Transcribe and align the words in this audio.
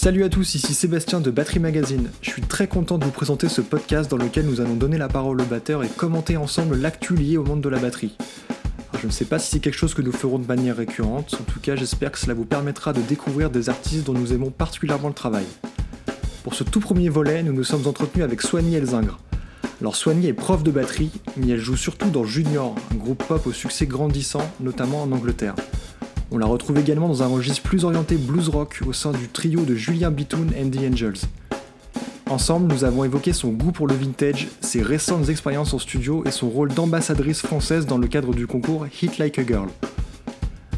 Salut 0.00 0.22
à 0.22 0.28
tous, 0.28 0.54
ici 0.54 0.74
Sébastien 0.74 1.20
de 1.20 1.28
Battery 1.32 1.58
Magazine. 1.58 2.08
Je 2.22 2.30
suis 2.30 2.42
très 2.42 2.68
content 2.68 2.98
de 2.98 3.04
vous 3.04 3.10
présenter 3.10 3.48
ce 3.48 3.60
podcast 3.60 4.08
dans 4.08 4.16
lequel 4.16 4.46
nous 4.46 4.60
allons 4.60 4.76
donner 4.76 4.96
la 4.96 5.08
parole 5.08 5.40
aux 5.40 5.44
batteurs 5.44 5.82
et 5.82 5.88
commenter 5.88 6.36
ensemble 6.36 6.76
l'actu 6.76 7.16
lié 7.16 7.36
au 7.36 7.42
monde 7.42 7.62
de 7.62 7.68
la 7.68 7.80
batterie. 7.80 8.16
je 9.02 9.08
ne 9.08 9.10
sais 9.10 9.24
pas 9.24 9.40
si 9.40 9.50
c'est 9.50 9.58
quelque 9.58 9.76
chose 9.76 9.94
que 9.94 10.02
nous 10.02 10.12
ferons 10.12 10.38
de 10.38 10.46
manière 10.46 10.76
récurrente, 10.76 11.36
en 11.40 11.42
tout 11.42 11.58
cas 11.58 11.74
j'espère 11.74 12.12
que 12.12 12.18
cela 12.20 12.34
vous 12.34 12.44
permettra 12.44 12.92
de 12.92 13.00
découvrir 13.00 13.50
des 13.50 13.70
artistes 13.70 14.06
dont 14.06 14.12
nous 14.12 14.32
aimons 14.32 14.52
particulièrement 14.52 15.08
le 15.08 15.14
travail. 15.14 15.46
Pour 16.44 16.54
ce 16.54 16.62
tout 16.62 16.78
premier 16.78 17.08
volet, 17.08 17.42
nous 17.42 17.52
nous 17.52 17.64
sommes 17.64 17.88
entretenus 17.88 18.24
avec 18.24 18.40
Soigny 18.40 18.76
Elzingre. 18.76 19.18
Alors 19.80 19.96
Soigny 19.96 20.28
est 20.28 20.32
prof 20.32 20.62
de 20.62 20.70
batterie, 20.70 21.10
mais 21.36 21.48
elle 21.48 21.58
joue 21.58 21.76
surtout 21.76 22.10
dans 22.10 22.22
Junior, 22.22 22.76
un 22.92 22.98
groupe 22.98 23.24
pop 23.26 23.48
au 23.48 23.52
succès 23.52 23.86
grandissant, 23.86 24.48
notamment 24.60 25.02
en 25.02 25.10
Angleterre. 25.10 25.56
On 26.30 26.36
la 26.36 26.46
retrouve 26.46 26.78
également 26.78 27.08
dans 27.08 27.22
un 27.22 27.26
registre 27.26 27.62
plus 27.62 27.84
orienté 27.84 28.16
blues 28.16 28.50
rock 28.50 28.80
au 28.86 28.92
sein 28.92 29.12
du 29.12 29.28
trio 29.28 29.62
de 29.62 29.74
Julien 29.74 30.10
Bitoun 30.10 30.50
and 30.60 30.68
the 30.68 30.92
Angels. 30.92 31.20
Ensemble, 32.28 32.70
nous 32.70 32.84
avons 32.84 33.04
évoqué 33.04 33.32
son 33.32 33.48
goût 33.48 33.72
pour 33.72 33.86
le 33.86 33.94
vintage, 33.94 34.48
ses 34.60 34.82
récentes 34.82 35.30
expériences 35.30 35.72
en 35.72 35.78
studio 35.78 36.22
et 36.26 36.30
son 36.30 36.50
rôle 36.50 36.68
d'ambassadrice 36.74 37.40
française 37.40 37.86
dans 37.86 37.96
le 37.96 38.06
cadre 38.06 38.34
du 38.34 38.46
concours 38.46 38.86
Hit 39.00 39.16
Like 39.16 39.38
a 39.38 39.46
Girl. 39.46 39.68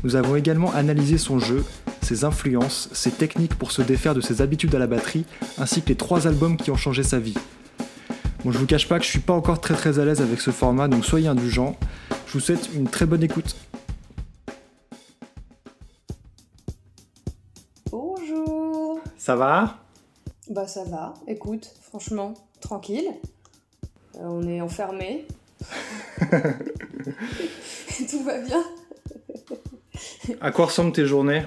Nous 0.04 0.14
avons 0.14 0.36
également 0.36 0.73
analysé 0.73 1.18
son 1.18 1.40
jeu, 1.40 1.64
ses 2.01 2.24
influences, 2.24 2.88
ses 2.92 3.10
techniques 3.10 3.56
pour 3.56 3.73
se 3.73 3.82
défaire 3.82 4.14
de 4.14 4.20
ses 4.20 4.42
habitudes 4.42 4.76
à 4.76 4.78
la 4.78 4.87
batterie, 4.87 5.24
ainsi 5.59 5.82
que 5.82 5.88
les 5.88 5.96
trois 5.96 6.28
albums 6.28 6.56
qui 6.56 6.70
ont 6.70 6.76
changé 6.76 7.02
sa 7.02 7.18
vie. 7.18 7.37
Bon, 8.45 8.52
je 8.52 8.59
vous 8.59 8.66
cache 8.66 8.88
pas 8.88 9.01
que 9.01 9.04
je 9.04 9.10
suis 9.10 9.18
pas 9.18 9.34
encore 9.34 9.60
très 9.60 9.74
très 9.74 9.98
à 9.98 10.04
l'aise 10.04 10.20
avec 10.20 10.40
ce 10.40 10.52
format, 10.52 10.87
donc 10.87 11.04
soyez 11.04 11.26
indulgents. 11.26 11.76
Je 12.28 12.34
vous 12.34 12.40
souhaite 12.40 12.70
une 12.76 12.87
très 12.88 13.06
bonne 13.06 13.24
écoute. 13.24 13.56
Ça 19.21 19.37
va? 19.37 19.76
Bah 20.49 20.66
ça 20.66 20.82
va, 20.85 21.13
écoute, 21.26 21.71
franchement, 21.82 22.32
tranquille. 22.63 23.07
Euh, 24.15 24.21
on 24.23 24.49
est 24.49 24.63
enfermé. 24.63 25.26
Tout 28.09 28.23
va 28.24 28.38
bien. 28.38 28.65
à 30.41 30.51
quoi 30.52 30.65
ressemblent 30.65 30.95
tes 30.95 31.04
journées? 31.04 31.43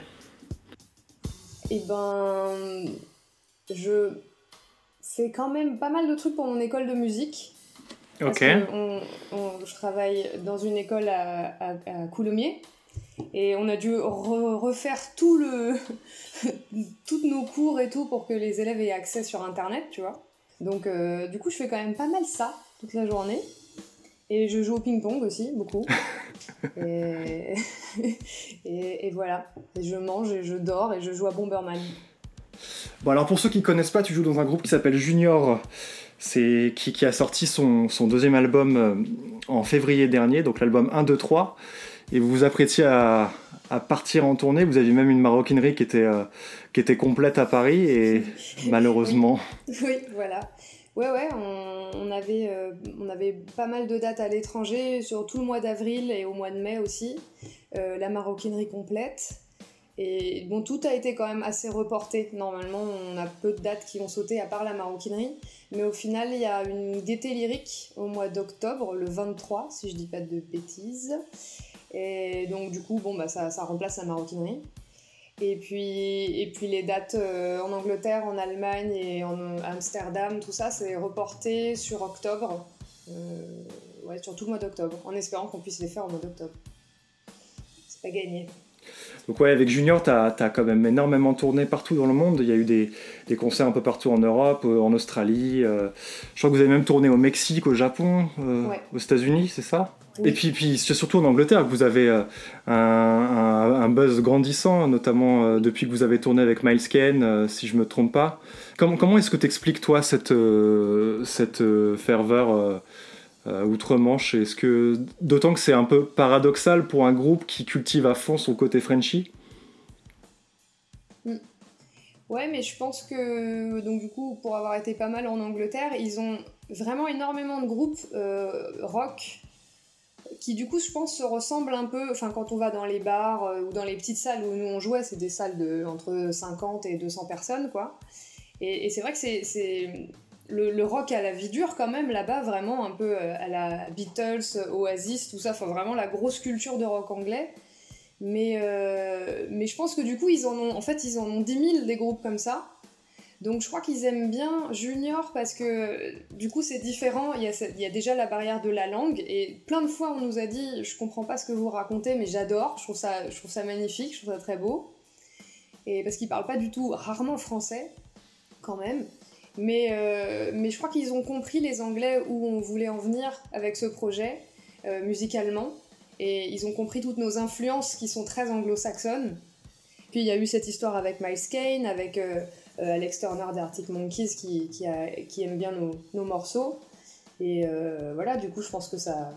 Eh 1.71 1.79
ben, 1.87 2.51
je 3.73 4.19
fais 5.01 5.31
quand 5.31 5.49
même 5.49 5.79
pas 5.79 5.89
mal 5.89 6.07
de 6.07 6.13
trucs 6.13 6.35
pour 6.35 6.45
mon 6.45 6.59
école 6.59 6.87
de 6.87 6.93
musique. 6.93 7.55
Ok. 8.21 8.41
je 8.41 9.73
travaille 9.73 10.29
dans 10.45 10.59
une 10.59 10.77
école 10.77 11.09
à, 11.09 11.55
à, 11.59 11.69
à 11.71 12.07
Coulommiers. 12.11 12.61
Et 13.33 13.55
on 13.55 13.67
a 13.67 13.75
dû 13.75 13.95
refaire 13.95 14.97
tout 15.15 15.37
le 15.37 15.73
toutes 17.07 17.23
nos 17.23 17.45
cours 17.45 17.79
et 17.79 17.89
tout 17.89 18.05
pour 18.05 18.27
que 18.27 18.33
les 18.33 18.61
élèves 18.61 18.81
aient 18.81 18.91
accès 18.91 19.23
sur 19.23 19.43
internet, 19.43 19.83
tu 19.91 20.01
vois. 20.01 20.23
Donc 20.59 20.87
euh, 20.87 21.27
du 21.27 21.39
coup, 21.39 21.49
je 21.49 21.57
fais 21.57 21.67
quand 21.67 21.77
même 21.77 21.95
pas 21.95 22.07
mal 22.07 22.23
ça 22.25 22.53
toute 22.79 22.93
la 22.93 23.05
journée. 23.07 23.39
Et 24.29 24.47
je 24.47 24.63
joue 24.63 24.75
au 24.75 24.79
ping-pong 24.79 25.21
aussi, 25.21 25.51
beaucoup. 25.55 25.85
et... 26.77 27.55
et, 28.65 29.11
voilà. 29.11 29.45
Et 29.77 29.83
je 29.83 29.95
mange 29.95 30.31
et 30.31 30.43
je 30.43 30.55
dors 30.55 30.93
et 30.93 31.01
je 31.01 31.11
joue 31.11 31.27
à 31.27 31.31
Bomberman. 31.31 31.79
Bon, 33.03 33.11
alors 33.11 33.25
pour 33.25 33.39
ceux 33.39 33.49
qui 33.49 33.59
ne 33.59 33.63
connaissent 33.63 33.91
pas, 33.91 34.01
tu 34.01 34.13
joues 34.13 34.23
dans 34.23 34.39
un 34.39 34.45
groupe 34.45 34.61
qui 34.61 34.69
s'appelle 34.69 34.95
Junior. 34.95 35.59
C'est 36.19 36.71
qui, 36.75 36.93
qui, 36.93 37.05
a 37.05 37.11
sorti 37.11 37.45
son, 37.45 37.89
son, 37.89 38.07
deuxième 38.07 38.33
album 38.33 38.77
euh, 38.77 38.95
en 39.49 39.63
février 39.63 40.07
dernier, 40.07 40.41
donc 40.41 40.61
l'album 40.61 40.89
1, 40.93 41.03
2, 41.03 41.17
3 41.17 41.57
et 42.11 42.19
vous 42.19 42.29
vous 42.29 42.43
apprêtiez 42.43 42.85
à, 42.85 43.31
partir 43.87 44.25
en 44.25 44.35
tournée. 44.35 44.65
Vous 44.65 44.77
aviez 44.77 44.91
même 44.91 45.09
une 45.09 45.19
maroquinerie 45.19 45.73
qui 45.73 45.83
était, 45.83 46.03
euh, 46.03 46.23
qui 46.73 46.79
était 46.79 46.97
complète 46.97 47.39
à 47.39 47.45
Paris 47.45 47.89
et 47.89 48.23
malheureusement. 48.69 49.39
Oui, 49.81 49.97
voilà. 50.13 50.41
Ouais, 50.95 51.09
ouais, 51.09 51.27
on, 51.33 52.11
avait, 52.11 52.49
euh, 52.51 52.71
on 53.01 53.09
avait 53.09 53.33
pas 53.55 53.65
mal 53.65 53.87
de 53.87 53.97
dates 53.97 54.19
à 54.19 54.27
l'étranger, 54.27 55.01
sur 55.01 55.25
tout 55.25 55.39
le 55.39 55.45
mois 55.45 55.59
d'avril 55.59 56.11
et 56.11 56.23
au 56.23 56.33
mois 56.33 56.51
de 56.51 56.59
mai 56.59 56.77
aussi. 56.77 57.15
Euh, 57.75 57.97
la 57.97 58.09
maroquinerie 58.09 58.69
complète. 58.69 59.39
Et 59.97 60.45
bon, 60.49 60.61
tout 60.61 60.79
a 60.83 60.93
été 60.93 61.15
quand 61.15 61.27
même 61.27 61.41
assez 61.41 61.69
reporté. 61.69 62.29
Normalement, 62.33 62.83
on 62.83 63.17
a 63.17 63.25
peu 63.25 63.53
de 63.53 63.59
dates 63.59 63.85
qui 63.85 63.97
vont 63.97 64.07
sauter 64.07 64.39
à 64.39 64.45
part 64.45 64.63
la 64.63 64.73
maroquinerie. 64.73 65.35
Mais 65.71 65.83
au 65.83 65.91
final, 65.91 66.29
il 66.31 66.39
y 66.39 66.45
a 66.45 66.63
une 66.63 67.01
gaieté 67.01 67.33
lyrique 67.33 67.91
au 67.95 68.07
mois 68.07 68.27
d'octobre, 68.27 68.93
le 68.93 69.07
23, 69.07 69.69
si 69.71 69.89
je 69.89 69.95
dis 69.95 70.07
pas 70.07 70.21
de 70.21 70.39
bêtises. 70.39 71.15
Et 71.93 72.47
donc, 72.47 72.71
du 72.71 72.81
coup, 72.81 72.99
bon, 72.99 73.15
bah, 73.15 73.27
ça, 73.27 73.51
ça 73.51 73.63
remplace 73.65 73.97
la 73.97 74.05
maroquinerie. 74.05 74.61
Et 75.41 75.55
puis, 75.55 76.41
et 76.41 76.51
puis 76.53 76.67
les 76.67 76.83
dates 76.83 77.15
euh, 77.15 77.59
en 77.61 77.71
Angleterre, 77.71 78.23
en 78.25 78.37
Allemagne 78.37 78.93
et 78.93 79.23
en 79.23 79.57
Amsterdam, 79.63 80.39
tout 80.39 80.51
ça, 80.51 80.69
c'est 80.69 80.95
reporté 80.95 81.75
sur 81.75 82.01
octobre. 82.03 82.67
Euh, 83.09 83.63
ouais, 84.05 84.21
sur 84.21 84.35
tout 84.35 84.45
le 84.45 84.51
mois 84.51 84.59
d'octobre, 84.59 84.97
en 85.05 85.13
espérant 85.13 85.47
qu'on 85.47 85.59
puisse 85.59 85.79
les 85.79 85.87
faire 85.87 86.05
au 86.05 86.09
mois 86.09 86.19
d'octobre. 86.19 86.53
C'est 87.87 88.01
pas 88.01 88.11
gagné. 88.11 88.45
Donc 89.27 89.39
ouais, 89.39 89.51
avec 89.51 89.69
Junior, 89.69 90.03
tu 90.03 90.09
as, 90.11 90.51
quand 90.53 90.63
même 90.63 90.85
énormément 90.85 91.33
tourné 91.33 91.65
partout 91.65 91.95
dans 91.95 92.05
le 92.05 92.13
monde. 92.13 92.37
Il 92.39 92.47
y 92.47 92.51
a 92.51 92.55
eu 92.55 92.65
des, 92.65 92.91
des 93.27 93.35
concerts 93.35 93.65
un 93.65 93.71
peu 93.71 93.81
partout 93.81 94.11
en 94.11 94.19
Europe, 94.19 94.65
euh, 94.65 94.79
en 94.79 94.93
Australie. 94.93 95.61
je 95.61 95.91
crois 96.37 96.49
que 96.49 96.55
vous 96.55 96.61
avez 96.61 96.69
même 96.69 96.85
tourné 96.85 97.09
au 97.09 97.17
Mexique, 97.17 97.65
au 97.65 97.73
Japon, 97.73 98.29
aux 98.93 98.97
États-Unis, 98.97 99.47
c'est 99.47 99.61
ça? 99.61 99.95
Et 100.19 100.31
puis, 100.31 100.51
puis 100.51 100.77
c'est 100.77 100.93
surtout 100.93 101.17
en 101.17 101.25
Angleterre 101.25 101.63
que 101.63 101.69
vous 101.69 101.81
avez 101.81 102.07
euh, 102.07 102.23
un, 102.67 103.89
buzz 103.89 104.21
grandissant, 104.21 104.87
notamment 104.87 105.43
euh, 105.43 105.59
depuis 105.59 105.87
que 105.87 105.91
vous 105.91 106.03
avez 106.03 106.19
tourné 106.19 106.41
avec 106.41 106.63
Miles 106.63 106.87
Kane, 106.87 107.23
euh, 107.23 107.47
si 107.47 107.67
je 107.67 107.75
me 107.75 107.85
trompe 107.85 108.11
pas. 108.11 108.39
Comment, 108.77 108.95
comment 108.95 109.17
est-ce 109.17 109.31
que 109.31 109.37
tu 109.37 109.45
expliques, 109.45 109.81
toi, 109.81 110.03
cette, 110.03 110.33
cette 111.25 111.63
ferveur 111.97 112.81
outre-Manche? 113.45 114.35
Est-ce 114.35 114.55
que, 114.55 114.97
D'autant 115.21 115.53
que 115.53 115.59
c'est 115.59 115.73
un 115.73 115.83
peu 115.83 116.05
paradoxal 116.05 116.87
pour 116.87 117.07
un 117.07 117.13
groupe 117.13 117.45
qui 117.47 117.65
cultive 117.65 118.05
à 118.05 118.13
fond 118.13 118.37
son 118.37 118.53
côté 118.53 118.79
Frenchy? 118.81 119.31
Mm. 121.25 121.37
Ouais, 122.29 122.47
mais 122.51 122.61
je 122.61 122.77
pense 122.77 123.03
que, 123.03 123.79
donc 123.81 123.99
du 123.99 124.09
coup, 124.09 124.39
pour 124.41 124.55
avoir 124.55 124.75
été 124.75 124.93
pas 124.93 125.09
mal 125.09 125.27
en 125.27 125.39
Angleterre, 125.39 125.91
ils 125.99 126.19
ont 126.19 126.37
vraiment 126.69 127.07
énormément 127.07 127.61
de 127.61 127.67
groupes 127.67 127.99
rock 128.81 129.41
qui 130.39 130.55
du 130.55 130.67
coup 130.67 130.79
je 130.79 130.91
pense 130.91 131.17
se 131.17 131.23
ressemble 131.23 131.73
un 131.73 131.85
peu, 131.85 132.11
enfin 132.11 132.31
quand 132.31 132.51
on 132.51 132.57
va 132.57 132.71
dans 132.71 132.85
les 132.85 132.99
bars 132.99 133.43
euh, 133.45 133.61
ou 133.61 133.71
dans 133.71 133.83
les 133.83 133.95
petites 133.95 134.17
salles 134.17 134.43
où 134.43 134.53
nous 134.53 134.65
on 134.65 134.79
jouait, 134.79 135.03
c'est 135.03 135.17
des 135.17 135.29
salles 135.29 135.57
de 135.57 135.85
entre 135.85 136.29
50 136.31 136.85
et 136.85 136.97
200 136.97 137.25
personnes 137.25 137.69
quoi. 137.71 137.97
Et, 138.61 138.89
c'est 138.89 139.01
vrai 139.01 139.11
que 139.11 139.17
c'est 139.17 140.09
le, 140.47 140.83
rock 140.83 141.11
à 141.11 141.21
la 141.21 141.31
vie 141.31 141.49
dure 141.49 141.75
quand 141.75 141.89
même 141.89 142.09
là-bas, 142.09 142.43
vraiment 142.43 142.85
un 142.85 142.91
peu 142.91 143.15
euh, 143.15 143.35
à 143.37 143.47
la 143.49 143.89
Beatles, 143.89 144.69
Oasis, 144.71 145.29
tout 145.29 145.39
ça, 145.39 145.51
vraiment 145.51 145.95
la 145.95 146.07
grosse 146.07 146.39
culture 146.39 146.77
de 146.77 146.85
rock 146.85 147.11
anglais. 147.11 147.53
Mais, 148.21 148.59
euh, 148.61 149.47
mais 149.49 149.67
je 149.67 149.75
pense 149.75 149.95
que 149.95 150.01
du 150.01 150.17
coup 150.17 150.29
ils 150.29 150.45
en 150.45 150.53
ont, 150.53 150.71
en 150.71 150.81
fait 150.81 151.03
ils 151.03 151.19
en 151.19 151.25
ont 151.25 151.41
10 151.41 151.71
000 151.73 151.85
des 151.85 151.97
groupes 151.97 152.21
comme 152.21 152.37
ça. 152.37 152.65
Donc 153.43 153.61
je 153.61 153.67
crois 153.67 153.81
qu'ils 153.81 154.05
aiment 154.05 154.29
bien 154.29 154.71
Junior 154.71 155.31
parce 155.33 155.53
que 155.53 156.13
du 156.33 156.49
coup 156.49 156.61
c'est 156.61 156.79
différent, 156.79 157.33
il 157.33 157.43
y, 157.43 157.85
a, 157.85 157.89
déjà 157.89 158.15
la 158.15 158.25
barrière 158.25 158.61
de 158.61 158.69
la 158.69 158.87
langue 158.87 159.21
et 159.27 159.61
plein 159.67 159.81
de 159.81 159.87
fois 159.87 160.15
on 160.15 160.21
nous 160.21 160.39
a 160.39 160.47
dit 160.47 160.81
je 160.85 160.97
comprends 160.97 161.25
pas 161.25 161.35
ce 161.35 161.45
que 161.45 161.51
vous 161.51 161.69
racontez 161.69 162.15
mais 162.15 162.25
j'adore, 162.25 162.77
je 162.77 162.83
trouve 162.83 162.95
ça, 162.95 163.29
je 163.29 163.35
trouve 163.35 163.51
ça 163.51 163.65
magnifique, 163.65 164.13
je 164.13 164.21
trouve 164.21 164.33
ça 164.33 164.39
très 164.39 164.55
beau. 164.55 164.93
Et 165.85 166.05
parce 166.05 166.15
qu'ils 166.15 166.29
parlent 166.29 166.45
pas 166.45 166.55
du 166.55 166.71
tout, 166.71 166.91
rarement 166.91 167.37
français 167.37 167.91
quand 168.61 168.77
même. 168.77 169.05
Mais, 169.57 169.91
euh, 169.91 170.69
je 170.69 170.77
crois 170.77 170.87
qu'ils 170.87 171.11
ont 171.11 171.21
compris 171.21 171.59
les 171.59 171.81
Anglais 171.81 172.21
où 172.29 172.47
on 172.47 172.61
voulait 172.61 172.87
en 172.87 172.97
venir 172.97 173.43
avec 173.51 173.75
ce 173.75 173.85
projet 173.85 174.39
euh, 174.85 175.03
musicalement 175.03 175.73
et 176.17 176.49
ils 176.49 176.65
ont 176.65 176.71
compris 176.71 177.01
toutes 177.01 177.17
nos 177.17 177.37
influences 177.37 177.95
qui 177.95 178.07
sont 178.07 178.23
très 178.23 178.49
anglo-saxonnes. 178.49 179.37
Puis 180.11 180.21
il 180.21 180.25
y 180.25 180.31
a 180.31 180.37
eu 180.37 180.47
cette 180.47 180.69
histoire 180.69 180.95
avec 180.95 181.19
Miles 181.19 181.49
Kane, 181.51 181.85
avec... 181.85 182.17
Euh, 182.17 182.45
Alex 182.79 183.19
Turner 183.19 183.45
d'Arctic 183.53 183.89
Monkeys 183.89 184.35
qui, 184.35 184.83
aime 185.43 185.57
bien 185.57 185.71
nos, 185.71 186.23
morceaux. 186.23 186.79
Et 187.39 187.65
euh, 187.67 188.13
voilà, 188.15 188.37
du 188.37 188.49
coup, 188.49 188.61
je 188.61 188.69
pense 188.69 188.87
que 188.89 188.97
ça, 188.97 189.31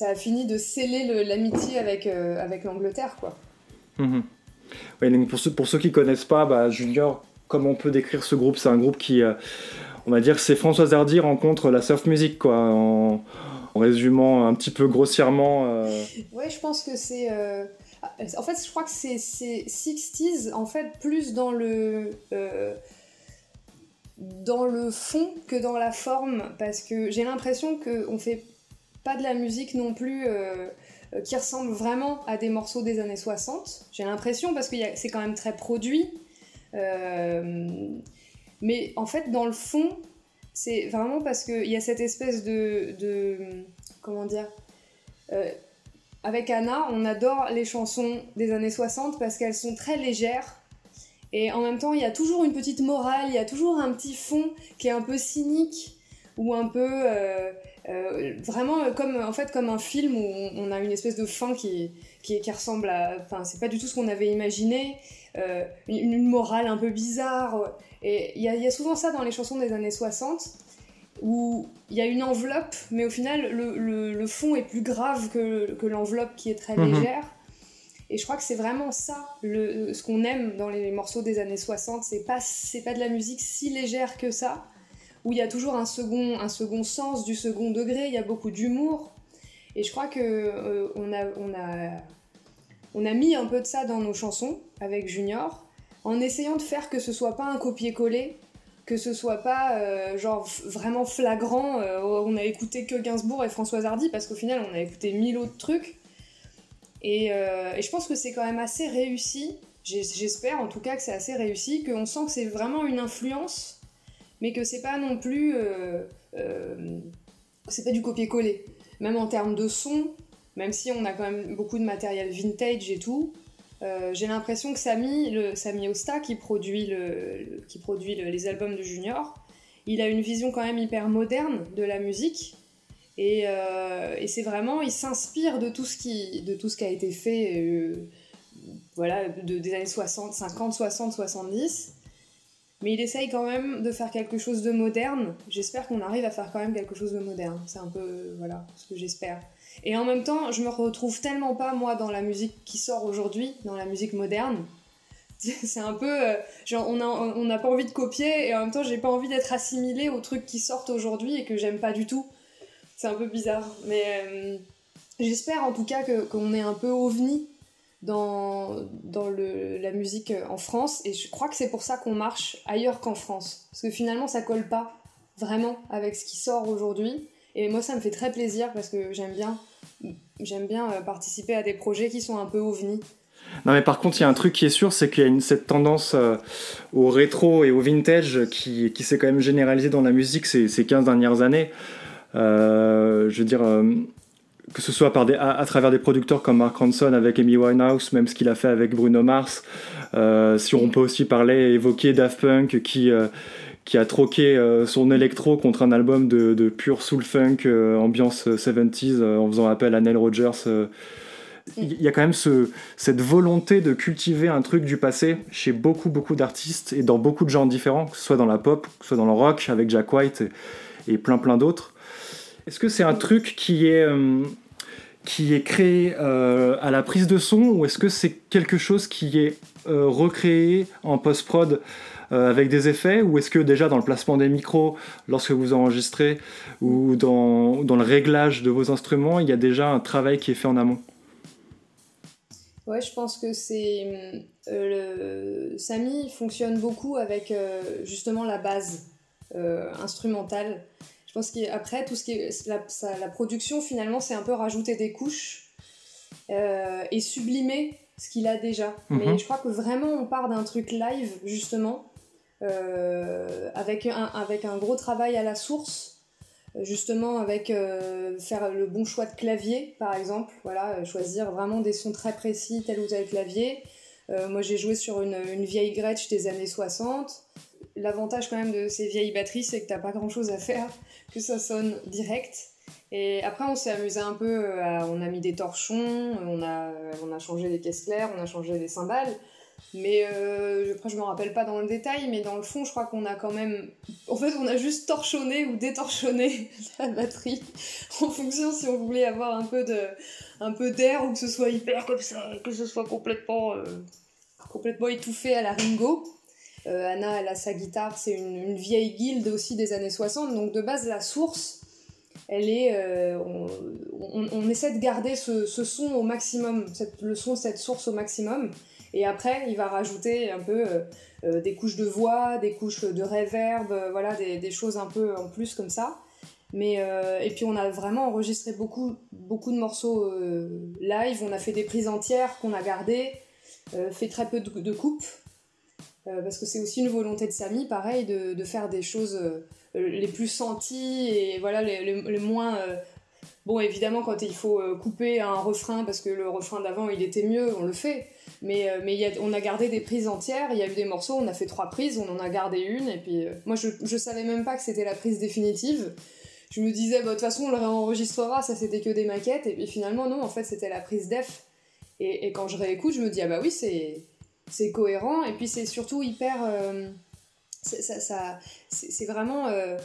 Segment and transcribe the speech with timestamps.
[0.00, 3.16] a fini de sceller l'amitié avec, euh, l'Angleterre.
[3.98, 4.22] Mhm.
[5.28, 8.56] pour, ceux, pour ceux qui connaissent pas, bah, Junior, comment on peut décrire ce groupe
[8.56, 9.22] C'est un groupe qui,
[10.06, 13.20] on va dire, c'est Françoise Hardy rencontre la surf music, quoi,
[13.74, 15.84] en résumant un petit peu grossièrement.
[16.32, 17.30] Ouais, je pense que c'est
[18.36, 22.74] en fait, je crois que c'est 60s, en fait, plus dans le, euh,
[24.18, 28.44] dans le fond que dans la forme, parce que j'ai l'impression qu'on fait
[29.04, 30.68] pas de la musique non plus euh,
[31.24, 33.86] qui ressemble vraiment à des morceaux des années 60.
[33.92, 36.10] J'ai l'impression, parce que c'est quand même très produit.
[38.60, 39.96] mais en fait, dans le fond,
[40.52, 42.94] c'est vraiment parce qu'il y a cette espèce de,
[44.02, 44.48] comment dire
[46.24, 50.60] avec Anna, on adore les chansons des années 60 parce qu'elles sont très légères.
[51.32, 53.80] Et en même temps, il y a toujours une petite morale, il y a toujours
[53.80, 55.96] un petit fond qui est un peu cynique
[56.36, 57.52] ou un peu euh,
[57.88, 60.24] euh, vraiment comme en fait comme un film où
[60.56, 61.90] on, a une espèce de fin qui,
[62.22, 64.96] qui, qui ressemble à enfin c'est pas du tout ce qu'on avait imaginé
[65.38, 69.30] euh, une, morale un peu bizarre et il y, y, a souvent ça dans les
[69.30, 70.58] chansons des années 60
[71.22, 75.28] où il y a une enveloppe, mais au final, le, le, fond est plus grave
[75.30, 76.94] que, que l'enveloppe qui est très mhm.
[76.94, 77.24] légère.
[78.10, 81.38] Et je crois que c'est vraiment ça, le, ce qu'on aime dans les morceaux des
[81.38, 82.04] années 60.
[82.04, 84.66] C'est pas, c'est pas de la musique si légère que ça,
[85.24, 88.18] où il y a toujours un second, un second sens, du second degré, il y
[88.18, 89.14] a beaucoup d'humour.
[89.76, 92.02] Et je crois que euh, on, a, on, a,
[92.94, 95.66] on a mis un peu de ça dans nos chansons avec Junior,
[96.04, 98.36] en essayant de faire que ce soit pas un copier-coller,
[98.86, 103.48] que ce soit pas euh, genre vraiment flagrant, euh, on a écouté que Gainsbourg et
[103.48, 105.96] Françoise Hardy, parce qu'au final on a écouté mille autres trucs.
[107.02, 111.02] Et, euh, je pense que c'est quand même assez réussi, j'espère en tout cas que
[111.02, 113.80] c'est assez réussi, qu'on sent que c'est vraiment une influence,
[114.40, 115.56] mais que c'est pas non plus.
[117.68, 118.64] c'est du copier-coller.
[119.00, 120.14] Même en termes de son,
[120.56, 123.32] même si on a quand même beaucoup de matériel vintage et tout,
[123.82, 129.34] euh, j'ai l'impression que Samy, le, Samy Osta, qui produit, les albums de Junior,
[129.86, 132.56] il a une vision quand même hyper moderne de la musique.
[133.18, 136.88] Et, euh, c'est vraiment, il s'inspire de, tout ce qui, de tout ce qui a
[136.88, 138.08] été fait euh,
[138.94, 141.94] voilà, de, des années 60, 50, 60, 70.
[142.82, 145.34] Mais il essaye quand même de faire quelque chose de moderne.
[145.48, 147.60] J'espère qu'on arrive à faire quand même quelque chose de moderne.
[147.66, 149.40] C'est un peu voilà, ce que j'espère.
[149.84, 153.04] Et en même temps, je me retrouve tellement pas, moi, dans la musique qui sort
[153.04, 154.64] aujourd'hui, dans la musique moderne.
[155.38, 156.10] C'est un peu.
[156.10, 158.98] Euh, genre, on n'a on a pas envie de copier et en même temps, j'ai
[158.98, 162.26] pas envie d'être assimilé aux trucs qui sortent aujourd'hui et que j'aime pas du tout.
[162.96, 163.66] C'est un peu bizarre.
[163.86, 164.58] Mais euh,
[165.18, 167.48] j'espère en tout cas qu'on est un peu ovni
[168.02, 172.14] dans, dans le, la musique en France et je crois que c'est pour ça qu'on
[172.14, 173.66] marche ailleurs qu'en France.
[173.70, 174.96] Parce que finalement, ça colle pas
[175.38, 177.28] vraiment avec ce qui sort aujourd'hui.
[177.54, 179.58] Et moi, ça me fait très plaisir parce que j'aime bien,
[180.40, 183.00] j'aime bien euh, participer à des projets qui sont un peu ovnis.
[183.66, 185.36] Non, mais par contre, il y a un truc qui est sûr, c'est qu'il y
[185.36, 186.36] a cette tendance euh,
[186.94, 190.68] au rétro et au vintage qui, qui s'est quand même généralisée dans la musique ces,
[190.68, 191.70] ces 15 dernières années.
[192.34, 193.60] Euh, je veux dire,
[194.72, 198.14] que ce soit par des, à, travers des producteurs comme Mark Ronson avec Amy Winehouse,
[198.14, 199.64] même ce qu'il a fait avec Bruno Mars.
[200.56, 203.10] si on peut aussi parler, évoquer Daft Punk qui
[203.84, 207.96] qui a troqué euh, son électro contre un album de, de pure soul funk, euh,
[207.96, 210.50] ambiance 70s, euh, en faisant appel à Neil Rogers.
[211.76, 215.70] Il y a quand même ce, cette volonté de cultiver un truc du passé chez
[215.70, 218.86] beaucoup, beaucoup d'artistes et dans beaucoup de genres différents, que ce soit dans la pop,
[218.98, 220.42] que ce soit dans le rock, avec Jack White
[221.06, 221.94] et, plein, plein d'autres.
[222.66, 224.04] Est-ce que c'est un truc qui est,
[225.24, 229.38] qui est créé à la prise de son ou est-ce que c'est quelque chose qui
[229.38, 229.56] est
[229.86, 231.80] recréé en post-prod
[232.32, 234.96] avec des effets ou est-ce que déjà dans le placement des micros,
[235.28, 236.38] lorsque vous enregistrez,
[236.80, 240.50] ou dans, dans le réglage de vos instruments, il y a déjà un travail qui
[240.50, 240.98] est fait en amont?
[242.86, 244.42] Ouais, je pense que c'est.
[244.68, 245.78] Euh, le...
[245.78, 249.06] Samy fonctionne beaucoup avec euh, justement la base
[250.02, 250.82] instrumentale.
[251.26, 252.66] Je pense qu'après, tout ce qui est.
[252.66, 252.80] La,
[253.20, 255.68] la production, finalement, c'est un peu rajouter des couches
[256.48, 258.94] et sublimer ce qu'il a déjà.
[259.10, 259.38] Mais mhm.
[259.38, 262.11] je crois que vraiment, on part d'un truc live, justement, euh,
[262.62, 266.12] avec, un, avec un gros travail à la source,
[266.80, 271.92] justement avec euh, faire le bon choix de clavier, par exemple, voilà, choisir vraiment des
[271.92, 273.82] sons très précis, tel ou tel clavier.
[274.30, 277.44] Euh, moi, j'ai joué sur une, vieille Gretsch des années 60.
[277.96, 280.88] L'avantage quand même de ces vieilles batteries, c'est que t'as pas grand chose à faire,
[281.32, 282.68] que ça sonne direct.
[283.10, 286.90] Et après, on s'est amusé un peu, on a mis des torchons, on a,
[287.22, 289.34] on a changé les caisses claires, on a changé les cymbales.
[289.94, 292.90] Mais euh, après, je me rappelle pas dans le détail, mais dans le fond, je
[292.90, 293.90] crois qu'on a quand même.
[294.26, 297.62] En fait, on a juste torchonné ou détorchonné la batterie
[298.22, 299.98] en fonction si on voulait avoir un peu de,
[300.60, 303.84] un peu d'air ou que ce soit hyper comme ça, que ce soit complètement, euh,
[304.70, 306.24] complètement étouffé à la Ringo.
[306.86, 310.54] Euh, Anna, elle a sa guitare, c'est une, une, vieille guilde aussi des années 60,
[310.54, 311.82] donc de base, la source,
[312.48, 312.96] elle est.
[312.96, 313.68] Euh, on,
[314.20, 318.08] on, on, essaie de garder ce, ce son au maximum, cette, le son cette source
[318.08, 318.70] au maximum.
[319.14, 321.00] Et après, il va rajouter un peu euh,
[321.44, 325.34] euh, des couches de voix, des couches de reverb, euh, voilà, des, choses un peu
[325.36, 326.18] en plus comme ça.
[326.74, 326.94] Mais,
[327.42, 330.32] et puis on a vraiment enregistré beaucoup, beaucoup de morceaux
[331.02, 333.30] live, on a fait des prises entières qu'on a gardées,
[334.10, 335.26] fait très peu de, coupes.
[336.24, 339.38] parce que c'est aussi une volonté de Samy, pareil, de, de faire des choses
[339.92, 342.78] les plus senties et voilà, les, les, moins.
[343.66, 347.42] Bon, évidemment, quand il faut couper un refrain parce que le refrain d'avant il était
[347.42, 348.28] mieux, on le fait.
[348.64, 351.04] Mais, mais y a, on a gardé des prises entières, il y a eu des
[351.04, 353.88] morceaux, on a fait trois prises, on en a gardé une, et puis moi je,
[354.04, 356.12] je savais même pas que c'était la prise définitive
[356.72, 359.66] je me disais, bah, de toute façon, on le réenregistrera, ça c'était que des maquettes.
[359.66, 361.64] Et puis finalement, non, en fait, c'était la prise def.
[362.18, 365.44] Et, et, quand je réécoute, je me dis, ah bah oui, c'est, cohérent.
[365.44, 366.64] Et puis c'est surtout hyper.
[366.64, 367.10] Euh,
[367.82, 369.98] ça, ça, c'est, vraiment euh,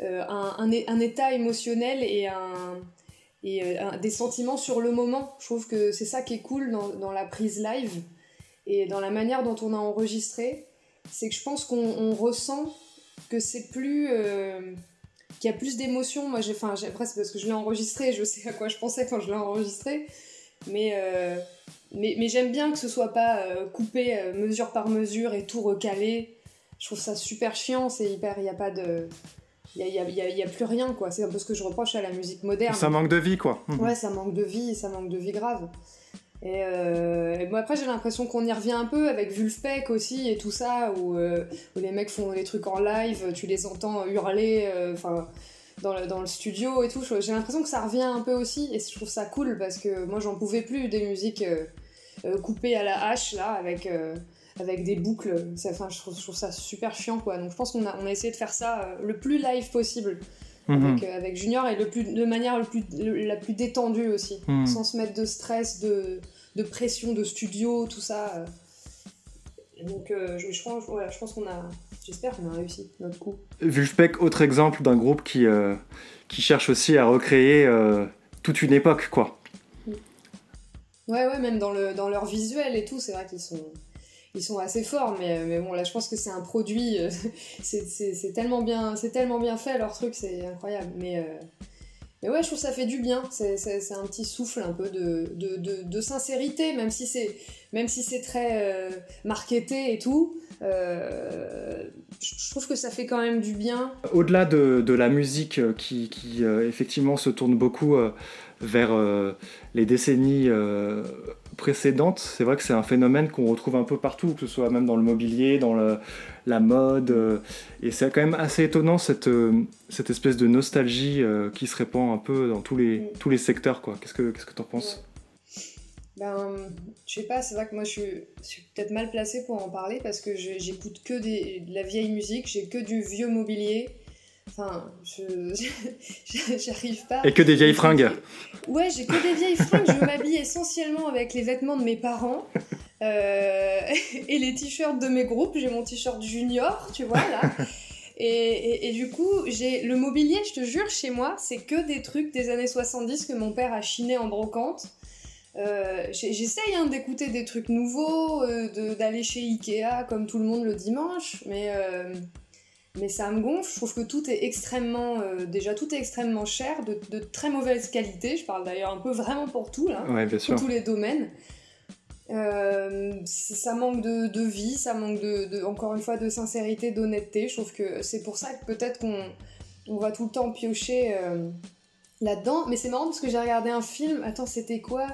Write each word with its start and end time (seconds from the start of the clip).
euh, 0.00 0.24
un, 0.28 0.56
un, 0.58 1.00
état 1.00 1.32
émotionnel 1.32 2.02
et, 2.02 2.26
un, 2.26 2.80
et 3.42 3.78
des 4.02 4.10
sentiments 4.10 4.56
sur 4.58 4.80
le 4.80 4.92
moment. 4.92 5.34
Je 5.38 5.46
trouve 5.46 5.66
que 5.66 5.92
c'est 5.92 6.04
ça 6.04 6.20
qui 6.20 6.34
est 6.34 6.42
cool 6.42 6.70
dans, 6.70 6.88
dans, 6.88 7.10
la 7.10 7.24
prise 7.24 7.58
live 7.58 8.02
et 8.66 8.86
dans 8.86 9.00
la 9.00 9.10
manière 9.10 9.42
dont 9.42 9.56
on 9.62 9.72
a 9.72 9.78
enregistré. 9.78 10.66
C'est 11.10 11.30
que 11.30 11.34
je 11.34 11.42
pense 11.42 11.64
qu'on 11.64 12.12
ressent 12.12 12.66
que 13.30 13.40
c'est 13.40 13.70
plus 13.70 14.08
qui 15.40 15.48
a 15.48 15.52
plus 15.52 15.76
d'émotions. 15.76 16.28
Moi, 16.28 16.40
j'ai, 16.40 16.52
enfin, 16.52 16.74
après, 16.86 17.06
c'est 17.06 17.14
parce 17.14 17.30
que 17.30 17.38
je 17.38 17.46
l'ai 17.46 17.52
enregistré, 17.52 18.12
je 18.12 18.24
sais 18.24 18.48
à 18.48 18.52
quoi 18.52 18.68
je 18.68 18.76
pensais 18.76 19.06
quand 19.08 19.20
je 19.20 19.28
l'ai 19.28 19.36
enregistré. 19.36 20.06
Mais, 20.66 20.92
euh, 20.94 21.36
mais, 21.92 22.14
mais, 22.18 22.28
j'aime 22.28 22.52
bien 22.52 22.70
que 22.70 22.78
ce 22.78 22.88
soit 22.88 23.12
pas 23.12 23.46
euh, 23.46 23.66
coupé 23.66 24.18
euh, 24.18 24.34
mesure 24.34 24.72
par 24.72 24.88
mesure 24.88 25.34
et 25.34 25.46
tout 25.46 25.62
recalé. 25.62 26.36
Je 26.78 26.86
trouve 26.86 26.98
ça 26.98 27.16
super 27.16 27.54
chiant, 27.54 27.88
c'est 27.88 28.10
hyper. 28.10 28.34
Il 28.38 28.42
n'y 28.42 28.50
a 28.50 28.54
pas 28.54 28.70
de. 28.70 29.08
Il 29.76 29.84
n'y 29.84 29.98
a, 29.98 30.08
y 30.08 30.20
a, 30.20 30.28
y 30.28 30.42
a, 30.42 30.48
plus 30.48 30.64
rien, 30.64 30.92
quoi. 30.94 31.10
C'est 31.10 31.22
un 31.22 31.28
peu 31.28 31.38
ce 31.38 31.44
que 31.44 31.54
je 31.54 31.62
reproche 31.62 31.94
à 31.94 32.02
la 32.02 32.10
musique 32.10 32.42
moderne. 32.42 32.74
Ça 32.74 32.90
manque 32.90 33.08
de 33.08 33.16
vie, 33.16 33.36
quoi. 33.36 33.64
Ouais, 33.78 33.94
ça 33.94 34.10
manque 34.10 34.34
de 34.34 34.42
vie, 34.42 34.74
ça 34.74 34.88
manque 34.88 35.08
de 35.08 35.16
vie 35.16 35.32
grave. 35.32 35.68
Et, 36.42 36.62
euh, 36.64 37.46
bon, 37.46 37.56
après, 37.56 37.76
j'ai 37.76 37.86
l'impression 37.86 38.26
qu'on 38.26 38.44
y 38.44 38.52
revient 38.52 38.72
un 38.72 38.86
peu 38.86 39.08
avec 39.08 39.30
Vulfpeck 39.30 39.90
aussi 39.90 40.30
et 40.30 40.38
tout 40.38 40.50
ça, 40.50 40.92
où, 40.96 41.16
euh, 41.16 41.44
où, 41.76 41.80
les 41.80 41.92
mecs 41.92 42.10
font 42.10 42.32
les 42.32 42.44
trucs 42.44 42.66
en 42.66 42.80
live, 42.80 43.32
tu 43.34 43.46
les 43.46 43.66
entends 43.66 44.06
hurler 44.06 44.70
euh, 44.74 44.96
dans, 45.82 45.94
le, 45.94 46.06
dans 46.06 46.20
le 46.20 46.26
studio 46.26 46.82
et 46.82 46.88
tout. 46.88 47.02
J'ai 47.20 47.32
l'impression 47.32 47.62
que 47.62 47.68
ça 47.68 47.84
revient 47.84 48.02
un 48.02 48.22
peu 48.22 48.32
aussi, 48.32 48.70
et 48.72 48.80
je 48.80 48.94
trouve 48.94 49.08
ça 49.08 49.26
cool 49.26 49.58
parce 49.58 49.78
que 49.78 50.04
moi, 50.06 50.18
j'en 50.18 50.34
pouvais 50.34 50.62
plus 50.62 50.88
des 50.88 51.06
musiques 51.06 51.44
coupées 52.42 52.74
à 52.74 52.84
la 52.84 53.08
hache, 53.08 53.34
là, 53.34 53.52
avec, 53.52 53.86
avec 54.60 54.84
des 54.84 54.96
boucles. 54.96 55.46
Enfin, 55.66 55.88
je 55.90 55.98
trouve, 55.98 56.16
je 56.16 56.22
trouve, 56.22 56.36
ça 56.36 56.52
super 56.52 56.94
chiant, 56.94 57.18
quoi. 57.18 57.38
Donc, 57.38 57.50
je 57.50 57.56
pense 57.56 57.72
qu'on 57.72 57.86
a, 57.86 57.96
on 58.00 58.06
a 58.06 58.10
essayé 58.10 58.30
de 58.30 58.36
faire 58.36 58.52
ça 58.52 58.96
le 59.02 59.18
plus 59.18 59.38
live 59.38 59.70
possible. 59.70 60.20
Mhm. 60.68 60.84
Avec, 60.84 61.04
avec, 61.04 61.36
Junior 61.36 61.66
et 61.66 61.76
le 61.76 61.88
plus, 61.88 62.04
de 62.04 62.24
manière 62.24 62.58
le 62.58 62.64
plus, 62.64 62.84
la 62.92 63.36
plus 63.36 63.54
détendue 63.54 64.08
aussi, 64.08 64.40
mhm. 64.46 64.66
sans 64.66 64.84
se 64.84 64.96
mettre 64.96 65.14
de 65.14 65.24
stress, 65.24 65.80
de, 65.80 66.20
de, 66.54 66.62
pression 66.62 67.12
de 67.12 67.24
studio, 67.24 67.86
tout 67.88 68.00
ça. 68.00 68.44
Donc 69.84 70.10
euh, 70.10 70.38
je, 70.38 70.52
je, 70.52 70.62
pense, 70.62 70.84
je 70.84 71.18
pense 71.18 71.32
qu'on 71.32 71.46
a, 71.46 71.68
j'espère 72.04 72.36
qu'on 72.36 72.50
a 72.50 72.52
réussi 72.52 72.90
notre 73.00 73.18
coup. 73.18 73.36
Vulfpeck, 73.60 74.22
autre 74.22 74.42
exemple 74.42 74.82
d'un 74.82 74.96
groupe 74.96 75.22
qui, 75.22 75.46
euh, 75.46 75.74
qui 76.28 76.42
cherche 76.42 76.68
aussi 76.68 76.98
à 76.98 77.06
recréer 77.06 77.66
euh, 77.66 78.06
toute 78.42 78.62
une 78.62 78.72
époque, 78.72 79.08
quoi. 79.10 79.38
Ouais, 81.08 81.26
ouais, 81.26 81.38
même 81.40 81.58
dans, 81.58 81.72
le, 81.72 81.92
dans 81.94 82.08
leur 82.08 82.24
visuel 82.24 82.76
et 82.76 82.84
tout, 82.84 83.00
c'est 83.00 83.12
vrai 83.12 83.26
qu'ils 83.26 83.40
sont, 83.40 83.60
ils 84.34 84.42
sont 84.42 84.58
assez 84.58 84.82
forts, 84.82 85.16
mais, 85.18 85.44
mais 85.44 85.58
bon, 85.58 85.72
là, 85.72 85.84
je 85.84 85.92
pense 85.92 86.08
que 86.08 86.16
c'est 86.16 86.30
un 86.30 86.40
produit, 86.40 86.98
euh, 86.98 87.10
c'est 87.62 88.32
tellement, 88.34 88.62
bien, 88.62 88.94
tellement 89.12 89.40
bien 89.40 89.56
fait, 89.56 89.78
leur 89.78 89.92
truc, 89.92 90.14
c'est 90.14 90.46
incroyable. 90.46 90.92
Mais, 90.96 91.18
euh, 91.18 91.22
mais 92.22 92.28
ouais, 92.28 92.42
je 92.42 92.46
trouve 92.46 92.58
que 92.58 92.66
ça 92.66 92.72
fait 92.72 92.86
du 92.86 93.00
bien, 93.00 93.22
c'est 93.30 93.54
un 93.92 94.06
petit 94.06 94.24
souffle 94.24 94.62
un 94.62 94.72
peu 94.72 94.90
de, 94.90 95.32
de, 95.34 95.82
de, 95.82 96.00
sincérité, 96.00 96.74
même 96.74 96.90
si 96.90 97.06
c'est 97.06 97.36
si 97.88 98.20
très 98.20 98.62
euh, 98.62 98.90
marketé 99.24 99.94
et 99.94 99.98
tout. 99.98 100.38
je 100.60 102.50
trouve 102.50 102.68
que 102.68 102.76
ça 102.76 102.90
fait 102.90 103.06
quand 103.06 103.20
même 103.20 103.40
du 103.40 103.54
bien. 103.54 103.92
Au-delà 104.12 104.44
de, 104.44 104.82
de, 104.84 104.92
la 104.92 105.08
musique 105.08 105.60
qui, 105.76 106.10
qui 106.10 106.44
effectivement 106.44 107.16
se 107.16 107.30
tourne 107.30 107.56
beaucoup 107.56 107.96
vers 108.60 108.90
les 109.74 109.86
décennies 109.86 110.50
précédentes, 111.60 112.18
c'est 112.18 112.42
vrai 112.42 112.56
que 112.56 112.62
c'est 112.62 112.72
un 112.72 112.82
phénomène 112.82 113.30
qu'on 113.30 113.46
retrouve 113.46 113.76
un 113.76 113.84
peu 113.84 113.98
partout, 113.98 114.34
que 114.34 114.40
ce 114.40 114.46
soit 114.48 114.70
même 114.70 114.86
dans 114.86 114.96
le 114.96 115.02
mobilier, 115.02 115.58
dans 115.58 115.74
la 116.46 116.60
mode. 116.60 117.10
Euh, 117.10 117.38
et 117.82 117.90
c'est 117.92 118.12
quand 118.12 118.22
même 118.22 118.34
assez 118.34 118.64
étonnant 118.64 118.98
cette, 118.98 119.28
euh, 119.28 119.62
cette 119.88 120.10
espèce 120.10 120.36
de 120.36 120.46
nostalgie 120.46 121.22
euh, 121.22 121.50
qui 121.50 121.66
se 121.66 121.76
répand 121.76 122.12
un 122.12 122.18
peu 122.18 122.48
dans 122.48 122.60
tous 122.60 122.76
les, 122.76 122.98
mm. 122.98 123.08
tous 123.18 123.30
les 123.30 123.38
secteurs. 123.38 123.82
Qu'est-ce 124.00 124.14
que 124.14 124.30
tu 124.30 124.44
que 124.44 124.60
en 124.60 124.64
penses? 124.64 125.04
Ben, 126.16 126.36
je 127.06 127.20
sais 127.20 127.26
pas, 127.26 127.40
c'est 127.40 127.54
vrai 127.54 127.66
que 127.68 127.74
moi 127.74 127.84
je 127.84 127.90
suis, 127.90 128.02
suis 128.42 128.62
peut-être 128.74 128.90
mal 128.90 129.10
placée 129.10 129.44
pour 129.46 129.64
en 129.64 129.70
parler 129.70 130.00
parce 130.02 130.20
que 130.20 130.36
j'écoute 130.36 131.00
que 131.02 131.14
des, 131.18 131.60
de 131.60 131.72
la 131.72 131.82
vieille 131.82 132.10
musique, 132.10 132.46
j'ai 132.46 132.68
que 132.68 132.78
du 132.78 133.00
vieux 133.02 133.28
mobilier. 133.28 133.88
Enfin, 134.60 134.92
je 135.02 135.54
j'arrive 136.58 137.06
pas. 137.06 137.22
Et 137.24 137.32
que 137.32 137.42
des 137.42 137.54
vieilles 137.54 137.74
fringues. 137.74 138.10
Ouais, 138.68 138.88
j'ai 138.94 139.06
que 139.06 139.22
des 139.22 139.34
vieilles 139.34 139.56
fringues. 139.56 139.86
Je 139.86 140.04
m'habille 140.04 140.36
essentiellement 140.36 141.08
avec 141.08 141.32
les 141.32 141.42
vêtements 141.42 141.76
de 141.76 141.84
mes 141.84 141.96
parents 141.96 142.46
euh, 143.02 143.80
et 144.28 144.38
les 144.38 144.54
t-shirts 144.54 145.00
de 145.00 145.08
mes 145.08 145.24
groupes. 145.24 145.56
J'ai 145.56 145.70
mon 145.70 145.82
t-shirt 145.82 146.20
junior, 146.22 146.90
tu 146.92 147.04
vois 147.04 147.18
là. 147.18 147.50
Et, 148.22 148.88
et, 148.88 148.92
du 148.92 149.08
coup, 149.08 149.46
j'ai 149.46 149.82
le 149.82 149.96
mobilier, 149.96 150.36
je 150.46 150.60
te 150.60 150.64
jure, 150.66 150.90
chez 150.90 151.08
moi, 151.08 151.36
c'est 151.38 151.56
que 151.56 151.86
des 151.86 152.02
trucs 152.02 152.34
des 152.34 152.50
années 152.50 152.66
70 152.66 153.24
que 153.24 153.32
mon 153.32 153.52
père 153.52 153.72
a 153.72 153.80
chiné 153.80 154.18
en 154.18 154.28
brocante. 154.28 154.88
Euh, 155.56 156.06
J'essaye 156.12 156.74
hein, 156.76 156.84
d'écouter 156.84 157.28
des 157.28 157.46
trucs 157.46 157.70
nouveaux, 157.70 158.42
euh, 158.42 158.94
d'aller 158.94 159.22
chez 159.22 159.40
Ikea 159.40 160.04
comme 160.06 160.26
tout 160.26 160.38
le 160.38 160.44
monde 160.44 160.64
le 160.64 160.74
dimanche, 160.74 161.42
mais 161.46 161.72
mais 162.98 163.08
ça 163.08 163.30
me 163.30 163.40
gonfle. 163.40 163.70
Je 163.70 163.76
trouve 163.76 163.94
que 163.94 164.00
tout 164.00 164.28
est 164.28 164.44
extrêmement, 164.44 165.20
euh, 165.20 165.44
déjà 165.46 165.74
tout 165.74 165.94
est 165.94 165.98
extrêmement 165.98 166.44
cher, 166.44 166.84
de, 166.84 166.98
de, 167.10 167.20
très 167.20 167.50
mauvaise 167.50 167.88
qualité. 167.90 168.36
Je 168.36 168.44
parle 168.44 168.64
d'ailleurs 168.64 168.92
un 168.92 168.98
peu 168.98 169.12
vraiment 169.12 169.46
pour 169.46 169.70
tout 169.70 169.88
là, 169.88 170.04
pour 170.46 170.56
tous 170.56 170.68
les 170.68 170.80
domaines. 170.80 171.30
Euh, 172.30 173.12
ça 173.24 173.74
manque 173.74 174.02
de, 174.02 174.28
de, 174.28 174.42
vie, 174.42 174.76
ça 174.76 174.94
manque 174.94 175.20
de, 175.20 175.64
encore 175.64 175.94
une 175.94 176.00
fois 176.00 176.16
de 176.16 176.28
sincérité, 176.28 176.90
d'honnêteté. 176.90 177.48
Je 177.48 177.56
trouve 177.56 177.72
que 177.72 178.02
c'est 178.02 178.22
pour 178.22 178.36
ça 178.36 178.52
que 178.54 178.64
peut-être 178.64 179.00
qu'on 179.00 179.24
on 179.88 179.96
va 179.96 180.12
tout 180.12 180.24
le 180.24 180.30
temps 180.30 180.50
piocher 180.52 181.16
euh, 181.16 181.50
là-dedans. 182.20 182.66
Mais 182.66 182.76
c'est 182.76 182.88
marrant 182.88 183.06
parce 183.06 183.20
que 183.20 183.28
j'ai 183.28 183.38
regardé 183.38 183.70
un 183.70 183.82
film. 183.82 184.22
Attends, 184.24 184.46
c'était 184.46 184.80
quoi? 184.80 185.06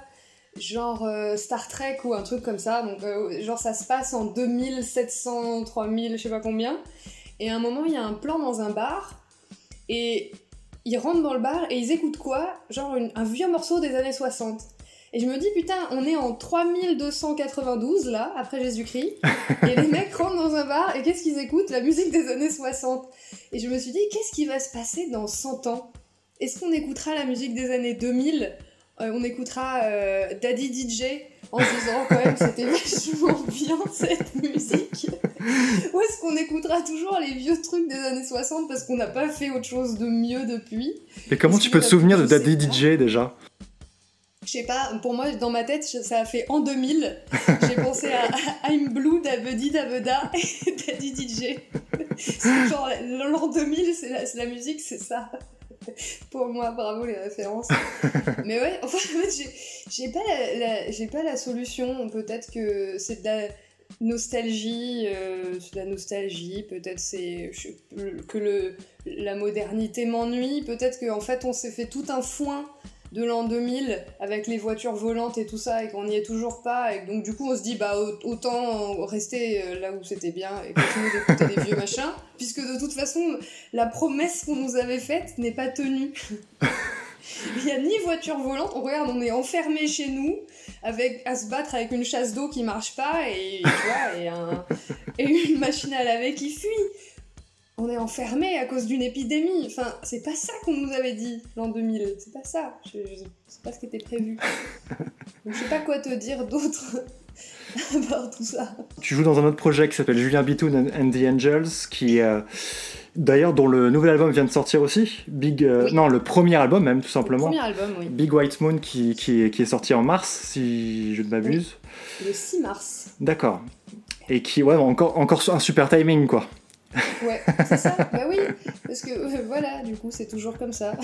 Genre 0.58 1.06
Star 1.36 1.68
Trek 1.68 1.98
ou 2.04 2.14
un 2.14 2.22
truc 2.22 2.42
comme 2.42 2.58
ça. 2.58 2.82
Donc, 2.82 3.00
genre 3.42 3.58
ça 3.58 3.74
se 3.74 3.84
passe 3.84 4.14
en 4.14 4.24
2700, 4.24 5.64
3000, 5.64 6.16
je 6.16 6.22
sais 6.22 6.30
pas 6.30 6.40
combien. 6.40 6.78
Et 7.40 7.50
à 7.50 7.56
un 7.56 7.58
moment, 7.58 7.84
il 7.84 7.92
y 7.92 7.96
a 7.96 8.04
un 8.04 8.14
plan 8.14 8.38
dans 8.38 8.60
un 8.60 8.70
bar, 8.70 9.14
et 9.88 10.32
ils 10.84 10.98
rentrent 10.98 11.22
dans 11.22 11.34
le 11.34 11.40
bar 11.40 11.66
et 11.70 11.78
ils 11.78 11.90
écoutent 11.92 12.16
quoi? 12.16 12.54
Genre 12.70 12.96
un 13.14 13.24
vieux 13.24 13.50
morceau 13.50 13.80
des 13.80 13.94
années 13.94 14.12
60. 14.12 14.60
Et 15.12 15.20
je 15.20 15.26
me 15.26 15.38
dis, 15.38 15.46
putain, 15.54 15.88
on 15.90 16.04
est 16.04 16.16
en 16.16 16.34
3292 16.34 18.06
là, 18.06 18.32
après 18.36 18.62
Jésus-Christ, 18.62 19.14
et 19.62 19.80
les 19.80 19.88
mecs 19.88 20.14
rentrent 20.16 20.36
dans 20.36 20.54
un 20.54 20.64
bar 20.64 20.94
et 20.94 21.02
qu'est-ce 21.02 21.22
qu'ils 21.22 21.38
écoutent? 21.38 21.70
La 21.70 21.80
musique 21.80 22.10
des 22.10 22.28
années 22.28 22.50
60. 22.50 23.08
Et 23.52 23.58
je 23.58 23.68
me 23.68 23.78
suis 23.78 23.92
dit, 23.92 24.00
qu'est-ce 24.12 24.32
qui 24.32 24.46
va 24.46 24.58
se 24.58 24.70
passer 24.70 25.08
dans 25.10 25.26
100 25.26 25.66
ans? 25.68 25.90
Est-ce 26.40 26.60
qu'on 26.60 26.72
écoutera 26.72 27.14
la 27.14 27.24
musique 27.24 27.54
des 27.54 27.70
années 27.70 27.94
2000 27.94 28.52
euh, 29.00 29.10
On 29.14 29.24
écoutera 29.24 29.84
euh, 29.84 30.34
Daddy 30.42 30.66
DJ 30.68 31.04
en 31.50 31.60
se 31.60 31.64
disant 31.64 32.04
quand 32.08 32.22
même 32.22 32.36
c'était 32.36 32.66
vachement 32.66 33.40
bien 33.48 33.78
cette 33.92 34.34
musique. 34.34 35.08
Ou 35.96 36.00
est-ce 36.02 36.20
qu'on 36.20 36.36
écoutera 36.36 36.82
toujours 36.82 37.18
les 37.20 37.32
vieux 37.32 37.58
trucs 37.62 37.88
des 37.88 37.94
années 37.94 38.26
60 38.26 38.68
parce 38.68 38.84
qu'on 38.84 38.98
n'a 38.98 39.06
pas 39.06 39.30
fait 39.30 39.48
autre 39.48 39.64
chose 39.64 39.96
de 39.96 40.04
mieux 40.04 40.44
depuis? 40.44 40.92
Et 41.30 41.38
comment 41.38 41.58
tu 41.58 41.70
peux 41.70 41.80
te 41.80 41.86
souvenir 41.86 42.18
de 42.18 42.26
Daddy 42.26 42.60
DJ 42.60 42.98
déjà? 42.98 43.34
Je 44.44 44.50
sais 44.50 44.64
pas, 44.64 44.92
pour 45.00 45.14
moi, 45.14 45.30
dans 45.32 45.48
ma 45.48 45.64
tête, 45.64 45.84
ça 45.84 46.18
a 46.18 46.24
fait 46.26 46.44
en 46.50 46.60
2000. 46.60 47.16
J'ai 47.66 47.82
pensé 47.82 48.08
à 48.12 48.28
I'm 48.70 48.92
Blue 48.92 49.22
d'Abedi 49.22 49.70
Dabeda 49.70 50.30
et 50.34 50.76
Daddy 50.86 51.14
DJ. 51.16 51.60
Genre, 52.68 52.90
l'an 53.02 53.48
2000, 53.48 53.94
c'est 53.94 54.10
la, 54.10 54.44
la 54.44 54.50
musique, 54.50 54.82
c'est 54.82 55.00
ça. 55.00 55.30
pour 56.30 56.46
moi, 56.48 56.72
bravo 56.72 57.06
les 57.06 57.16
références. 57.16 57.68
Mais 58.44 58.60
ouais, 58.60 58.78
enfin, 58.82 58.98
en 58.98 59.22
fait, 59.22 59.50
j'ai 59.90 60.08
pas 60.10 60.20
la, 60.58 61.06
pas 61.10 61.22
la 61.22 61.38
solution. 61.38 62.10
Peut-être 62.10 62.52
que 62.52 62.98
c'est 62.98 63.22
de 63.22 63.24
la 63.24 63.48
nostalgie, 64.00 65.06
euh, 65.06 65.58
la 65.74 65.84
nostalgie. 65.84 66.64
Peut-être 66.68 66.98
c'est 66.98 67.50
que 68.28 68.38
le, 68.38 68.76
la 69.06 69.34
modernité 69.34 70.06
m'ennuie. 70.06 70.62
Peut-être 70.62 70.98
qu'en 71.00 71.20
fait, 71.20 71.44
on 71.44 71.52
s'est 71.52 71.70
fait 71.70 71.86
tout 71.86 72.04
un 72.08 72.22
foin 72.22 72.66
de 73.12 73.24
l'an 73.24 73.44
2000 73.44 74.04
avec 74.20 74.46
les 74.46 74.58
voitures 74.58 74.94
volantes 74.94 75.38
et 75.38 75.46
tout 75.46 75.58
ça 75.58 75.84
et 75.84 75.88
qu'on 75.88 76.04
n'y 76.04 76.16
est 76.16 76.26
toujours 76.26 76.62
pas 76.62 76.94
et 76.94 77.06
donc 77.06 77.22
du 77.22 77.34
coup 77.34 77.48
on 77.48 77.56
se 77.56 77.62
dit 77.62 77.76
bah 77.76 77.94
autant 78.24 79.06
rester 79.06 79.62
euh, 79.62 79.80
là 79.80 79.92
où 79.92 80.02
c'était 80.02 80.32
bien 80.32 80.50
et 80.68 80.74
continuer 80.74 81.10
d'écouter 81.12 81.54
des 81.54 81.62
vieux 81.62 81.76
machins 81.80 82.12
puisque 82.36 82.60
de 82.60 82.78
toute 82.78 82.92
façon 82.92 83.38
la 83.72 83.86
promesse 83.86 84.44
qu'on 84.44 84.56
nous 84.56 84.76
avait 84.76 84.98
faite 84.98 85.38
n'est 85.38 85.52
pas 85.52 85.68
tenue. 85.68 86.12
Il 87.56 87.64
n'y 87.64 87.72
a 87.72 87.78
ni 87.78 87.98
voiture 88.04 88.38
volante, 88.38 88.72
on 88.74 88.82
regarde, 88.82 89.10
on 89.10 89.20
est 89.20 89.30
enfermé 89.30 89.86
chez 89.86 90.08
nous 90.08 90.38
avec 90.82 91.22
à 91.24 91.36
se 91.36 91.46
battre 91.48 91.74
avec 91.74 91.92
une 91.92 92.04
chasse 92.04 92.34
d'eau 92.34 92.48
qui 92.48 92.62
marche 92.62 92.94
pas 92.96 93.28
et, 93.30 93.62
une 95.18 95.58
machine 95.58 95.92
à 95.94 96.04
laver 96.04 96.34
qui 96.34 96.50
fuit 96.50 96.68
on 97.78 97.90
est 97.90 97.98
enfermé 97.98 98.56
à 98.56 98.64
cause 98.64 98.86
d'une 98.86 99.02
épidémie. 99.02 99.66
Enfin, 99.66 99.94
c'est 100.02 100.22
pas 100.22 100.34
ça 100.34 100.54
qu'on 100.64 100.72
nous 100.72 100.92
avait 100.92 101.12
dit 101.12 101.42
l'an 101.56 101.68
2000. 101.68 102.14
C'est 102.18 102.32
pas 102.32 102.42
ça. 102.42 102.78
Je, 102.86 103.00
je, 103.00 103.24
pas 103.62 103.70
ce 103.70 103.80
qui 103.80 103.86
était 103.86 103.98
prévu. 103.98 104.38
Donc, 105.44 105.54
je 105.54 105.58
sais 105.58 105.68
pas 105.68 105.80
quoi 105.80 105.98
te 105.98 106.08
dire 106.14 106.46
d'autre 106.46 107.02
à 107.94 108.08
part 108.08 108.30
tout 108.30 108.44
ça. 108.44 108.74
Tu 109.02 109.14
joues 109.14 109.22
dans 109.22 109.38
un 109.38 109.44
autre 109.44 109.56
projet 109.56 109.88
qui 109.88 109.96
s'appelle 109.96 110.18
Julien 110.18 110.42
Bitoun 110.42 110.90
and 110.98 111.10
the 111.10 111.24
Angels, 111.26 111.88
qui 111.90 112.20
euh, 112.20 112.40
d'ailleurs 113.16 113.52
dont 113.52 113.66
le 113.66 113.90
nouvel 113.90 114.10
album 114.10 114.30
vient 114.30 114.44
de 114.44 114.50
sortir 114.50 114.82
aussi. 114.82 115.24
Big, 115.28 115.64
euh, 115.64 115.90
non, 115.92 116.08
le 116.08 116.22
premier 116.22 116.56
album 116.56 116.84
même 116.84 117.02
tout 117.02 117.08
simplement. 117.08 117.48
Le 117.48 117.56
premier 117.56 117.60
album, 117.60 117.94
oui. 117.98 118.08
Big 118.08 118.32
White 118.32 118.60
Moon 118.60 118.78
qui, 118.78 119.14
qui, 119.14 119.42
est, 119.42 119.50
qui 119.50 119.62
est 119.62 119.66
sorti 119.66 119.94
en 119.94 120.02
mars, 120.02 120.28
si 120.28 121.14
je 121.14 121.22
ne 121.22 121.28
m'abuse. 121.28 121.76
Le 122.24 122.32
6 122.32 122.60
mars. 122.60 123.14
D'accord. 123.20 123.60
Et 124.28 124.42
qui, 124.42 124.62
ouais, 124.62 124.74
encore, 124.74 125.18
encore 125.18 125.42
un 125.50 125.58
super 125.58 125.88
timing 125.88 126.26
quoi. 126.26 126.46
Ouais, 127.22 127.42
c'est 127.68 127.76
ça. 127.76 127.96
bah 128.12 128.22
oui, 128.28 128.38
parce 128.86 129.02
que 129.02 129.10
euh, 129.10 129.42
voilà, 129.46 129.82
du 129.82 129.96
coup, 129.96 130.08
c'est 130.10 130.28
toujours 130.28 130.56
comme 130.56 130.72
ça. 130.72 130.94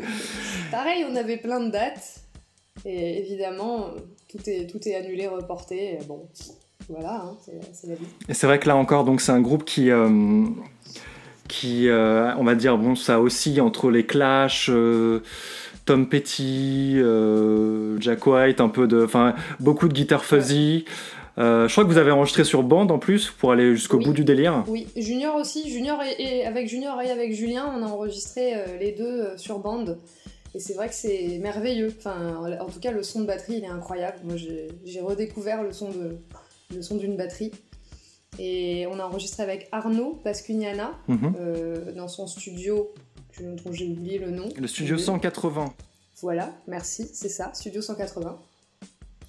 Pareil, 0.70 1.04
on 1.10 1.16
avait 1.16 1.38
plein 1.38 1.60
de 1.60 1.70
dates, 1.70 2.20
et 2.84 3.18
évidemment, 3.18 3.90
tout 4.28 4.38
est, 4.48 4.68
tout 4.70 4.86
est 4.86 4.94
annulé, 4.94 5.26
reporté. 5.26 5.98
Bon, 6.06 6.28
voilà, 6.88 7.24
hein, 7.24 7.36
c'est 7.72 7.86
la 7.88 7.94
vie. 7.94 8.06
Et 8.28 8.34
c'est 8.34 8.46
vrai 8.46 8.58
que 8.58 8.68
là 8.68 8.76
encore, 8.76 9.04
donc 9.04 9.20
c'est 9.20 9.32
un 9.32 9.40
groupe 9.40 9.64
qui. 9.64 9.90
Euh, 9.90 10.44
qui, 11.48 11.88
euh, 11.88 12.34
on 12.36 12.44
va 12.44 12.54
dire, 12.54 12.78
bon, 12.78 12.94
ça 12.94 13.20
aussi 13.20 13.60
entre 13.60 13.90
les 13.90 14.04
Clash, 14.04 14.70
Tom 15.84 16.08
Petty, 16.08 16.98
Jack 18.00 18.26
White, 18.26 18.60
un 18.60 18.68
peu 18.68 18.86
de, 18.86 19.04
enfin, 19.04 19.34
beaucoup 19.60 19.88
de 19.88 19.94
guitare 19.94 20.24
fuzzy. 20.24 20.84
Euh, 21.36 21.66
je 21.66 21.72
crois 21.72 21.84
que 21.84 21.88
vous 21.88 21.98
avez 21.98 22.12
enregistré 22.12 22.44
sur 22.44 22.62
bande 22.62 22.92
en 22.92 22.98
plus 22.98 23.30
pour 23.30 23.50
aller 23.50 23.74
jusqu'au 23.74 23.98
bout 23.98 24.12
du 24.12 24.24
délire. 24.24 24.64
Oui, 24.68 24.86
Junior 24.96 25.34
aussi. 25.34 25.68
Junior 25.68 26.00
et, 26.18 26.46
avec 26.46 26.68
Junior 26.68 27.00
et 27.02 27.10
avec 27.10 27.32
Julien, 27.34 27.72
on 27.76 27.82
a 27.82 27.86
enregistré 27.86 28.54
euh, 28.54 28.78
les 28.78 28.92
deux 28.92 29.04
euh, 29.04 29.36
sur 29.36 29.58
bande. 29.58 29.98
Et 30.54 30.60
c'est 30.60 30.74
vrai 30.74 30.88
que 30.88 30.94
c'est 30.94 31.38
merveilleux. 31.42 31.92
Enfin, 31.98 32.36
en 32.60 32.66
tout 32.66 32.78
cas, 32.78 32.92
le 32.92 33.02
son 33.02 33.22
de 33.22 33.26
batterie, 33.26 33.54
il 33.58 33.64
est 33.64 33.68
incroyable. 33.68 34.18
Moi, 34.22 34.36
j'ai 34.36 35.00
redécouvert 35.00 35.64
le 35.64 35.72
son 35.72 35.90
de 35.90 36.16
le 36.74 36.80
son 36.80 36.96
d'une 36.96 37.16
batterie. 37.16 37.50
Et 38.38 38.86
on 38.90 38.98
a 38.98 39.04
enregistré 39.04 39.42
avec 39.42 39.68
Arnaud 39.72 40.20
Pascugnana 40.24 40.92
mhm. 41.08 41.92
dans 41.96 42.08
son 42.08 42.26
studio, 42.26 42.92
dont 43.40 43.72
j'ai 43.72 43.86
oublié 43.86 44.18
le 44.18 44.30
nom. 44.30 44.48
Le 44.56 44.66
studio 44.66 44.98
180. 44.98 45.72
Voilà, 46.20 46.52
merci, 46.66 47.08
c'est 47.12 47.28
ça, 47.28 47.52
studio 47.54 47.82
180. 47.82 48.38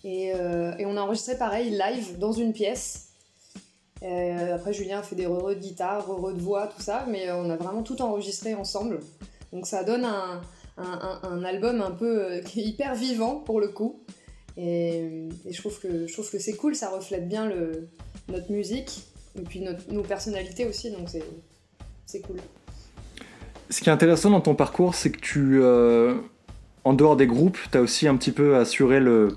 Euh, 0.05 0.77
et, 0.77 0.85
on 0.85 0.97
a 0.97 1.01
enregistré 1.01 1.37
pareil, 1.37 1.71
live, 1.71 2.17
dans 2.19 2.31
une 2.31 2.53
pièce. 2.53 3.09
Euh, 4.03 4.55
après, 4.55 4.73
Julien 4.73 4.99
a 4.99 5.03
fait 5.03 5.15
des 5.15 5.25
re 5.25 5.49
de 5.49 5.53
guitare, 5.55 6.07
re 6.07 6.33
de 6.33 6.39
voix, 6.39 6.67
tout 6.67 6.81
ça, 6.81 7.05
mais 7.09 7.27
euh, 7.27 7.37
on 7.37 7.49
a 7.49 7.55
vraiment 7.55 7.81
tout 7.81 8.01
enregistré 8.01 8.53
ensemble. 8.53 8.99
Donc 9.51 9.65
ça 9.65 9.83
donne 9.83 10.05
un, 10.05 11.43
album 11.43 11.81
un 11.81 11.91
peu 11.91 12.41
hyper 12.55 12.93
vivant 12.93 13.37
pour 13.37 13.59
le 13.59 13.69
coup. 13.69 14.03
Et, 14.57 15.27
je 15.49 15.57
trouve 15.57 15.79
que, 15.79 16.07
je 16.07 16.13
trouve 16.13 16.29
que 16.29 16.39
c'est 16.39 16.55
cool, 16.55 16.75
ça 16.75 16.89
reflète 16.89 17.27
bien 17.27 17.47
le, 17.47 17.89
notre 18.29 18.51
musique 18.51 19.03
et 19.37 19.43
puis 19.43 19.63
nos 19.89 20.03
personnalités 20.03 20.65
aussi, 20.65 20.91
donc 20.91 21.09
c'est 22.05 22.21
cool. 22.21 22.37
Ce 23.69 23.81
qui 23.81 23.89
est 23.89 23.91
intéressant 23.91 24.29
dans 24.29 24.41
ton 24.41 24.55
parcours, 24.55 24.95
c'est 24.95 25.11
que 25.11 25.19
tu, 25.19 25.61
en 26.85 26.93
dehors 26.93 27.17
des 27.17 27.27
groupes, 27.27 27.57
tu 27.71 27.77
as 27.77 27.81
aussi 27.81 28.07
un 28.07 28.15
petit 28.15 28.31
peu 28.31 28.55
assuré 28.55 28.99
le, 28.99 29.35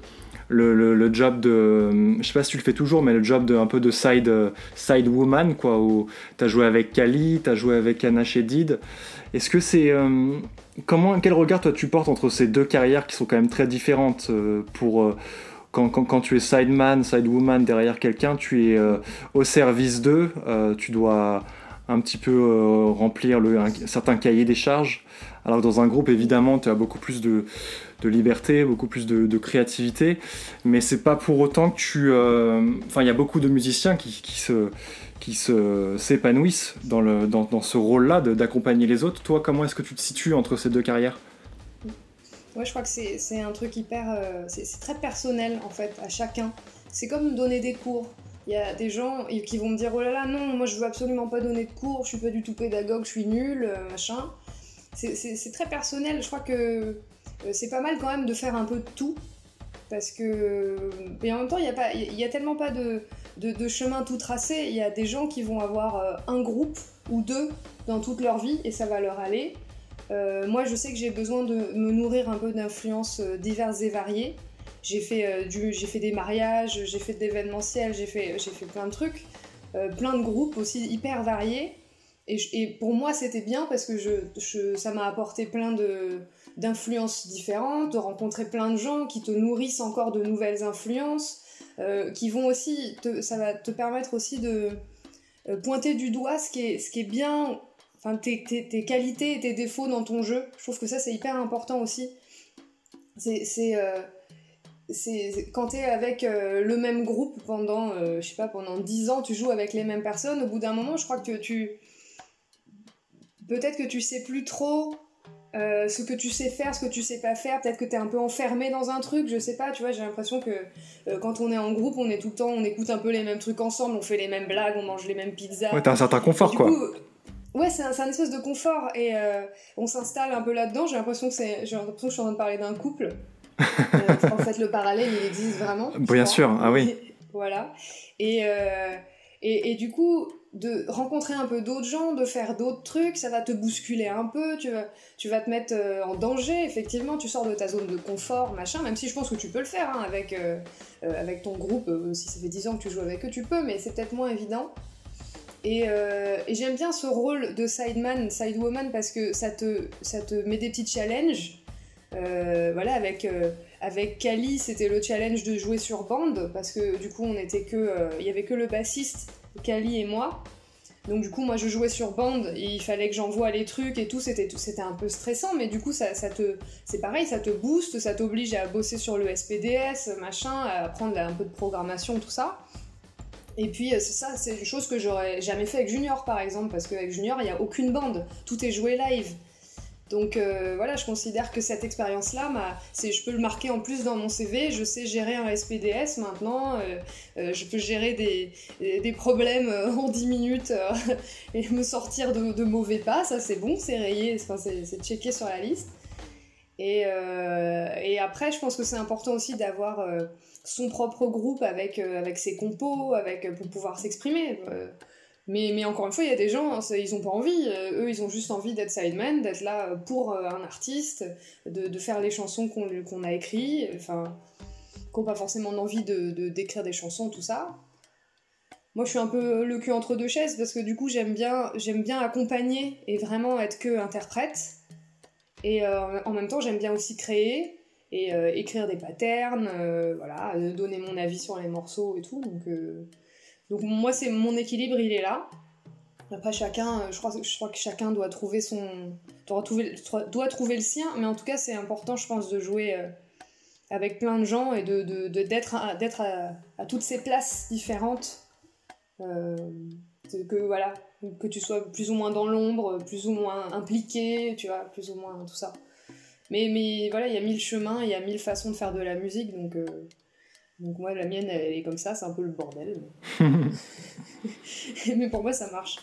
le, 0.48 0.94
le, 0.94 1.14
job 1.14 1.40
de. 1.40 1.90
Je 2.20 2.27
sais 2.27 2.33
pas 2.33 2.42
si 2.42 2.53
tu 2.53 2.57
le 2.57 2.62
fais 2.62 2.72
toujours, 2.72 3.03
mais 3.03 3.12
le 3.12 3.22
job 3.22 3.44
de 3.44 3.57
un 3.57 3.66
peu 3.66 3.81
de 3.81 3.90
side, 3.90 4.33
side 4.74 5.09
woman, 5.09 5.55
quoi, 5.55 5.79
où 5.79 6.07
tu 6.37 6.44
as 6.44 6.48
joué 6.48 6.66
avec 6.66 6.92
Kali, 6.92 7.40
tu 7.42 7.51
as 7.51 7.55
joué 7.55 7.77
avec 7.77 8.05
Anna 8.05 8.24
Shedid. 8.24 8.79
Est-ce 9.35 9.51
que 9.51 9.61
c'est. 9.61 9.90
Euh, 9.90 10.38
comment, 10.87 11.20
quel 11.20 11.35
regard 11.35 11.61
toi 11.61 11.72
tu 11.72 11.88
portes 11.88 12.09
entre 12.09 12.29
ces 12.29 12.46
deux 12.46 12.64
carrières 12.64 13.07
qui 13.07 13.16
sont 13.16 13.24
quand 13.24 13.37
même 13.37 13.51
très 13.51 13.66
différentes 13.66 14.29
euh, 14.31 14.62
pour. 14.74 15.14
Euh, 15.76 15.88
quand, 15.88 16.20
tu 16.20 16.37
es 16.37 16.40
sideman, 16.40 17.02
woman 17.26 17.64
derrière 17.64 17.98
quelqu'un, 17.98 18.37
tu 18.37 18.70
es 18.72 18.81
au 19.35 19.44
service 19.44 20.00
d'eux, 20.00 20.31
tu 20.76 20.92
dois 20.92 21.44
un 21.88 22.00
petit 22.00 22.18
peu 22.18 22.90
remplir 22.90 23.40
le, 23.40 23.59
un 23.59 24.16
cahier 24.16 24.44
des 24.44 24.54
charges. 24.54 25.04
Alors 25.44 25.62
dans 25.62 25.81
un 25.81 25.87
groupe, 25.87 26.11
évidemment, 26.11 26.59
tu 26.59 26.68
as 26.68 26.74
beaucoup 26.74 26.98
plus 26.98 27.22
de, 27.22 27.44
liberté, 28.04 28.64
beaucoup 28.64 28.87
plus 28.87 29.07
de, 29.07 29.38
créativité. 29.38 30.18
Mais 30.64 30.81
c'est 30.81 31.02
pas 31.02 31.16
pour 31.16 31.38
autant 31.38 31.70
que 31.70 31.76
tu. 31.76 32.11
Euh, 32.11 32.61
enfin, 32.87 33.02
il 33.02 33.07
y 33.07 33.11
a 33.11 33.14
beaucoup 33.14 33.40
de 33.40 33.48
musiciens 33.48 33.96
qui, 33.96 34.20
qui 34.22 35.35
se 35.35 35.96
s'épanouissent 35.96 36.74
dans 36.85 37.62
ce 37.62 37.76
rôle-là 37.78 38.20
d'accompagner 38.20 38.87
les 38.87 39.04
autres. 39.04 39.22
Toi, 39.22 39.40
comment 39.42 39.64
est-ce 39.64 39.74
que 39.74 39.83
tu 39.83 39.94
te 39.94 40.00
situes 40.00 40.35
entre 40.35 40.57
ces 40.57 40.68
deux 40.70 40.83
carrières? 40.83 41.18
Ouais, 42.59 42.64
je 42.64 42.71
crois 42.71 42.83
que 42.83 42.88
c'est 42.88 43.40
un 43.40 43.53
truc 43.53 43.77
hyper. 43.77 44.11
Euh, 44.11 44.42
c'est 44.49 44.81
très 44.81 44.97
personnel 44.97 45.61
en 45.64 45.71
fait 45.71 45.94
à 46.03 46.09
chacun. 46.09 46.53
C'est 46.90 47.07
comme 47.07 47.37
donner 47.37 47.61
des 47.61 47.75
cours. 47.75 48.09
Il 48.49 48.53
y 48.53 48.57
a 48.57 48.75
des 48.75 48.90
gens 48.90 49.27
qui 49.27 49.59
vont 49.59 49.68
me 49.68 49.77
dire 49.77 49.94
oh 49.94 50.01
là 50.01 50.11
là 50.11 50.27
non 50.27 50.57
moi 50.57 50.66
je 50.66 50.75
veux 50.75 50.87
absolument 50.87 51.29
pas 51.29 51.40
donner 51.40 51.66
de 51.66 51.71
cours, 51.71 52.03
je 52.03 52.09
suis 52.09 52.18
pas 52.18 52.31
du 52.31 52.42
tout 52.42 52.55
pédagogue, 52.55 53.05
je 53.05 53.11
suis 53.11 53.27
nul, 53.27 53.62
euh, 53.62 53.88
machin. 53.88 54.33
C'est 54.92 55.53
très 55.53 55.66
personnel. 55.66 56.21
Je 56.21 56.27
crois 56.27 56.40
que 56.40 56.53
euh, 57.47 57.53
c'est 57.53 57.68
pas 57.68 57.81
mal 57.81 57.97
quand 58.01 58.09
même 58.09 58.27
de 58.27 58.35
faire 58.35 58.57
un 58.57 58.64
peu 58.64 58.79
de 58.79 58.90
tout. 58.97 59.14
Parce 59.88 60.11
que. 60.11 60.90
Et 61.23 61.33
en 61.33 61.38
même 61.38 61.49
temps, 61.49 61.59
il 61.59 62.16
n'y 62.16 62.25
a, 62.25 62.27
a 62.27 62.29
tellement 62.29 62.57
pas 62.57 62.73
de, 62.73 63.68
chemin 63.68 64.03
tout 64.03 64.18
tracé. 64.18 64.66
Il 64.68 64.75
y 64.75 64.83
a 64.83 64.90
des 64.90 65.07
gens 65.07 65.29
qui 65.29 65.42
vont 65.42 65.61
avoir 65.61 66.25
un 66.27 66.42
groupe 66.42 66.77
ou 67.09 67.23
deux 67.23 67.51
dans 67.87 68.01
toute 68.01 68.21
leur 68.21 68.38
vie 68.38 68.61
et 68.64 68.73
ça 68.73 68.87
va 68.87 68.99
leur 68.99 69.21
aller. 69.21 69.55
Euh, 70.11 70.47
moi, 70.47 70.64
je 70.64 70.75
sais 70.75 70.90
que 70.90 70.97
j'ai 70.97 71.11
besoin 71.11 71.44
de 71.44 71.55
me 71.55 71.92
nourrir 71.92 72.29
un 72.31 72.38
peu 72.38 72.53
d'influences 72.53 73.21
diverses 73.21 73.83
et 73.83 73.90
variées. 73.90 74.37
J'ai 74.83 75.01
fait, 75.01 75.49
des 76.01 76.12
mariages, 76.12 76.85
j'ai 76.85 76.99
fait 76.99 77.14
de 77.14 77.21
l'événementiel, 77.21 77.94
j'ai 77.94 78.07
fait, 78.07 78.37
plein 78.73 78.87
de 78.87 78.92
trucs. 78.92 79.25
plein 79.99 80.16
de 80.16 80.23
groupes 80.23 80.57
aussi 80.57 80.87
hyper 80.87 81.23
variés. 81.23 81.75
Et, 82.29 82.66
pour 82.79 82.94
moi, 82.94 83.14
c'était 83.14 83.40
bien 83.40 83.66
parce 83.66 83.87
que 83.87 84.77
ça 84.77 84.92
m'a 84.92 85.07
apporté 85.07 85.47
plein 85.47 85.75
d'influences 86.59 87.29
différentes, 87.29 87.92
de 87.92 87.99
rencontrer 87.99 88.44
plein 88.44 88.71
de 88.71 88.77
gens 88.77 89.07
qui 89.07 89.23
te 89.23 89.31
nourrissent 89.31 89.81
encore 89.81 90.12
de 90.12 90.23
nouvelles 90.23 90.62
influences, 90.62 91.42
euh, 91.79 92.11
qui 92.11 92.29
vont 92.29 92.47
aussi, 92.47 92.97
ça 93.23 93.38
va 93.38 93.55
te 93.55 93.71
permettre 93.71 94.12
aussi 94.12 94.40
de 94.40 94.71
euh, 95.49 95.57
pointer 95.57 95.94
du 95.94 96.11
doigt 96.11 96.38
ce 96.38 96.51
qui 96.51 96.61
est 96.61 97.05
bien, 97.05 97.61
enfin 97.98 98.16
tes, 98.16 98.44
tes, 98.44 98.84
qualités 98.84 99.34
et 99.34 99.40
tes 99.40 99.54
défauts 99.54 99.88
dans 99.88 100.04
ton 100.04 100.22
jeu. 100.22 100.44
Je 100.56 100.62
trouve 100.62 100.78
que 100.78 100.87
ça 100.87 100.98
c'est 100.98 101.12
hyper 101.12 101.37
important 101.37 101.80
aussi. 101.80 102.08
C'est, 103.16 103.44
c'est, 103.44 103.74
euh, 103.76 104.00
quand 105.52 105.68
tu 105.68 105.76
es 105.76 105.84
avec 105.84 106.22
le 106.22 106.76
même 106.76 107.04
groupe 107.04 107.42
pendant, 107.44 107.92
je 108.20 108.26
sais 108.26 108.37
pas, 108.37 108.48
pendant 108.48 108.78
10 108.78 109.11
ans, 109.11 109.22
tu 109.22 109.34
joues 109.34 109.50
avec 109.50 109.72
les 109.72 109.84
mêmes 109.84 110.02
personnes, 110.02 110.42
au 110.42 110.46
bout 110.46 110.61
d'un 110.61 110.72
moment, 110.72 110.96
je 110.96 111.04
crois 111.04 111.18
que 111.20 111.37
tu... 111.37 111.72
Peut-être 113.48 113.76
que 113.76 113.87
tu 113.87 114.00
sais 114.00 114.22
plus 114.22 114.44
trop 114.44 114.94
euh, 115.56 115.88
ce 115.88 116.02
que 116.02 116.12
tu 116.12 116.28
sais 116.28 116.50
faire, 116.50 116.74
ce 116.74 116.84
que 116.84 116.90
tu 116.90 117.02
sais 117.02 117.20
pas 117.20 117.34
faire, 117.34 117.61
peut-être 117.62 117.78
que 117.78 117.87
tu 117.87 117.92
es 117.92 117.96
un 117.96 118.06
peu 118.06 118.18
enfermé 118.18 118.70
dans 118.70 118.90
un 118.90 119.00
truc, 119.00 119.28
je 119.28 119.38
sais 119.38 119.56
pas, 119.56 119.70
tu 119.70 119.82
vois, 119.82 119.92
j'ai 119.92 120.02
l'impression 120.02 120.40
que 120.40 120.50
euh, 120.50 121.18
quand 121.18 121.40
on 121.40 121.50
est 121.50 121.56
en 121.56 121.72
groupe, 121.72 121.94
on 121.96 122.11
est 122.11 122.18
tout 122.18 122.28
le 122.28 122.34
temps, 122.34 122.50
on 122.50 122.62
écoute 122.64 122.90
un 122.90 122.98
peu 122.98 123.11
les 123.11 123.22
mêmes 123.22 123.38
trucs 123.38 123.61
ensemble, 123.62 123.96
on 123.96 124.02
fait 124.02 124.18
les 124.18 124.28
mêmes 124.28 124.46
blagues, 124.46 124.74
on 124.76 124.82
mange 124.82 125.06
les 125.06 125.14
mêmes 125.14 125.34
pizzas. 125.34 125.74
Ouais, 125.74 125.82
t'as 125.82 125.92
un 125.92 125.96
certain 125.96 126.20
confort, 126.20 126.54
quoi. 126.54 126.70
Ouais, 127.59 127.71
c'est 127.71 127.83
un, 127.83 127.90
un, 127.90 128.09
espèce 128.09 128.31
de 128.31 128.38
confort 128.38 128.88
et 128.94 129.14
euh, 129.14 129.42
on 129.77 129.87
s'installe 129.87 130.33
un 130.33 130.42
peu 130.42 130.53
là-dedans. 130.53 130.87
J'ai 130.87 130.97
l'impression 130.97 131.29
que 131.29 131.35
c'est, 131.35 131.66
j'ai 131.66 131.77
l'impression 131.77 132.09
que 132.09 132.12
je 132.12 132.12
suis 132.12 132.21
en 132.21 132.25
train 132.25 132.33
de 132.33 132.38
parler 132.38 132.59
d'un 132.59 132.75
couple. 132.75 133.11
en 133.59 134.38
fait, 134.38 134.59
le 134.59 134.71
parallèle, 134.71 135.11
il 135.21 135.27
existe 135.27 135.59
vraiment. 135.59 135.90
Bien 135.99 136.27
sûr, 136.27 136.57
ah 136.62 136.71
oui. 136.71 136.97
voilà. 137.33 137.73
Et, 138.21 138.44
et, 139.42 139.73
et, 139.73 139.75
du 139.75 139.90
coup, 139.90 140.29
de 140.55 140.87
rencontrer 140.88 141.35
un 141.35 141.47
peu 141.47 141.61
d'autres 141.61 141.87
gens, 141.87 142.14
de 142.14 142.25
faire 142.25 142.57
d'autres 142.57 142.83
trucs, 142.83 143.16
ça 143.16 143.29
va 143.29 143.42
te 143.42 143.53
bousculer 143.53 144.09
un 144.09 144.25
peu, 144.25 144.57
tu 144.59 144.71
vas, 144.71 144.87
tu 145.16 145.29
vas 145.29 145.40
te 145.40 145.51
mettre 145.51 145.75
euh, 145.75 146.03
en 146.05 146.14
danger, 146.14 146.64
effectivement, 146.64 147.18
tu 147.18 147.29
sors 147.29 147.47
de 147.47 147.55
ta 147.55 147.68
zone 147.68 147.87
de 147.87 147.97
confort, 147.97 148.55
machin, 148.55 148.83
même 148.83 148.97
si 148.97 149.09
je 149.09 149.14
pense 149.14 149.29
que 149.29 149.35
tu 149.35 149.49
peux 149.49 149.59
le 149.59 149.64
faire 149.64 149.90
hein, 149.94 150.03
avec, 150.07 150.33
euh, 150.33 150.59
euh, 151.05 151.21
avec 151.21 151.42
ton 151.42 151.57
groupe, 151.57 151.90
si 152.14 152.29
ça 152.29 152.40
fait 152.40 152.49
10 152.49 152.68
ans 152.68 152.77
que 152.77 152.83
tu 152.83 152.90
joues 152.90 153.01
avec 153.01 153.25
eux, 153.25 153.31
tu 153.31 153.42
peux, 153.42 153.62
mais 153.62 153.79
c'est 153.79 153.94
peut-être 153.94 154.12
moins 154.12 154.31
évident. 154.31 154.73
Et, 155.64 155.85
et 156.47 156.55
j'aime 156.55 156.77
bien 156.77 156.92
ce 156.92 157.07
rôle 157.07 157.55
de 157.55 157.66
sideman, 157.66 158.31
sidewoman, 158.31 158.90
parce 158.92 159.11
que 159.11 159.33
ça 159.33 159.51
te, 159.51 159.88
ça 160.03 160.21
te 160.21 160.35
met 160.35 160.57
des 160.57 160.71
petits 160.71 160.87
challenges, 160.87 161.62
voilà, 162.12 162.94
avec, 162.94 163.27
avec 163.81 164.18
Kali, 164.18 164.59
c'était 164.59 164.88
le 164.88 165.03
challenge 165.03 165.42
de 165.42 165.57
jouer 165.59 165.79
sur 165.79 166.05
bande, 166.05 166.51
parce 166.55 166.73
que 166.73 166.97
du 166.97 167.09
coup, 167.09 167.25
on 167.25 167.37
était 167.37 167.62
que. 167.62 168.09
Il 168.21 168.27
y 168.27 168.31
avait 168.31 168.44
que 168.44 168.55
le 168.55 168.66
bassiste, 168.66 169.31
Kali 169.62 170.01
et 170.01 170.05
moi. 170.07 170.42
Donc 171.09 171.23
du 171.23 171.31
coup, 171.31 171.42
moi, 171.42 171.57
je 171.57 171.68
jouais 171.68 171.88
sur 171.88 172.12
bande, 172.12 172.53
et 172.55 172.66
il 172.66 172.83
fallait 172.83 173.09
que 173.09 173.14
j'envoie 173.14 173.51
les 173.51 173.64
trucs 173.64 173.97
et 173.97 174.09
tout, 174.09 174.21
c'était 174.21 174.47
c'était 174.57 174.83
un 174.83 174.92
peu 174.92 175.09
stressant, 175.09 175.55
mais 175.55 175.68
du 175.68 175.81
coup, 175.81 175.92
ça 175.92 176.12
te, 176.12 176.59
c'est 176.85 177.01
pareil, 177.01 177.27
ça 177.27 177.38
te 177.38 177.49
booste, 177.49 177.99
ça 177.99 178.14
t'oblige 178.14 178.53
à 178.55 178.66
bosser 178.66 178.99
sur 178.99 179.16
le 179.16 179.35
SPDS, 179.35 180.18
machin, 180.21 180.53
à 180.53 180.85
apprendre 180.85 181.16
un 181.18 181.33
peu 181.33 181.44
de 181.44 181.51
programmation, 181.51 182.18
tout 182.18 182.31
ça. 182.31 182.59
Et 183.59 183.68
puis 183.68 183.90
c'est 183.90 184.01
ça, 184.01 184.37
c'est 184.37 184.57
une 184.57 184.64
chose 184.64 184.87
que 184.87 184.99
j'aurais 184.99 185.40
jamais 185.42 185.66
fait 185.66 185.79
avec 185.79 185.88
Junior 185.90 186.25
par 186.25 186.38
exemple, 186.38 186.71
parce 186.71 186.87
qu'avec 186.87 187.11
Junior 187.11 187.38
il 187.40 187.44
n'y 187.44 187.51
a 187.51 187.61
aucune 187.61 187.92
bande, 187.92 188.25
tout 188.47 188.64
est 188.64 188.71
joué 188.71 188.97
live. 188.97 189.35
Donc 190.11 190.37
euh, 190.37 190.75
voilà, 190.77 190.97
je 190.97 191.05
considère 191.05 191.51
que 191.51 191.61
cette 191.61 191.85
expérience-là, 191.85 192.79
je 193.03 193.25
peux 193.25 193.31
le 193.31 193.38
marquer 193.38 193.71
en 193.71 193.81
plus 193.81 194.05
dans 194.05 194.16
mon 194.16 194.29
CV. 194.29 194.71
Je 194.71 194.85
sais 194.85 195.07
gérer 195.07 195.35
un 195.35 195.55
SPDS 195.55 196.18
maintenant. 196.18 196.77
Euh, 196.77 196.99
euh, 197.37 197.53
je 197.53 197.64
peux 197.66 197.79
gérer 197.79 198.14
des, 198.14 198.53
des 199.01 199.12
problèmes 199.12 199.68
en 199.99 200.09
10 200.09 200.27
minutes 200.27 200.73
et 201.55 201.68
me 201.68 201.83
sortir 201.83 202.33
de, 202.33 202.53
de 202.53 202.64
mauvais 202.64 202.99
pas. 202.99 203.25
Ça, 203.25 203.40
c'est 203.40 203.57
bon, 203.57 203.77
c'est 203.79 203.99
rayé, 203.99 204.38
c'est 204.38 205.03
checké 205.03 205.33
sur 205.33 205.47
la 205.47 205.61
liste. 205.61 205.88
Et, 206.78 207.00
et, 207.00 208.18
après, 208.20 208.52
je 208.52 208.58
pense 208.60 208.76
que 208.76 208.84
c'est 208.84 208.96
important 208.96 209.32
aussi 209.32 209.56
d'avoir 209.56 210.06
son 210.62 210.88
propre 210.88 211.26
groupe 211.26 211.62
avec, 211.62 211.98
avec 211.98 212.38
ses 212.38 212.56
compos, 212.56 213.14
avec, 213.14 213.52
pour 213.56 213.68
pouvoir 213.68 213.98
s'exprimer. 213.98 214.60
Mais, 215.48 215.82
encore 215.86 216.06
une 216.06 216.12
fois, 216.12 216.24
il 216.24 216.30
y 216.30 216.32
a 216.32 216.36
des 216.36 216.50
gens, 216.50 216.74
hein, 216.74 216.80
ils 216.90 217.14
n'ont 217.14 217.22
pas 217.22 217.30
envie. 217.30 217.68
Euh, 217.68 218.02
eux, 218.02 218.10
ils 218.10 218.22
ont 218.22 218.28
juste 218.28 218.50
envie 218.50 218.74
d'être 218.74 218.90
sidemen, 218.90 219.40
d'être 219.40 219.62
là 219.62 219.96
pour 220.06 220.34
euh, 220.34 220.46
un 220.46 220.62
artiste, 220.62 221.24
de, 221.64 221.88
de 221.88 221.98
faire 221.98 222.20
les 222.20 222.30
chansons 222.30 222.68
qu'on 222.68 223.24
a 223.24 223.32
écrites, 223.32 223.88
enfin, 223.94 224.36
qui 224.94 225.18
n'ont 225.18 225.24
pas 225.24 225.34
forcément 225.34 225.70
envie 225.70 226.04
de 226.04 226.48
d'écrire 226.50 226.82
des 226.82 226.92
chansons, 226.92 227.30
tout 227.30 227.40
ça. 227.40 227.76
Moi, 228.94 229.06
je 229.06 229.10
suis 229.10 229.18
un 229.18 229.26
peu 229.26 229.64
le 229.64 229.78
cul 229.78 229.92
entre 229.92 230.16
deux 230.16 230.28
chaises 230.28 230.56
parce 230.58 230.74
que 230.74 230.80
du 230.80 230.96
coup, 230.96 231.08
j'aime 231.08 231.32
bien, 231.32 231.72
bien 231.96 232.20
accompagner 232.20 232.98
et 233.06 233.16
vraiment 233.16 233.58
être 233.58 233.78
que 233.78 233.98
interprète. 233.98 234.74
Et 235.64 235.85
euh, 235.85 236.23
en 236.25 236.33
même 236.33 236.49
temps, 236.49 236.61
j'aime 236.61 236.79
bien 236.79 236.92
aussi 236.92 237.16
créer 237.16 237.75
et 238.11 238.33
écrire 238.55 238.87
des 238.87 238.97
patterns, 238.97 239.68
voilà, 240.16 240.55
donner 240.71 240.97
mon 240.97 241.18
avis 241.18 241.38
sur 241.38 241.59
les 241.59 241.68
morceaux 241.68 242.16
et 242.16 242.23
tout. 242.23 242.40
Donc 242.40 242.66
donc 243.71 243.83
moi, 243.83 244.12
c'est 244.12 244.31
mon 244.31 244.57
équilibre, 244.57 244.99
il 244.99 245.12
est 245.12 245.23
là. 245.23 245.49
Après, 246.31 246.53
chacun, 246.53 247.01
euh, 247.01 247.12
je 247.12 247.18
crois, 247.18 247.71
que 247.71 247.79
chacun 247.79 248.11
doit 248.12 248.29
trouver 248.29 248.61
son, 248.61 249.16
doit 249.47 249.62
trouver, 249.62 249.94
doit 250.31 250.49
trouver 250.49 250.77
le 250.77 250.83
sien, 250.83 251.07
mais 251.16 251.27
en 251.27 251.35
tout 251.35 251.44
cas, 251.44 251.57
c'est 251.57 251.75
important, 251.75 252.16
je 252.16 252.27
pense, 252.27 252.51
de 252.51 252.59
jouer 252.59 252.94
euh, 252.94 253.09
avec 253.90 254.18
plein 254.18 254.38
de 254.38 254.44
gens 254.44 254.73
et 254.73 254.83
de, 254.83 255.29
d'être, 255.29 255.97
d'être 255.99 256.21
à, 256.21 256.87
toutes 256.87 257.03
ces 257.03 257.23
places 257.23 257.68
différentes. 257.71 258.47
Euh, 259.21 259.57
que 260.48 260.56
voilà, 260.56 260.94
que 261.40 261.46
tu 261.46 261.60
sois 261.60 261.90
plus 261.92 262.10
ou 262.10 262.14
moins 262.14 262.30
dans 262.30 262.46
l'ombre, 262.46 262.98
plus 263.06 263.26
ou 263.26 263.32
moins 263.32 263.72
impliqué, 263.72 264.54
tu 264.56 264.68
vois, 264.68 264.84
plus 264.92 265.10
ou 265.10 265.14
moins 265.14 265.44
tout 265.46 265.56
ça. 265.56 265.72
Mais, 266.50 266.68
mais 266.72 267.08
voilà, 267.10 267.28
il 267.28 267.34
y 267.34 267.36
a 267.36 267.40
mille 267.40 267.60
chemins, 267.60 268.02
il 268.02 268.08
y 268.08 268.14
a 268.14 268.20
mille 268.20 268.38
façons 268.38 268.70
de 268.70 268.76
faire 268.76 268.92
de 268.92 269.00
la 269.00 269.14
musique, 269.14 269.52
donc 269.54 269.76
donc 270.80 270.96
moi, 270.98 271.12
la 271.12 271.26
mienne, 271.26 271.48
elle 271.50 271.72
est 271.72 271.82
comme 271.82 271.98
ça, 271.98 272.14
c'est 272.14 272.24
un 272.24 272.32
peu 272.32 272.42
le 272.42 272.50
bordel. 272.50 273.02
Mais, 275.16 275.28
pour 275.28 275.42
moi, 275.42 275.52
ça 275.52 275.68
marche. 275.72 275.96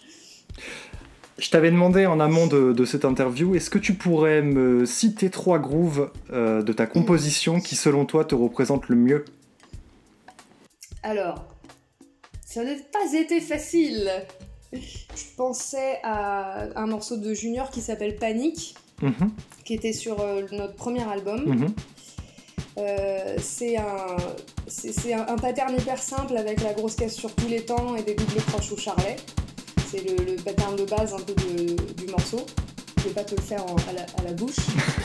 Je 1.38 1.50
t'avais 1.50 1.72
demandé 1.72 2.06
en 2.06 2.20
amont 2.20 2.48
de, 2.48 2.86
cette 2.86 3.06
interview, 3.06 3.56
est-ce 3.56 3.70
que 3.70 3.80
tu 3.80 3.94
pourrais 3.94 4.42
me 4.42 4.86
citer 4.86 5.30
trois 5.30 5.60
grooves 5.60 6.12
euh, 6.32 6.62
de 6.62 6.74
ta 6.74 6.88
composition 6.88 7.62
qui, 7.62 7.76
selon 7.78 8.06
toi, 8.06 8.26
te 8.26 8.36
représentent 8.36 8.90
le 8.90 8.98
mieux? 8.98 9.26
Alors, 11.04 11.46
ça 12.56 12.64
n'a 12.64 12.72
pas 12.90 13.14
été 13.14 13.42
facile. 13.42 14.10
Je 14.72 15.36
pensais 15.36 16.00
à 16.04 16.80
un 16.80 16.88
morceau 16.88 17.18
de 17.18 17.34
Junior 17.34 17.70
qui 17.70 17.82
s'appelle 17.82 18.16
Panique, 18.16 18.76
mhm. 19.02 19.30
qui 19.66 19.74
était 19.74 19.92
sur 19.92 20.22
euh, 20.22 20.44
notre 20.54 20.74
premier 20.76 21.04
album. 21.04 21.44
Mhm. 21.46 21.76
Euh, 22.78 23.36
c'est 23.42 23.76
un, 23.76 24.16
c'est 24.68 25.14
un, 25.14 25.36
pattern 25.36 25.76
hyper 25.76 26.02
simple 26.02 26.38
avec 26.38 26.62
la 26.62 26.72
grosse 26.72 26.96
caisse 26.96 27.16
sur 27.16 27.34
tous 27.36 27.50
les 27.50 27.66
temps 27.66 27.98
et 27.98 28.04
des 28.04 28.16
doubles 28.16 28.42
croches 28.48 28.72
au 28.72 28.78
charlet. 28.78 29.18
C'est 29.92 30.04
le, 30.10 30.38
pattern 30.38 30.78
de 30.78 30.86
base 30.86 31.14
un 31.14 31.20
peu 31.20 31.34
du 31.34 32.08
morceau. 32.10 32.46
Je 33.00 33.10
vais 33.10 33.14
pas 33.16 33.26
te 33.26 33.36
le 33.36 33.42
faire 33.42 33.66
à, 33.66 34.24
la, 34.24 34.32
bouche, 34.32 34.56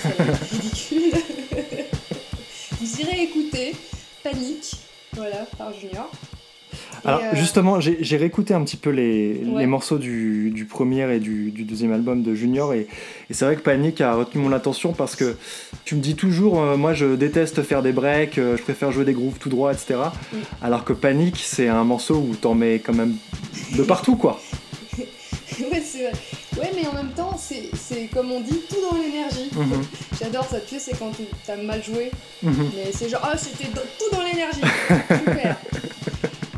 c'est 0.03 0.23
ridicule. 0.55 1.13
Vous 2.81 3.01
irez 3.01 3.23
écouter 3.25 3.75
Panique, 4.23 4.77
voilà, 5.17 5.47
par 5.59 5.73
Junior. 5.75 6.11
Alors 7.05 7.21
euh, 7.23 7.35
justement, 7.35 7.81
j'ai 7.81 8.17
réécouté 8.17 8.55
un 8.55 8.63
petit 8.63 8.77
peu 8.77 8.91
les, 8.91 9.35
les 9.35 9.67
morceaux 9.67 9.99
du, 9.99 10.51
du, 10.51 10.65
premier 10.65 11.15
et 11.15 11.21
du, 11.21 11.51
du, 11.51 11.65
deuxième 11.65 11.93
album 11.93 12.23
de 12.23 12.35
Junior 12.35 12.75
et, 12.75 12.87
et 13.29 13.35
c'est 13.35 13.45
vrai 13.45 13.57
que 13.57 13.63
Panic 13.63 14.01
a 14.01 14.15
retenu 14.15 14.43
mon 14.43 14.53
attention 14.53 14.93
parce 14.93 15.17
que 15.17 15.37
tu 15.85 15.95
me 15.95 16.01
dis 16.01 16.15
toujours, 16.15 16.61
euh, 16.61 16.77
moi 16.77 16.95
je 16.95 17.15
déteste 17.15 17.63
faire 17.63 17.83
des 17.83 17.93
breaks, 17.93 18.39
euh, 18.39 18.57
je 18.57 18.63
préfère 18.63 18.93
jouer 18.93 19.05
des 19.05 19.15
grooves 19.15 19.39
tout 19.39 19.49
droit, 19.49 19.73
etc. 19.73 19.99
Mm. 20.33 20.37
Alors 20.63 20.85
que 20.85 20.93
Panic, 20.93 21.37
c'est 21.39 21.69
un 21.69 21.85
morceau 21.85 22.17
où 22.17 22.35
t'en 22.35 22.55
mets 22.55 22.81
quand 22.81 22.95
même 22.95 23.17
de 23.77 23.83
partout, 23.83 24.17
quoi. 24.17 24.41
ouais, 24.99 25.83
c'est 25.85 26.03
vrai. 26.03 26.13
Ouais, 26.59 26.71
mais 26.75 26.87
en 26.89 26.93
même 26.93 27.13
temps, 27.13 27.37
c'est 27.39 28.07
comme 28.13 28.33
on 28.33 28.41
dit, 28.41 28.61
tout 28.69 28.77
dans 28.91 28.99
l'énergie. 29.01 29.51
Mhm. 29.55 29.83
J'adore 30.21 30.45
ça, 30.45 30.61
tu 30.61 30.75
sais, 30.75 30.91
c'est 30.91 30.99
quand 30.99 31.13
t'as 31.47 31.57
mal 31.57 31.83
joué. 31.83 32.11
Mhm. 32.43 32.71
Mais 32.75 32.93
c'est 32.93 33.09
genre, 33.09 33.23
ah, 33.23 33.37
c'était 33.37 33.69
tout 33.69 34.15
dans 34.17 34.23
l'énergie. 34.23 34.61
Super. 35.25 35.57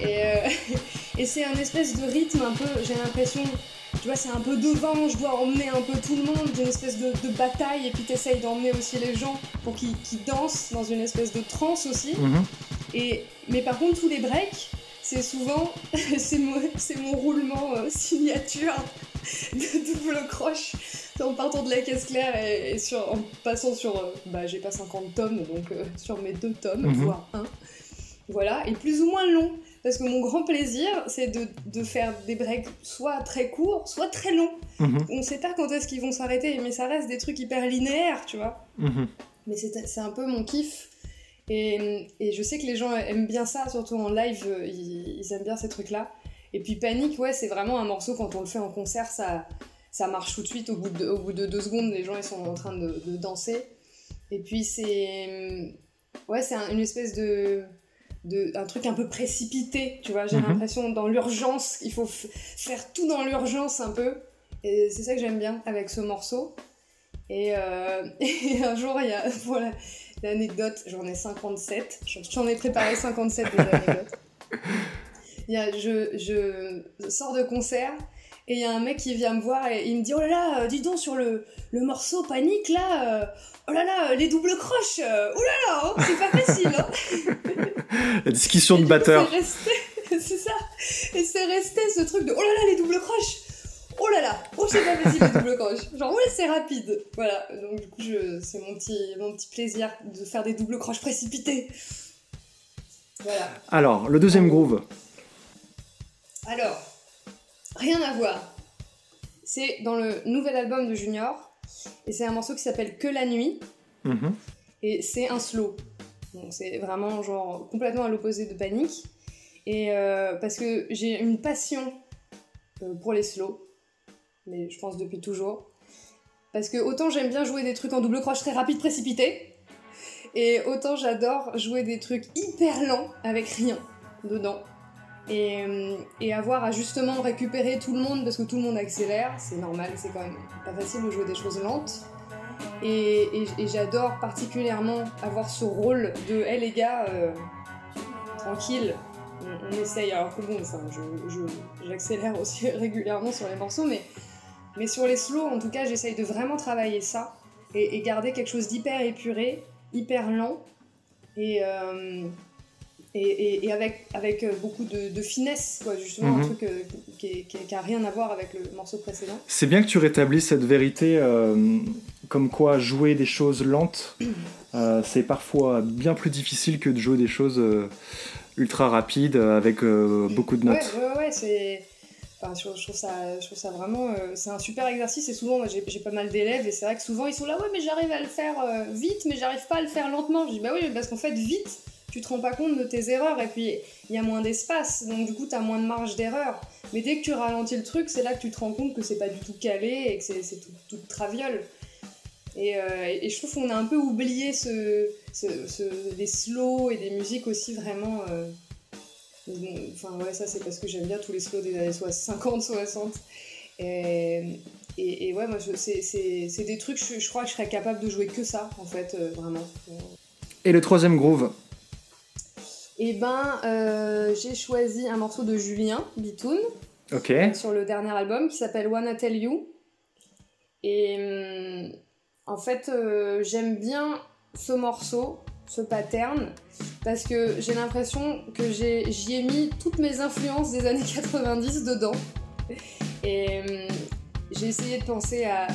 Et, 0.03 0.23
euh, 0.25 0.49
et 1.19 1.27
c'est 1.27 1.45
un 1.45 1.55
espèce 1.55 1.97
de 1.97 2.11
rythme 2.11 2.43
un 2.43 2.53
peu, 2.53 2.69
j'ai 2.85 2.95
l'impression, 2.95 3.43
tu 4.01 4.07
vois, 4.07 4.17
c'est 4.17 4.31
un 4.31 4.41
peu 4.41 4.57
devant, 4.57 5.09
je 5.09 5.17
dois 5.17 5.35
emmener 5.41 5.69
un 5.69 5.81
peu 5.81 5.99
tout 5.99 6.17
le 6.17 6.25
monde, 6.25 6.49
une 6.59 6.69
espèce 6.69 6.99
de, 6.99 7.29
bataille, 7.37 7.87
et 7.87 7.91
puis 7.91 8.03
t'essayes 8.03 8.41
d'emmener 8.41 8.73
aussi 8.73 8.99
les 8.99 9.15
gens 9.15 9.41
pour 9.65 9.75
qu'ils 9.75 10.25
dansent 10.27 10.71
dans 10.73 10.85
une 10.85 11.01
espèce 11.01 11.33
de 11.33 11.41
transe 11.41 11.87
aussi. 11.87 12.15
Mhm. 12.19 12.45
Et, 12.95 13.25
mais 13.49 13.62
par 13.62 13.79
contre, 13.79 14.01
tous 14.01 14.09
les 14.09 14.19
breaks, 14.19 14.71
c'est 15.03 15.23
souvent, 15.23 15.73
c'est 16.19 16.38
mon, 16.38 16.61
mon, 17.01 17.17
roulement 17.17 17.75
euh, 17.77 17.88
signature 17.91 18.75
de 19.53 19.95
double 19.95 20.27
croche 20.29 20.73
en 21.21 21.35
partant 21.35 21.62
de 21.62 21.71
la 21.71 21.81
caisse 21.83 22.07
claire 22.07 22.35
et, 22.45 22.79
sur, 22.79 23.12
en 23.12 23.19
passant 23.45 23.75
sur, 23.75 23.97
euh, 23.97 24.12
bah 24.27 24.47
j'ai 24.47 24.59
pas 24.59 24.73
50 24.73 25.15
tomes, 25.15 25.43
donc 25.45 25.73
sur 25.97 26.21
mes 26.21 26.33
deux 26.33 26.53
tomes, 26.55 26.83
mhm. 26.83 26.95
voire 26.95 27.29
un. 27.33 27.45
Voilà, 28.29 28.67
et 28.67 28.73
plus 28.73 29.01
ou 29.01 29.11
moins 29.11 29.27
long. 29.31 29.53
Parce 29.83 29.99
que 29.99 30.05
mon 30.05 30.21
grand 30.21 30.45
plaisir, 30.45 30.88
c'est 31.09 31.29
de, 31.29 31.49
de, 31.66 31.83
faire 31.83 32.14
des 32.27 32.37
breaks 32.37 32.68
soit 32.83 33.21
très 33.23 33.51
courts, 33.51 33.88
soit 33.88 34.09
très 34.09 34.33
longs. 34.33 34.53
Mhm. 34.79 35.07
On 35.11 35.16
ne 35.18 35.23
sait 35.23 35.38
pas 35.38 35.53
quand 35.55 35.68
est-ce 35.73 35.88
qu'ils 35.88 36.01
vont 36.01 36.12
s'arrêter, 36.12 36.59
mais 36.62 36.71
ça 36.71 36.87
reste 36.87 37.09
des 37.09 37.18
trucs 37.18 37.38
hyper 37.40 37.66
linéaires, 37.66 38.25
tu 38.25 38.37
vois. 38.37 38.64
Mhm. 38.79 39.09
Mais 39.49 39.57
c'est 39.57 40.01
un 40.01 40.11
peu 40.11 40.25
mon 40.25 40.45
kiff. 40.45 40.88
Et, 41.49 42.07
et, 42.21 42.31
je 42.31 42.42
sais 42.45 42.59
que 42.59 42.66
les 42.66 42.77
gens 42.77 42.95
aiment 42.95 43.27
bien 43.27 43.45
ça, 43.45 43.68
surtout 43.68 43.97
en 43.97 44.09
live, 44.09 44.45
euh, 44.47 44.64
ils, 44.64 45.33
aiment 45.33 45.42
bien 45.42 45.57
ces 45.57 45.68
trucs-là. 45.68 46.12
Et 46.53 46.62
puis 46.62 46.77
Panique, 46.77 47.18
ouais, 47.18 47.33
c'est 47.33 47.49
vraiment 47.49 47.81
un 47.81 47.85
morceau, 47.85 48.14
quand 48.14 48.37
on 48.37 48.40
le 48.40 48.47
fait 48.47 48.61
en 48.61 48.71
concert, 48.71 49.07
ça, 49.07 49.49
ça 49.90 50.07
marche 50.07 50.37
tout 50.37 50.42
de 50.42 50.47
suite. 50.47 50.71
Au 50.71 50.77
bout 50.77 50.90
de, 50.90 51.09
au 51.09 51.18
bout 51.18 51.33
de 51.33 51.47
deux 51.47 51.61
secondes, 51.61 51.90
les 51.90 52.05
gens 52.05 52.16
ils 52.16 52.23
sont 52.23 52.45
en 52.45 52.55
train 52.55 52.77
de, 52.77 53.03
de 53.05 53.16
danser. 53.16 53.57
Et 54.31 54.38
puis 54.38 54.62
c'est. 54.62 55.75
Ouais, 56.29 56.42
c'est 56.42 56.55
une 56.55 56.79
espèce 56.79 57.14
de 57.14 57.64
de, 58.25 58.57
un 58.57 58.65
truc 58.65 58.87
un 58.87 58.95
peu 58.95 59.09
précipité, 59.09 60.01
tu 60.03 60.13
vois. 60.13 60.27
J'ai 60.27 60.37
mhm. 60.37 60.49
l'impression 60.49 60.91
dans 60.91 61.09
l'urgence, 61.09 61.79
il 61.83 61.93
faut 61.93 62.07
faire 62.07 62.93
tout 62.93 63.09
dans 63.09 63.25
l'urgence 63.25 63.81
un 63.81 63.91
peu. 63.91 64.15
Et 64.65 64.91
c'est 64.91 65.03
ça 65.03 65.15
que 65.15 65.21
j'aime 65.21 65.39
bien 65.39 65.63
avec 65.67 65.91
ce 65.91 66.01
morceau. 66.01 66.55
Et, 67.29 67.55
euh, 67.57 68.05
un 68.65 68.77
jour, 68.77 69.01
il 69.01 69.09
y 69.09 69.13
a, 69.13 69.29
voilà, 69.45 69.73
l'anecdote, 70.23 70.83
j'en 70.87 71.05
ai 71.07 71.15
57. 71.15 72.01
J'en 72.31 72.47
ai 72.47 72.57
préparé 72.57 72.95
57 72.95 73.47
des 73.53 73.59
anecdotes. 73.59 74.19
Il 75.49 75.55
y 75.55 75.57
a, 75.57 75.73
je, 75.77 76.17
je 76.17 77.11
sors 77.11 77.35
de 77.35 77.43
concert 77.43 77.93
et 78.49 78.55
il 78.55 78.59
y 78.59 78.65
a 78.65 78.73
un 78.73 78.81
mec 78.81 78.99
qui 78.99 79.15
vient 79.15 79.35
me 79.35 79.41
voir 79.41 79.69
et 79.69 79.87
il 79.87 79.99
me 79.99 80.03
dit 80.03 80.15
Oh 80.15 80.21
là 80.21 80.29
là, 80.29 80.67
dis 80.67 80.81
donc 80.81 80.99
sur 80.99 81.15
le, 81.15 81.47
le 81.71 81.81
morceau 81.81 82.23
Panique 82.25 82.69
là, 82.69 83.23
euh, 83.23 83.27
oh 83.69 83.73
là 83.73 83.85
là, 83.85 84.15
les 84.15 84.29
doubles 84.29 84.57
croches, 84.59 85.01
euh, 85.01 85.33
oh 85.35 85.41
là 85.41 85.53
là, 85.67 85.83
hein, 85.85 86.05
c'est 86.07 86.19
pas 86.19 86.39
facile. 86.39 86.73
Hein. 86.77 86.87
La 88.25 88.33
discussion 88.33 88.79
de 88.79 88.87
batteur. 88.87 89.29
C'est 90.11 90.37
ça. 90.37 90.53
Et 91.15 91.25
c'est 91.25 91.47
resté 91.47 91.81
ce 91.97 92.03
truc 92.03 92.27
de 92.27 92.33
oh 92.33 92.41
là 92.41 92.49
là, 92.49 92.71
les 92.71 92.77
doubles 92.77 93.01
croches. 93.01 93.39
Oh 93.99 94.09
là 94.09 94.21
là, 94.21 94.43
oh 94.59 94.67
c'est 94.69 94.85
pas 94.85 94.97
facile 94.97 95.23
les 95.23 95.41
doubles 95.41 95.57
croches. 95.57 95.97
Genre 95.97 96.13
ouais 96.13 96.23
c'est 96.31 96.47
rapide. 96.47 97.03
Voilà, 97.15 97.47
donc 97.63 97.81
du 97.81 97.89
coup 97.89 98.03
c'est 98.43 98.59
mon 98.59 98.75
petit, 98.75 99.15
mon 99.19 99.35
petit 99.35 99.49
plaisir 99.49 99.91
de 100.05 100.25
faire 100.27 100.43
des 100.43 100.53
doubles 100.53 100.79
croches 100.79 101.01
précipitées. 101.01 101.69
Voilà. 103.23 103.49
Alors, 103.69 104.09
le 104.09 104.21
deuxième 104.21 104.49
groove. 104.49 104.83
Alors, 106.47 106.92
rien 107.77 108.01
à 108.03 108.13
voir. 108.15 108.55
C'est 109.45 109.81
dans 109.83 109.97
le 109.97 110.23
nouvel 110.27 110.57
album 110.57 110.89
de 110.89 110.95
Junior, 110.95 111.53
et 112.07 112.13
c'est 112.13 112.25
un 112.25 112.33
morceau 112.33 112.55
qui 112.55 112.63
s'appelle 112.63 112.99
Que 112.99 113.09
la 113.09 113.27
nuit. 113.27 113.61
Mhm. 114.05 114.35
et 114.83 115.01
c'est 115.01 115.29
un 115.29 115.39
slow. 115.39 115.77
Donc 116.35 116.53
c'est 116.53 116.79
vraiment 116.79 117.23
genre 117.23 117.69
complètement 117.71 118.03
à 118.05 118.09
l'opposé 118.09 118.47
de 118.47 118.55
panique. 118.55 119.05
Et 119.65 119.93
euh, 119.93 120.35
parce 120.37 120.57
que 120.57 120.87
j'ai 120.91 121.21
une 121.21 121.41
passion 121.41 121.93
euh, 122.83 122.95
pour 122.95 123.13
les 123.13 123.23
slows, 123.23 123.65
mais 124.47 124.69
je 124.71 124.79
pense 124.81 124.97
depuis 124.97 125.21
toujours. 125.21 125.71
Parce 126.53 126.69
que 126.69 126.79
autant 126.79 127.11
j'aime 127.11 127.29
bien 127.29 127.45
jouer 127.45 127.63
des 127.63 127.75
trucs 127.75 127.93
en 127.93 128.01
double 128.01 128.21
croche 128.21 128.41
très 128.41 128.51
rapide, 128.53 128.79
précipité, 128.79 129.55
et 130.35 130.63
autant 130.63 130.97
j'adore 130.97 131.57
jouer 131.57 131.85
des 131.85 132.01
trucs 132.01 132.25
hyper 132.35 132.83
lents 132.83 133.09
avec 133.23 133.47
rien 133.47 133.79
dedans. 134.25 134.63
Et, 135.29 135.65
euh, 135.65 135.97
et, 136.21 136.35
avoir 136.35 136.65
à 136.65 136.73
justement 136.73 137.23
récupérer 137.23 137.79
tout 137.79 137.95
le 137.95 138.01
monde 138.01 138.25
parce 138.25 138.37
que 138.37 138.43
tout 138.43 138.57
le 138.57 138.63
monde 138.63 138.77
accélère, 138.77 139.33
c'est 139.39 139.57
normal, 139.57 139.91
c'est 139.95 140.13
quand 140.13 140.21
même 140.21 140.37
pas 140.65 140.73
facile 140.73 141.05
de 141.05 141.11
jouer 141.11 141.25
des 141.25 141.35
choses 141.35 141.63
lentes. 141.63 142.07
Et, 142.83 143.47
j'adore 143.73 144.19
particulièrement 144.21 145.05
avoir 145.23 145.49
ce 145.49 145.65
rôle 145.65 146.13
de 146.29 146.41
hé 146.41 146.55
hey, 146.55 146.61
les 146.61 146.71
gars, 146.73 147.07
euh, 147.09 147.33
tranquille, 148.39 148.95
on, 149.43 149.71
essaye. 149.81 150.11
Alors 150.13 150.35
que 150.35 150.43
bon, 150.43 150.59
j'accélère 151.87 152.41
aussi 152.41 152.71
régulièrement 152.71 153.33
sur 153.33 153.49
les 153.49 153.57
morceaux, 153.57 153.85
mais, 153.85 154.03
mais 154.77 154.89
sur 154.89 155.07
les 155.07 155.17
slows, 155.17 155.47
en 155.47 155.59
tout 155.59 155.71
cas, 155.71 155.85
j'essaye 155.85 156.17
de 156.17 156.25
vraiment 156.25 156.57
travailler 156.57 157.01
ça 157.01 157.37
et, 157.75 158.01
garder 158.03 158.33
quelque 158.33 158.51
chose 158.51 158.69
d'hyper 158.69 159.01
épuré, 159.01 159.63
hyper 159.93 160.31
lent. 160.31 160.59
Et. 161.37 161.61
Euh, 161.65 162.29
et, 163.14 163.66
et, 163.66 163.72
avec, 163.72 164.07
avec 164.14 164.42
euh, 164.42 164.53
beaucoup 164.61 164.85
de, 164.85 165.11
de 165.11 165.22
finesse, 165.22 165.81
quoi, 165.83 165.94
justement, 165.96 166.37
un 166.37 166.38
mhm. 166.38 166.57
truc 166.57 166.62
euh, 166.62 166.83
qui 167.18 167.46
n'a 167.70 167.81
rien 167.83 168.03
à 168.05 168.11
voir 168.11 168.33
avec 168.33 168.55
le 168.55 168.75
morceau 168.75 168.98
précédent. 168.98 169.38
C'est 169.46 169.66
bien 169.66 169.83
que 169.83 169.88
tu 169.88 169.98
rétablisses 169.98 170.48
cette 170.48 170.64
vérité, 170.64 171.18
euh, 171.18 171.79
comme 172.29 172.48
quoi 172.48 172.79
jouer 172.79 173.14
des 173.14 173.27
choses 173.27 173.64
lentes, 173.64 174.16
c'est 175.05 175.25
parfois 175.25 175.83
bien 175.83 176.14
plus 176.14 176.31
difficile 176.31 176.79
que 176.79 176.88
de 176.88 176.98
jouer 176.98 177.18
des 177.18 177.27
choses 177.27 177.61
ultra 178.57 178.88
rapides 178.88 179.37
avec 179.37 179.85
beaucoup 179.85 180.57
de 180.57 180.64
notes. 180.64 180.94
Ouais, 180.96 181.05
ouais, 181.05 181.18
ouais, 181.18 181.33
c'est. 181.33 181.85
Enfin, 182.40 182.55
je, 182.55 182.83
trouve 182.83 182.96
ça, 182.96 183.38
je 183.40 183.46
trouve 183.46 183.59
ça 183.59 183.70
vraiment. 183.70 184.14
c'est 184.35 184.51
un 184.51 184.59
super 184.59 184.87
exercice 184.87 185.29
et 185.29 185.35
souvent, 185.35 185.61
j'ai 185.66 186.01
pas 186.01 186.11
mal 186.11 186.31
d'élèves 186.31 186.66
et 186.66 186.72
c'est 186.72 186.87
vrai 186.87 186.96
que 186.96 187.03
souvent 187.03 187.27
ils 187.27 187.35
sont 187.35 187.44
là, 187.44 187.57
ouais, 187.61 187.68
mais 187.72 187.81
j'arrive 187.81 188.11
à 188.11 188.20
le 188.20 188.27
faire 188.27 188.55
vite, 188.90 189.27
mais 189.27 189.37
j'arrive 189.37 189.64
pas 189.68 189.77
à 189.77 189.83
le 189.83 189.88
faire 189.88 190.11
lentement. 190.11 190.46
Je 190.48 190.55
dis, 190.55 190.61
bah 190.61 190.70
oui, 190.72 190.88
parce 190.92 191.09
qu'en 191.09 191.18
fait, 191.18 191.33
vite 191.33 191.83
tu 192.12 192.20
te 192.20 192.29
rends 192.29 192.40
pas 192.40 192.53
compte 192.53 192.79
de 192.79 192.85
tes 192.85 193.11
erreurs 193.11 193.40
et 193.40 193.48
puis 193.48 193.79
il 194.11 194.14
y 194.14 194.18
a 194.18 194.22
moins 194.22 194.42
d'espace, 194.42 195.07
donc 195.07 195.27
du 195.27 195.35
coup 195.35 195.46
tu 195.46 195.55
as 195.55 195.61
moins 195.61 195.81
de 195.81 195.87
marge 195.87 196.14
d'erreur. 196.14 196.61
Mais 196.92 197.01
dès 197.01 197.16
que 197.16 197.22
tu 197.22 197.33
ralentis 197.33 197.77
le 197.77 197.83
truc, 197.83 198.11
c'est 198.11 198.22
là 198.22 198.35
que 198.35 198.40
tu 198.40 198.51
te 198.51 198.61
rends 198.61 198.72
compte 198.72 198.94
que 198.94 199.03
c'est 199.03 199.16
pas 199.16 199.31
du 199.31 199.40
tout 199.40 199.55
calé 199.59 200.05
et 200.09 200.18
que 200.18 200.25
c'est 200.25 200.61
tout, 200.61 200.70
tout, 200.88 200.98
traviole. 201.09 201.62
Et, 202.55 202.77
euh, 202.77 203.18
et, 203.22 203.31
je 203.31 203.38
trouve 203.38 203.55
qu'on 203.55 203.70
a 203.70 203.75
un 203.75 203.87
peu 203.87 203.96
oublié 203.96 204.53
ce, 204.53 205.09
des 206.16 206.27
slows 206.27 206.90
et 206.90 206.98
des 206.98 207.11
musiques 207.11 207.46
aussi 207.46 207.72
vraiment. 207.72 208.20
Euh, 208.29 208.46
enfin, 209.94 210.18
ouais, 210.22 210.35
ça 210.35 210.46
c'est 210.46 210.62
parce 210.62 210.79
que 210.79 210.87
j'aime 210.87 211.07
bien 211.07 211.16
tous 211.16 211.33
les 211.33 211.40
slows 211.40 211.62
des 211.62 211.79
années 211.79 211.92
50, 211.92 212.62
60. 212.62 213.14
Et, 213.79 214.61
et, 214.98 215.33
ouais, 215.33 215.46
moi 215.46 215.57
c'est 215.59 216.64
des 216.64 216.77
trucs, 216.77 216.98
je, 216.98 217.27
crois 217.31 217.44
que 217.44 217.48
je 217.48 217.55
serais 217.55 217.70
capable 217.70 218.01
de 218.01 218.11
jouer 218.11 218.27
que 218.27 218.44
ça 218.44 218.68
en 218.79 218.85
fait, 218.85 219.16
euh, 219.18 219.31
vraiment. 219.35 219.66
Et 220.66 220.72
le 220.72 220.83
troisième 220.83 221.16
groove? 221.16 221.51
Eh 223.05 223.15
ben, 223.15 223.59
euh, 223.65 224.33
j'ai 224.41 224.55
choisi 224.55 225.09
un 225.09 225.17
morceau 225.17 225.43
de 225.43 225.57
Julien 225.57 226.05
Bitoun 226.17 226.59
sur 227.53 227.73
le 227.73 227.85
dernier 227.85 228.12
album 228.12 228.49
qui 228.49 228.57
s'appelle 228.57 228.87
Wanna 228.87 229.17
Tell 229.17 229.37
You. 229.37 229.67
Et 230.85 231.17
hum, 231.19 231.97
en 232.47 232.57
fait, 232.57 232.88
euh, 232.88 233.43
j'aime 233.43 233.75
bien 233.75 234.21
ce 234.55 234.73
morceau, 234.73 235.41
ce 235.67 235.81
pattern, 235.81 236.51
parce 237.03 237.25
que 237.25 237.61
j'ai 237.61 237.75
l'impression 237.75 238.45
que 238.55 238.71
j'y 238.71 239.35
ai, 239.35 239.43
mis 239.43 239.71
toutes 239.81 239.99
mes 239.99 240.21
influences 240.21 240.71
des 240.71 240.87
années 240.87 241.03
90 241.12 241.83
dedans. 241.83 242.12
Et 243.25 243.62
hum, 243.62 243.97
j'ai 244.53 244.69
essayé 244.69 244.99
de 244.99 245.05
penser 245.05 245.45
à, 245.45 245.67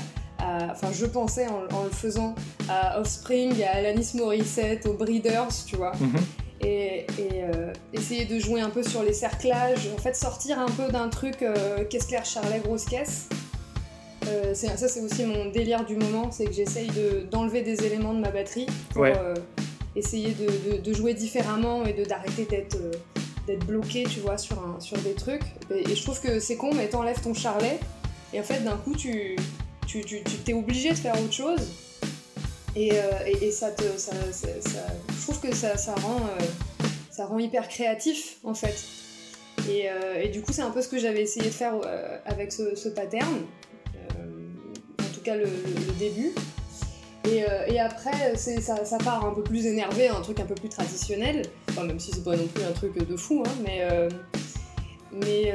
enfin 0.72 0.94
je 0.94 1.06
pensais 1.06 1.48
en, 1.50 1.84
le 1.84 1.90
faisant 1.90 2.36
à 2.70 3.02
Offspring, 3.02 3.62
à 3.64 3.76
Alanis 3.76 4.12
Morissette, 4.16 4.86
aux 4.86 4.94
Breeders, 4.94 5.50
tu 5.68 5.76
vois. 5.76 5.92
Mhm 6.00 6.22
et, 6.62 7.06
euh, 7.20 7.74
essayer 7.94 8.26
de 8.26 8.40
jouer 8.40 8.62
un 8.62 8.70
peu 8.70 8.84
sur 8.84 9.04
les 9.04 9.14
cerclages, 9.14 9.90
en 9.94 10.02
fait 10.02 10.16
sortir 10.16 10.60
un 10.60 10.70
peu 10.70 10.92
d'un 10.92 11.10
truc 11.10 11.42
euh, 11.42 11.84
caisse 11.86 12.06
claire 12.06 12.26
charlet 12.26 12.60
grosse 12.60 12.86
caisse. 12.86 13.30
Euh, 14.28 14.54
ça 14.54 14.76
c'est 14.76 15.02
aussi 15.02 15.24
mon 15.24 15.46
délire 15.52 15.86
du 15.86 15.96
moment, 15.96 16.32
c'est 16.32 16.46
que 16.46 16.52
j'essaye 16.52 16.92
d'enlever 17.32 17.62
des 17.62 17.86
éléments 17.86 18.14
de 18.14 18.20
ma 18.20 18.32
batterie 18.32 18.68
pour 18.90 19.06
essayer 19.96 20.34
de, 20.34 20.78
de, 20.78 20.94
jouer 20.94 21.14
différemment 21.14 21.86
et 21.86 21.94
d'arrêter 21.94 22.46
d'être 22.46 22.78
d'être 23.48 23.66
bloqué, 23.66 24.04
tu 24.04 24.20
vois, 24.20 24.38
sur, 24.38 24.60
un, 24.60 24.80
sur 24.82 24.98
des 24.98 25.14
trucs. 25.14 25.44
Et, 25.72 25.96
je 25.96 26.04
trouve 26.04 26.20
que 26.20 26.42
c'est 26.42 26.58
con, 26.58 26.72
mais 26.76 26.90
t'enlèves 26.90 27.22
ton 27.22 27.34
charlet 27.34 27.80
et 28.34 28.42
en 28.42 28.44
fait 28.44 28.60
d'un 28.60 28.76
coup 28.76 28.94
tu 28.94 29.38
tu, 29.88 30.04
t'es 30.44 30.54
obligé 30.54 30.90
de 30.90 30.96
faire 30.96 31.16
autre 31.16 31.32
chose 31.32 31.62
euh, 32.78 33.12
et, 33.42 33.52
ça 33.52 33.72
te, 33.72 33.84
ça, 33.98 34.12
trouve 35.28 35.50
que 35.50 35.54
ça, 35.54 35.74
rend, 35.96 36.22
euh, 36.22 36.46
ça 37.12 37.26
rend 37.26 37.38
hyper 37.38 37.68
créatif 37.68 38.38
en 38.44 38.54
fait. 38.54 38.78
Et, 39.70 39.90
euh, 39.90 40.22
et 40.22 40.30
du 40.30 40.42
coup, 40.42 40.54
c'est 40.54 40.62
un 40.62 40.70
peu 40.70 40.82
ce 40.82 40.88
que 40.88 40.98
j'avais 40.98 41.22
essayé 41.22 41.48
de 41.48 41.54
faire 41.54 41.74
avec 42.26 42.54
ce, 42.54 42.88
pattern, 42.90 43.42
en 45.00 45.14
tout 45.14 45.22
cas 45.22 45.36
le, 45.36 45.48
début. 46.00 46.32
Et, 47.26 47.44
et, 47.68 47.80
après, 47.80 48.38
ça, 48.38 48.86
ça, 48.86 48.98
part 49.00 49.26
un 49.26 49.34
peu 49.34 49.44
plus 49.44 49.66
énervé, 49.66 50.08
un 50.08 50.22
truc 50.22 50.40
un 50.40 50.46
peu 50.46 50.56
plus 50.56 50.70
traditionnel, 50.70 51.42
enfin, 51.70 51.84
même 51.84 52.00
si 52.00 52.12
c'est 52.12 52.24
pas 52.24 52.38
non 52.38 52.48
plus 52.48 52.64
un 52.64 52.72
truc 52.72 53.06
de 53.06 53.18
fou, 53.18 53.44
hein, 53.46 53.52
mais, 53.66 53.86
mais, 55.12 55.54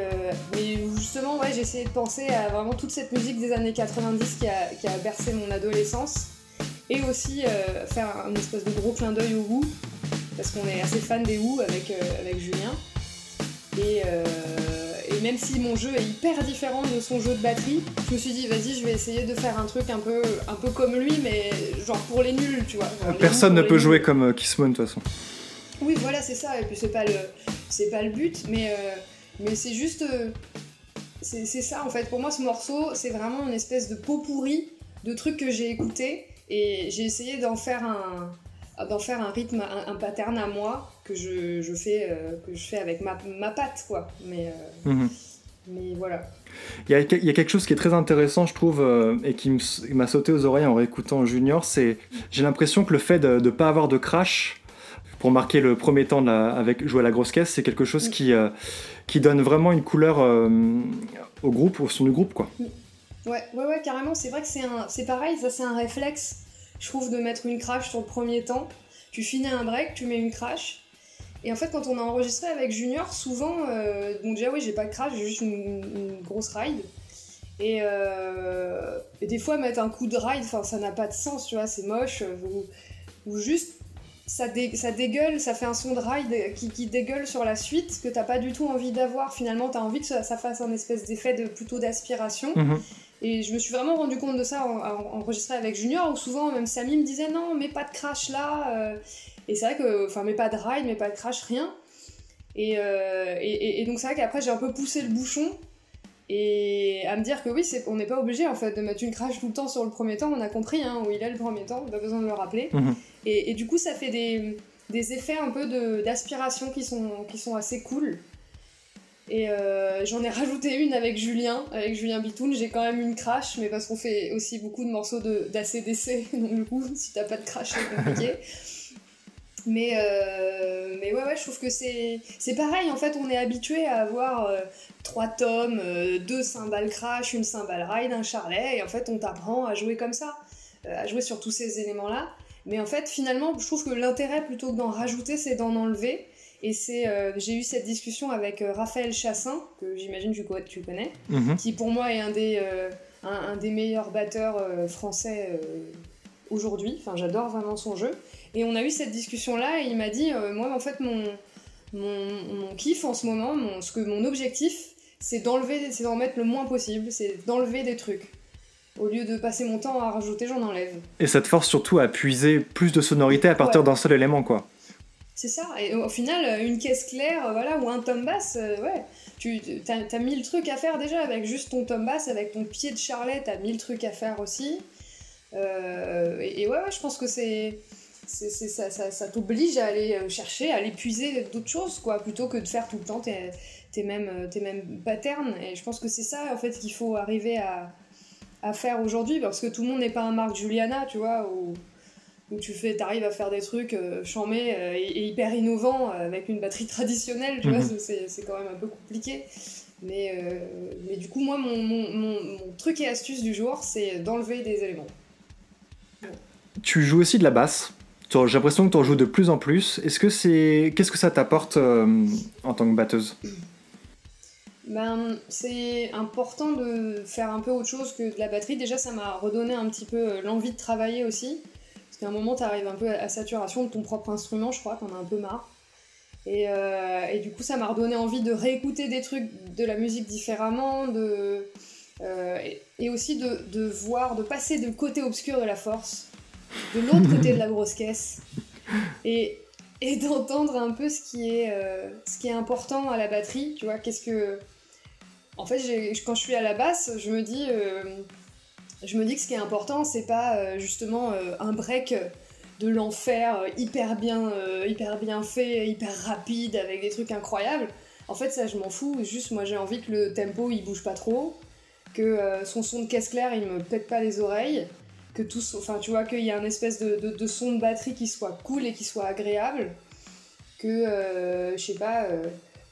mais, 0.53 0.77
justement, 0.99 1.39
ouais, 1.39 1.53
j'ai 1.55 1.63
essayé 1.63 1.85
de 1.85 1.91
penser 1.91 2.27
à 2.27 2.49
vraiment 2.49 2.75
toute 2.75 2.91
cette 2.91 3.13
musique 3.13 3.41
des 3.41 3.53
années 3.53 3.73
90 3.73 4.37
qui 4.39 4.49
a, 4.49 4.67
qui 4.79 4.87
a 4.87 4.99
bercé 4.99 5.33
mon 5.33 5.51
adolescence 5.51 6.33
et 6.93 7.03
aussi 7.09 7.43
euh, 7.45 7.87
faire 7.87 8.09
un 8.27 8.35
espèce 8.35 8.65
de 8.65 8.71
gros 8.71 8.93
clin 8.93 9.13
d'œil 9.13 9.35
au 9.35 9.47
Who, 9.49 9.65
parce 10.37 10.51
qu'on 10.51 10.67
est 10.69 10.83
assez 10.83 10.99
fan 10.99 11.23
des 11.23 11.39
Who 11.39 11.61
avec, 11.61 11.91
euh, 11.91 12.21
avec 12.21 12.39
Julien. 12.39 12.73
Et, 13.79 14.03
euh, 14.05 14.25
et, 15.09 15.21
même 15.23 15.39
si 15.39 15.59
mon 15.59 15.75
jeu 15.77 15.89
est 15.97 16.03
hyper 16.03 16.45
différent 16.45 16.83
de 16.83 17.01
son 17.01 17.19
jeu 17.21 17.35
de 17.35 17.43
batterie, 17.43 17.83
je 18.09 18.15
me 18.15 18.19
suis 18.19 18.33
dit, 18.33 18.47
vas-y, 18.47 18.79
je 18.79 18.85
vais 18.85 18.93
essayer 18.93 19.23
de 19.23 19.35
faire 19.35 19.59
un 19.59 19.65
truc 19.65 19.89
un 19.89 19.99
peu, 19.99 20.21
un 20.47 20.55
peu 20.55 20.69
comme 20.71 20.95
lui, 20.95 21.15
mais 21.23 21.51
genre 21.87 21.99
pour 22.11 22.23
les 22.23 22.33
nuls, 22.33 22.65
tu 22.69 22.77
vois. 22.77 22.91
Personne 23.19 23.55
ne 23.55 23.63
peut 23.63 23.79
jouer 23.79 24.03
comme 24.03 24.35
Kissmoon 24.35 24.71
de 24.71 24.77
toute 24.77 24.87
façon. 24.87 25.01
Oui, 25.81 25.95
voilà, 25.99 26.21
c'est 26.21 26.35
ça, 26.35 26.61
et 26.61 26.65
puis 26.67 26.77
c'est 26.77 26.93
pas 26.93 27.05
le, 27.05 27.15
c'est 27.71 27.89
pas 27.89 28.03
le 28.03 28.11
but, 28.11 28.43
mais, 28.51 28.77
mais 29.41 29.55
c'est 29.55 29.73
juste. 29.73 30.05
c'est 31.23 31.47
ça 31.47 31.83
en 31.87 31.91
fait, 31.91 32.11
pour 32.11 32.21
moi 32.21 32.31
ce 32.31 32.43
morceau, 32.43 32.91
c'est 32.95 33.11
vraiment 33.11 33.49
une 33.49 33.55
espèce 33.55 33.89
de 33.89 33.95
pot 33.95 34.19
pourri 34.19 34.69
de 35.05 35.15
trucs 35.15 35.39
que 35.39 35.51
j'ai 35.51 35.71
écoutés 35.71 36.27
et 36.53 36.91
j'ai 36.91 37.05
essayé 37.05 37.39
d'en 37.39 37.57
faire 37.57 37.83
un, 37.83 38.85
d'en 38.85 38.99
faire 38.99 39.23
un 39.23 39.31
rythme, 39.31 39.63
un, 39.63 39.97
pattern 39.97 40.37
à 40.37 40.47
moi 40.47 40.93
que 41.03 41.15
je, 41.15 41.63
je 41.63 41.75
fais, 41.75 42.09
euh, 42.11 42.33
que 42.47 42.55
je 42.55 42.69
fais 42.69 42.79
avec 42.79 43.01
ma, 43.01 43.17
ma 43.39 43.51
patte, 43.51 43.87
quoi. 43.89 44.09
Mais, 44.27 44.53
euh, 44.87 44.91
mhm. 44.91 45.09
mais 45.69 45.95
voilà. 45.97 46.29
Il 46.87 46.93
y, 46.93 46.95
a, 46.95 47.01
il 47.01 47.25
y, 47.25 47.31
a, 47.31 47.33
quelque 47.33 47.49
chose 47.49 47.65
qui 47.65 47.73
est 47.73 47.77
très 47.77 47.95
intéressant, 47.95 48.45
je 48.45 48.53
trouve, 48.53 48.83
euh, 48.83 49.17
et 49.25 49.33
qui 49.33 49.59
m'a 49.95 50.07
sauté 50.07 50.31
aux 50.31 50.45
oreilles 50.45 50.67
en 50.67 50.75
réécoutant 50.75 51.25
Junior, 51.25 51.65
c'est 51.65 51.97
j'ai 52.31 52.43
l'impression 52.43 52.85
que 52.85 52.93
le 52.93 52.99
fait 52.99 53.19
de 53.19 53.41
ne 53.41 53.51
pas 53.51 53.71
avoir 53.71 53.89
de 53.89 53.97
crash 53.97 54.61
pour 55.19 55.31
marquer 55.31 55.63
le 55.63 55.75
premier 55.75 56.05
temps 56.05 56.21
de 56.21 56.31
avec 56.31 56.87
jouer 56.87 57.01
à 57.01 57.05
la 57.05 57.13
grosse 57.13 57.33
caisse, 57.33 57.49
c'est 57.49 57.63
quelque 57.63 57.87
chose 57.87 58.11
qui, 58.11 58.33
qui 59.07 59.21
donne 59.21 59.41
vraiment 59.41 59.73
une 59.73 59.83
couleur 59.83 60.19
au 60.19 61.51
groupe, 61.51 61.81
au 61.81 61.89
son 61.89 62.05
du 62.05 62.11
groupe, 62.11 62.35
quoi. 62.35 62.51
Ouais, 63.25 63.43
ouais, 63.55 63.65
ouais, 63.67 63.81
carrément. 63.85 64.15
C'est 64.15 64.31
vrai 64.31 64.41
que 64.41 64.49
c'est 64.49 64.65
un, 64.65 64.89
c'est 64.89 65.07
pareil, 65.07 65.37
ça 65.39 65.51
c'est 65.51 65.63
un 65.63 65.77
réflexe, 65.77 66.42
je 66.83 66.89
trouve, 66.89 67.11
de 67.11 67.19
mettre 67.19 67.47
une 67.47 67.59
crash 67.59 67.91
sur 67.91 68.01
le 68.01 68.05
premier 68.05 68.45
temps. 68.45 68.69
Tu 69.13 69.23
finis 69.23 69.47
un 69.47 69.63
break, 69.63 69.95
tu 69.95 70.05
mets 70.05 70.19
une 70.19 70.33
crash. 70.33 70.81
Et 71.45 71.53
en 71.53 71.57
fait, 71.57 71.71
quand 71.71 71.87
on 71.87 71.97
a 71.97 72.03
enregistré 72.03 72.49
avec 72.49 72.73
Junior, 72.73 73.13
souvent, 73.13 73.69
euh, 73.69 74.15
déjà 74.25 74.51
oui, 74.51 74.61
j'ai 74.61 74.73
pas 74.73 74.85
de 74.85 74.91
crash, 74.91 75.13
j'ai 75.17 75.29
juste 75.29 75.43
une, 75.43 76.21
grosse 76.23 76.49
ride. 76.49 76.83
Et, 77.61 77.79
euh, 77.83 78.99
et, 79.21 79.29
des 79.29 79.39
fois, 79.39 79.59
mettre 79.59 79.79
un 79.79 79.91
coup 79.91 80.09
de 80.09 80.17
ride, 80.17 80.43
ça 80.43 80.79
n'a 80.79 80.91
pas 80.91 81.07
de 81.07 81.13
sens, 81.13 81.47
tu 81.47 81.55
vois, 81.55 81.69
c'est 81.69 81.87
moche. 81.87 82.25
Ou, 82.43 82.65
ou 83.27 83.39
juste, 83.39 83.75
ça, 84.27 84.47
ça, 84.75 84.91
dégueule, 84.91 85.39
ça 85.39 85.55
fait 85.55 85.67
un 85.67 85.75
son 85.75 85.95
de 85.95 86.01
ride 86.01 86.55
qui, 86.55 86.69
qui 86.69 86.87
dégueule 86.87 87.29
sur 87.29 87.45
la 87.45 87.55
suite, 87.55 88.01
que 88.03 88.09
t'as 88.09 88.25
pas 88.25 88.41
du 88.41 88.53
tout 88.53 88.67
envie 88.67 88.91
d'avoir. 88.91 89.33
Finalement, 89.33 89.69
t'as 89.69 89.83
envie 89.83 90.01
que 90.01 90.07
ça, 90.07 90.23
fasse 90.37 90.61
un 90.61 90.73
espèce 90.73 91.05
d'effet 91.05 91.35
de, 91.35 91.47
plutôt 91.47 91.79
d'aspiration. 91.79 92.53
Mhm. 92.57 92.83
Et 93.23 93.43
je 93.43 93.55
me 93.55 93.59
suis 93.59 93.73
vraiment 93.73 93.95
rendu 93.95 94.19
compte 94.19 94.37
de 94.37 94.43
ça 94.43 94.67
en, 94.67 95.19
enregistré 95.19 95.55
avec 95.55 95.77
Junior, 95.77 96.11
où 96.13 96.17
souvent 96.17 96.51
même 96.53 96.67
Samy 96.67 96.97
me 96.97 97.05
disait 97.05 97.31
non, 97.31 97.55
mais 97.55 97.69
pas 97.69 97.85
de 97.85 97.91
crash 97.91 98.29
là. 98.29 98.75
Euh. 98.77 98.97
et 99.47 99.55
c'est 99.55 99.65
vrai 99.65 99.77
que, 99.77 100.07
enfin, 100.07 100.25
mais 100.25 100.35
pas 100.35 100.49
de 100.49 100.57
ride, 100.57 100.87
mais 100.87 100.97
pas 100.97 101.09
de 101.09 101.15
crash, 101.15 101.43
rien. 101.43 101.73
Euh, 102.59 103.37
et, 103.41 103.81
et, 103.81 103.87
donc 103.87 103.99
c'est 103.99 104.09
vrai 104.09 104.17
qu'après 104.17 104.43
j'ai 104.43 104.51
un 104.51 104.59
peu 104.59 104.75
poussé 104.75 105.01
le 105.01 105.09
bouchon 105.09 105.53
et 106.29 107.03
à 107.07 107.17
me 107.17 107.23
dire 107.23 107.43
que 107.43 107.49
oui, 107.49 107.63
on 107.87 107.97
n'est 107.97 108.07
pas 108.07 108.19
obligé 108.19 108.47
en 108.47 108.55
fait 108.55 108.73
de 108.73 108.81
mettre 108.83 109.03
une 109.03 109.11
crash 109.11 109.39
tout 109.41 109.49
le 109.49 109.53
temps 109.53 109.69
sur 109.69 109.85
le 109.85 109.91
premier 109.91 110.17
temps. 110.17 110.33
On 110.35 110.41
a 110.41 110.49
compris 110.49 110.83
hein, 110.83 111.03
où 111.07 111.11
il 111.11 111.23
est 111.23 111.31
le 111.31 111.37
premier 111.37 111.65
temps, 111.67 111.81
pas 111.81 111.99
besoin 111.99 112.21
de 112.21 112.27
le 112.27 112.33
rappeler. 112.33 112.71
Mhm. 112.73 112.95
Et, 113.25 113.55
du 113.55 113.67
coup, 113.67 113.79
ça 113.79 113.95
fait 113.95 114.11
des, 114.11 114.57
des 114.91 115.13
effets 115.13 115.39
un 115.39 115.51
peu 115.51 116.03
d'aspiration 116.03 116.71
qui 116.71 116.83
sont, 116.83 117.25
qui 117.29 117.39
sont 117.39 117.55
assez 117.55 117.83
cool. 117.83 118.19
Et 119.29 119.49
euh, 119.49 120.05
j'en 120.05 120.23
ai 120.23 120.29
rajouté 120.29 120.75
une 120.77 120.93
avec 120.95 121.17
Julien, 121.17 121.65
avec 121.73 121.95
Julien 121.95 122.21
Bitoun. 122.21 122.55
J'ai 122.55 122.69
quand 122.69 122.83
même 122.83 123.01
une 123.01 123.15
crash, 123.15 123.57
mais 123.59 123.69
parce 123.69 123.87
qu'on 123.87 123.97
fait 123.97 124.33
aussi 124.33 124.59
beaucoup 124.59 124.85
de 124.85 124.91
morceaux 124.91 125.21
d'ACDC, 125.21 126.33
donc 126.33 126.55
du 126.55 126.65
coup, 126.65 126.85
si 126.95 127.13
t'as 127.13 127.25
pas 127.25 127.37
de 127.37 127.45
crash, 127.45 127.71
c'est 127.71 127.97
compliqué. 127.97 128.35
Mais, 129.65 129.93
euh, 129.95 130.97
mais 131.01 131.15
ouais, 131.15 131.23
ouais, 131.23 131.37
je 131.37 131.43
trouve 131.43 131.61
que 131.61 131.71
c'est 131.71 132.21
pareil. 132.57 132.91
En 132.91 132.97
fait, 132.97 133.17
on 133.17 133.31
est 133.31 133.37
habitué 133.37 133.87
à 133.87 133.99
avoir 133.99 134.47
euh, 134.47 134.59
trois 135.05 135.29
tomes, 135.29 135.81
deux 136.27 136.43
cymbales 136.43 136.91
crash, 136.91 137.33
une 137.33 137.45
cymbale 137.45 137.89
ride, 137.89 138.13
un 138.13 138.25
charlet, 138.25 138.79
et 138.79 138.83
en 138.83 138.89
fait, 138.89 139.09
on 139.09 139.19
t'apprend 139.19 139.67
à 139.67 139.75
jouer 139.75 139.97
comme 139.97 140.15
ça, 140.15 140.37
à 140.85 141.07
jouer 141.07 141.21
sur 141.21 141.39
tous 141.39 141.53
ces 141.53 141.79
éléments-là. 141.79 142.29
Mais 142.67 142.81
en 142.81 142.87
fait, 142.87 143.09
finalement, 143.09 143.57
je 143.57 143.65
trouve 143.65 143.85
que 143.85 143.91
l'intérêt, 143.91 144.45
plutôt 144.45 144.73
que 144.73 144.79
d'en 144.79 144.91
rajouter, 144.91 145.37
c'est 145.37 145.55
d'en 145.55 145.77
enlever. 145.77 146.27
Et 146.63 146.73
c'est, 146.73 147.09
euh, 147.09 147.33
j'ai 147.37 147.55
eu 147.55 147.63
cette 147.65 147.85
discussion 147.85 148.31
avec 148.31 148.63
euh, 148.63 148.73
Raphaël 148.73 149.13
Chassin, 149.13 149.61
que 149.81 149.97
j'imagine 149.97 150.33
que 150.33 150.61
tu 150.61 150.81
connais, 150.81 151.11
mhm. 151.29 151.57
qui 151.57 151.73
pour 151.73 151.91
moi 151.91 152.13
est 152.13 152.21
un 152.21 152.31
des, 152.31 152.61
euh, 152.63 152.89
un, 153.25 153.57
des 153.57 153.71
meilleurs 153.71 154.13
batteurs 154.13 154.65
français 154.89 155.61
aujourd'hui. 156.51 156.97
Enfin, 157.01 157.17
j'adore 157.17 157.49
vraiment 157.49 157.77
son 157.77 157.97
jeu. 157.97 158.13
Et 158.55 158.65
on 158.65 158.77
a 158.77 158.83
eu 158.83 158.91
cette 158.91 159.11
discussion-là 159.11 159.81
et 159.83 159.89
il 159.89 159.97
m'a 159.97 160.09
dit, 160.09 160.33
moi 160.53 160.73
en 160.73 160.79
fait, 160.79 161.01
mon, 161.01 161.25
mon, 161.93 162.27
mon, 162.55 162.75
kiff 162.77 163.05
en 163.05 163.15
ce 163.15 163.27
moment, 163.27 163.57
mon, 163.57 163.81
ce 163.81 163.91
que, 163.91 164.01
mon 164.01 164.25
objectif, 164.25 164.91
c'est 165.19 165.41
d'enlever, 165.41 165.91
c'est 165.91 166.05
d'en 166.05 166.17
mettre 166.17 166.39
le 166.39 166.45
moins 166.45 166.67
possible, 166.67 167.11
c'est 167.11 167.45
d'enlever 167.47 167.83
des 167.83 167.97
trucs. 167.97 168.31
Au 168.99 169.09
lieu 169.09 169.25
de 169.25 169.39
passer 169.39 169.65
mon 169.65 169.79
temps 169.79 170.01
à 170.01 170.11
rajouter, 170.11 170.47
j'en 170.47 170.61
enlève. 170.63 170.95
Et 171.19 171.27
ça 171.27 171.41
te 171.41 171.49
force 171.49 171.67
surtout 171.67 171.99
à 171.99 172.09
puiser 172.09 172.61
plus 172.61 172.93
de 172.93 173.01
sonorité 173.01 173.49
à 173.49 173.55
partir 173.55 173.83
d'un 173.83 173.97
seul 173.97 174.13
élément, 174.13 174.43
quoi. 174.43 174.67
C'est 175.35 175.49
ça. 175.49 175.67
Et 175.81 175.95
au 175.95 176.09
final, 176.09 176.63
une 176.63 176.79
caisse 176.79 177.05
claire, 177.05 177.53
voilà, 177.53 177.79
ou 177.79 177.89
un 177.89 178.01
tom 178.01 178.25
bass, 178.25 178.57
euh, 178.61 178.77
ouais, 178.83 179.05
tu 179.39 179.61
as, 179.89 180.19
mille 180.19 180.43
trucs 180.43 180.69
à 180.69 180.77
faire 180.77 180.99
déjà 180.99 181.23
avec 181.23 181.45
juste 181.45 181.71
ton 181.71 181.85
tom 181.85 182.05
bass, 182.05 182.29
avec 182.29 182.53
ton 182.53 182.65
pied 182.65 182.93
de 182.93 182.99
charlet, 182.99 183.43
t'as 183.45 183.57
mille 183.57 183.79
trucs 183.79 184.05
à 184.05 184.11
faire 184.11 184.41
aussi. 184.41 184.79
Euh, 185.55 186.39
et, 186.41 186.69
ouais, 186.69 186.79
je 186.91 187.01
pense 187.01 187.17
que 187.19 187.27
c'est. 187.27 187.79
Ça, 188.25 189.29
t'oblige 189.29 189.77
à 189.79 189.87
aller 189.87 190.15
euh, 190.15 190.29
chercher, 190.29 190.71
à 190.71 190.77
aller 190.77 190.93
puiser 190.93 191.45
d'autres 191.53 191.69
choses, 191.69 192.01
plutôt 192.23 192.47
que 192.47 192.57
de 192.57 192.69
faire 192.69 192.87
tout 192.89 192.99
le 192.99 193.05
temps 193.05 193.21
tes, 193.21 193.51
tes, 193.91 194.05
mêmes, 194.05 194.49
tes 194.51 194.61
mêmes 194.61 195.03
patterns. 195.05 195.55
Et 195.61 195.75
je 195.75 195.83
pense 195.83 195.99
que 195.99 196.09
c'est 196.09 196.23
ça, 196.23 196.53
en 196.53 196.57
fait, 196.57 196.71
qu'il 196.71 196.93
faut 196.93 197.17
arriver 197.17 197.59
à, 197.59 197.93
faire 198.75 199.01
aujourd'hui, 199.01 199.41
parce 199.41 199.61
que 199.61 199.67
tout 199.67 199.83
le 199.83 199.89
monde 199.89 199.99
n'est 199.99 200.11
pas 200.11 200.23
un 200.23 200.31
Marc 200.31 200.55
Juliana, 200.55 201.05
tu 201.07 201.19
vois, 201.19 201.51
tu 202.61 202.73
fais, 202.73 203.01
arrives 203.01 203.25
à 203.25 203.31
faire 203.31 203.51
des 203.51 203.61
trucs 203.61 203.95
euh, 203.95 204.25
chamés 204.25 204.75
euh, 204.77 204.95
et, 204.95 205.29
hyper 205.29 205.55
innovants 205.55 206.11
euh, 206.11 206.27
avec 206.27 206.49
une 206.49 206.61
batterie 206.61 206.87
traditionnelle, 206.87 207.61
tu 207.61 207.69
vois, 207.69 207.79
mhm. 207.79 207.99
c'est 207.99 208.47
quand 208.47 208.59
même 208.59 208.69
un 208.69 208.79
peu 208.79 208.89
compliqué. 208.89 209.45
Mais, 210.03 210.35
euh, 210.37 210.59
mais 211.09 211.17
du 211.17 211.29
coup, 211.29 211.41
moi, 211.41 211.57
mon, 211.57 211.81
mon, 211.81 212.13
mon, 212.13 212.59
truc 212.77 213.01
et 213.01 213.09
astuce 213.09 213.43
du 213.43 213.55
jour, 213.55 213.79
c'est 213.83 214.19
d'enlever 214.19 214.63
des 214.63 214.83
éléments. 214.83 215.07
Tu 216.83 217.03
joues 217.03 217.21
aussi 217.21 217.39
de 217.39 217.45
la 217.45 217.51
basse. 217.51 217.93
J'ai 218.31 218.55
l'impression 218.55 218.87
que 218.87 218.93
tu 218.93 218.97
en 218.97 219.05
joues 219.05 219.15
de 219.15 219.27
plus 219.27 219.51
en 219.51 219.59
plus. 219.59 220.01
Est-ce 220.05 220.19
que 220.19 220.31
c'est, 220.31 220.93
qu'est-ce 220.97 221.13
que 221.13 221.19
ça 221.19 221.31
t'apporte 221.31 221.77
en 221.77 222.75
tant 222.75 222.91
que 222.91 222.97
batteuse? 222.97 223.37
Ben, 224.89 225.39
c'est 225.49 226.11
important 226.13 226.73
de 226.73 227.23
faire 227.27 227.51
un 227.51 227.61
peu 227.61 227.71
autre 227.71 227.89
chose 227.89 228.15
que 228.17 228.35
de 228.35 228.39
la 228.39 228.49
batterie. 228.49 228.77
Déjà, 228.77 228.97
ça 228.97 229.13
m'a 229.13 229.35
redonné 229.35 229.75
un 229.75 229.89
petit 229.89 230.07
peu 230.07 230.41
l'envie 230.41 230.73
de 230.73 230.77
travailler 230.77 231.25
aussi 231.25 231.61
à 232.25 232.29
un 232.29 232.33
moment, 232.33 232.55
tu 232.55 232.63
arrives 232.63 232.87
un 232.87 232.95
peu 232.95 233.09
à 233.09 233.29
saturation 233.29 233.85
de 233.85 233.91
ton 233.91 234.03
propre 234.03 234.31
instrument, 234.31 234.73
je 234.73 234.81
crois, 234.81 234.97
qu'on 234.97 235.15
a 235.15 235.19
un 235.19 235.25
peu 235.25 235.39
marre. 235.39 235.69
Et, 236.47 236.69
euh, 236.69 237.27
et, 237.27 237.39
du 237.39 237.53
coup, 237.53 237.63
ça 237.63 237.77
m'a 237.77 237.87
redonné 237.87 238.17
envie 238.17 238.41
de 238.41 238.53
réécouter 238.53 239.09
des 239.09 239.21
trucs 239.21 239.49
de 239.75 239.85
la 239.85 239.97
musique 239.97 240.27
différemment, 240.27 241.07
de, 241.07 241.69
euh, 242.21 242.59
et, 242.99 243.11
aussi 243.11 243.39
de, 243.39 243.89
voir, 243.89 244.35
de 244.35 244.43
passer 244.43 244.79
du 244.79 244.93
côté 244.93 245.23
obscur 245.23 245.61
de 245.61 245.65
la 245.65 245.77
force, 245.77 246.29
de 246.95 247.01
l'autre 247.01 247.29
côté 247.31 247.53
de 247.53 247.59
la 247.59 247.69
grosse 247.69 247.95
caisse, 247.95 248.41
et, 249.25 249.59
et 250.01 250.17
d'entendre 250.17 250.77
un 250.77 250.91
peu 250.91 251.09
ce 251.09 251.23
qui, 251.23 251.49
est, 251.49 251.71
euh, 251.71 252.11
ce 252.27 252.39
qui 252.39 252.49
est 252.49 252.53
important 252.53 253.11
à 253.11 253.17
la 253.17 253.29
batterie. 253.29 253.77
Tu 253.79 253.85
vois, 253.85 253.99
qu'est-ce 253.99 254.23
que. 254.23 254.59
En 255.59 255.67
fait, 255.67 255.79
quand 256.25 256.35
je 256.35 256.41
suis 256.41 256.55
à 256.55 256.63
la 256.63 256.75
basse, 256.75 257.13
je 257.19 257.31
me 257.31 257.43
dis 257.43 257.67
je 259.05 259.19
me 259.19 259.25
dis 259.25 259.35
que 259.35 259.41
ce 259.41 259.47
qui 259.47 259.55
est 259.55 259.59
important, 259.59 260.05
c'est 260.05 260.27
pas 260.27 260.57
euh, 260.57 260.79
justement 260.79 261.33
euh, 261.33 261.55
un 261.61 261.73
break 261.73 262.15
de 262.81 262.89
l'enfer 262.89 263.61
euh, 263.61 263.69
hyper 263.77 264.17
bien, 264.17 264.53
hyper 264.87 265.19
bien 265.19 265.43
fait, 265.43 265.89
hyper 265.89 266.15
rapide, 266.25 266.77
avec 266.77 267.01
des 267.01 267.11
trucs 267.11 267.31
incroyables. 267.31 267.89
En 268.29 268.35
fait, 268.35 268.51
ça, 268.51 268.67
je 268.67 268.77
m'en 268.77 268.91
fous. 268.91 269.17
Juste, 269.23 269.51
moi, 269.51 269.65
j'ai 269.65 269.77
envie 269.77 270.01
que 270.01 270.11
le 270.11 270.35
tempo, 270.35 270.71
il 270.71 270.85
bouge 270.85 271.03
pas 271.03 271.15
trop, 271.15 271.59
que 272.15 272.39
son 272.65 272.83
son 272.83 273.03
de 273.03 273.09
caisse 273.09 273.29
claire, 273.31 273.53
il 273.55 273.67
me 273.67 273.83
pète 273.83 274.07
pas 274.07 274.21
les 274.21 274.41
oreilles, 274.41 274.87
que 275.35 275.43
tout, 275.43 275.61
enfin, 275.77 275.99
tu 275.99 276.11
vois, 276.11 276.25
qu'il 276.25 276.41
y 276.41 276.51
a 276.51 276.59
un 276.59 276.65
espèce 276.65 277.01
de, 277.01 277.47
son 277.47 277.73
de 277.73 277.81
batterie 277.81 278.15
qui 278.15 278.27
soit 278.27 278.59
cool 278.65 278.87
et 278.87 278.93
qui 278.93 279.05
soit 279.05 279.27
agréable, 279.27 279.91
que, 280.79 281.73
je 281.77 281.83
sais 281.83 281.95
pas, 281.95 282.27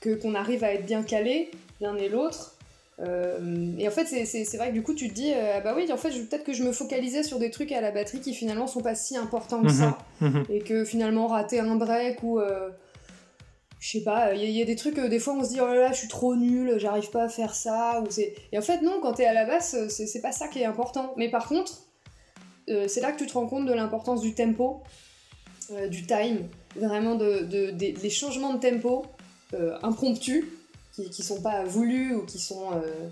que 0.00 0.14
qu'on 0.14 0.34
arrive 0.34 0.64
à 0.64 0.74
être 0.74 0.84
bien 0.84 1.02
calé 1.02 1.50
l'un 1.80 1.96
et 1.96 2.08
l'autre. 2.08 2.56
Euh, 3.02 3.72
et 3.78 3.88
en 3.88 3.90
fait, 3.90 4.04
c'est 4.04 4.56
vrai 4.56 4.68
que 4.68 4.74
du 4.74 4.82
coup, 4.82 4.94
tu 4.94 5.08
te 5.08 5.14
dis, 5.14 5.32
euh, 5.32 5.54
ah 5.56 5.60
bah 5.60 5.74
oui, 5.76 5.90
en 5.90 5.96
fait, 5.96 6.10
peut-être 6.10 6.44
que 6.44 6.52
je 6.52 6.62
me 6.62 6.72
focalisais 6.72 7.22
sur 7.22 7.38
des 7.38 7.50
trucs 7.50 7.72
à 7.72 7.80
la 7.80 7.90
batterie 7.90 8.20
qui 8.20 8.34
finalement 8.34 8.66
sont 8.66 8.82
pas 8.82 8.94
si 8.94 9.16
importants 9.16 9.62
que 9.62 9.72
ça. 9.72 9.98
Mhm, 10.20 10.28
mhm. 10.28 10.44
Et 10.50 10.60
que 10.60 10.84
finalement, 10.84 11.26
rater 11.26 11.60
un 11.60 11.76
break 11.76 12.22
ou. 12.22 12.38
Euh, 12.38 12.70
je 13.78 13.92
sais 13.92 14.02
pas, 14.02 14.34
il 14.34 14.50
y, 14.50 14.60
a 14.60 14.64
des 14.66 14.76
trucs, 14.76 15.00
des 15.00 15.18
fois 15.18 15.32
on 15.32 15.42
se 15.42 15.48
dit, 15.48 15.58
oh 15.58 15.66
là 15.66 15.74
là, 15.74 15.92
je 15.92 15.96
suis 16.00 16.08
trop 16.08 16.36
nul, 16.36 16.74
j'arrive 16.76 17.08
pas 17.08 17.22
à 17.22 17.28
faire 17.30 17.54
ça. 17.54 18.02
Ou 18.02 18.08
et 18.52 18.58
en 18.58 18.60
fait, 18.60 18.82
non, 18.82 18.98
quand 19.00 19.14
t'es 19.14 19.24
à 19.24 19.32
la 19.32 19.46
basse, 19.46 19.74
c'est 19.88 20.20
pas 20.20 20.32
ça 20.32 20.48
qui 20.48 20.58
est 20.58 20.66
important. 20.66 21.14
Mais 21.16 21.30
par 21.30 21.48
contre, 21.48 21.78
c'est 22.66 23.00
là 23.00 23.10
que 23.10 23.18
tu 23.18 23.26
te 23.26 23.32
rends 23.32 23.46
compte 23.46 23.64
de 23.64 23.72
l'importance 23.72 24.20
du 24.20 24.34
tempo, 24.34 24.82
du 25.88 26.04
time, 26.04 26.46
vraiment 26.76 27.14
de, 27.14 27.44
de, 27.44 27.70
des 27.70 28.10
changements 28.10 28.52
de 28.52 28.60
tempo 28.60 29.06
impromptus 29.82 30.44
qui, 30.92 31.22
sont 31.22 31.40
pas 31.40 31.64
voulus 31.64 32.14
ou 32.14 32.24
qui 32.24 32.38
sont 32.38 32.72
euh, 32.72 33.08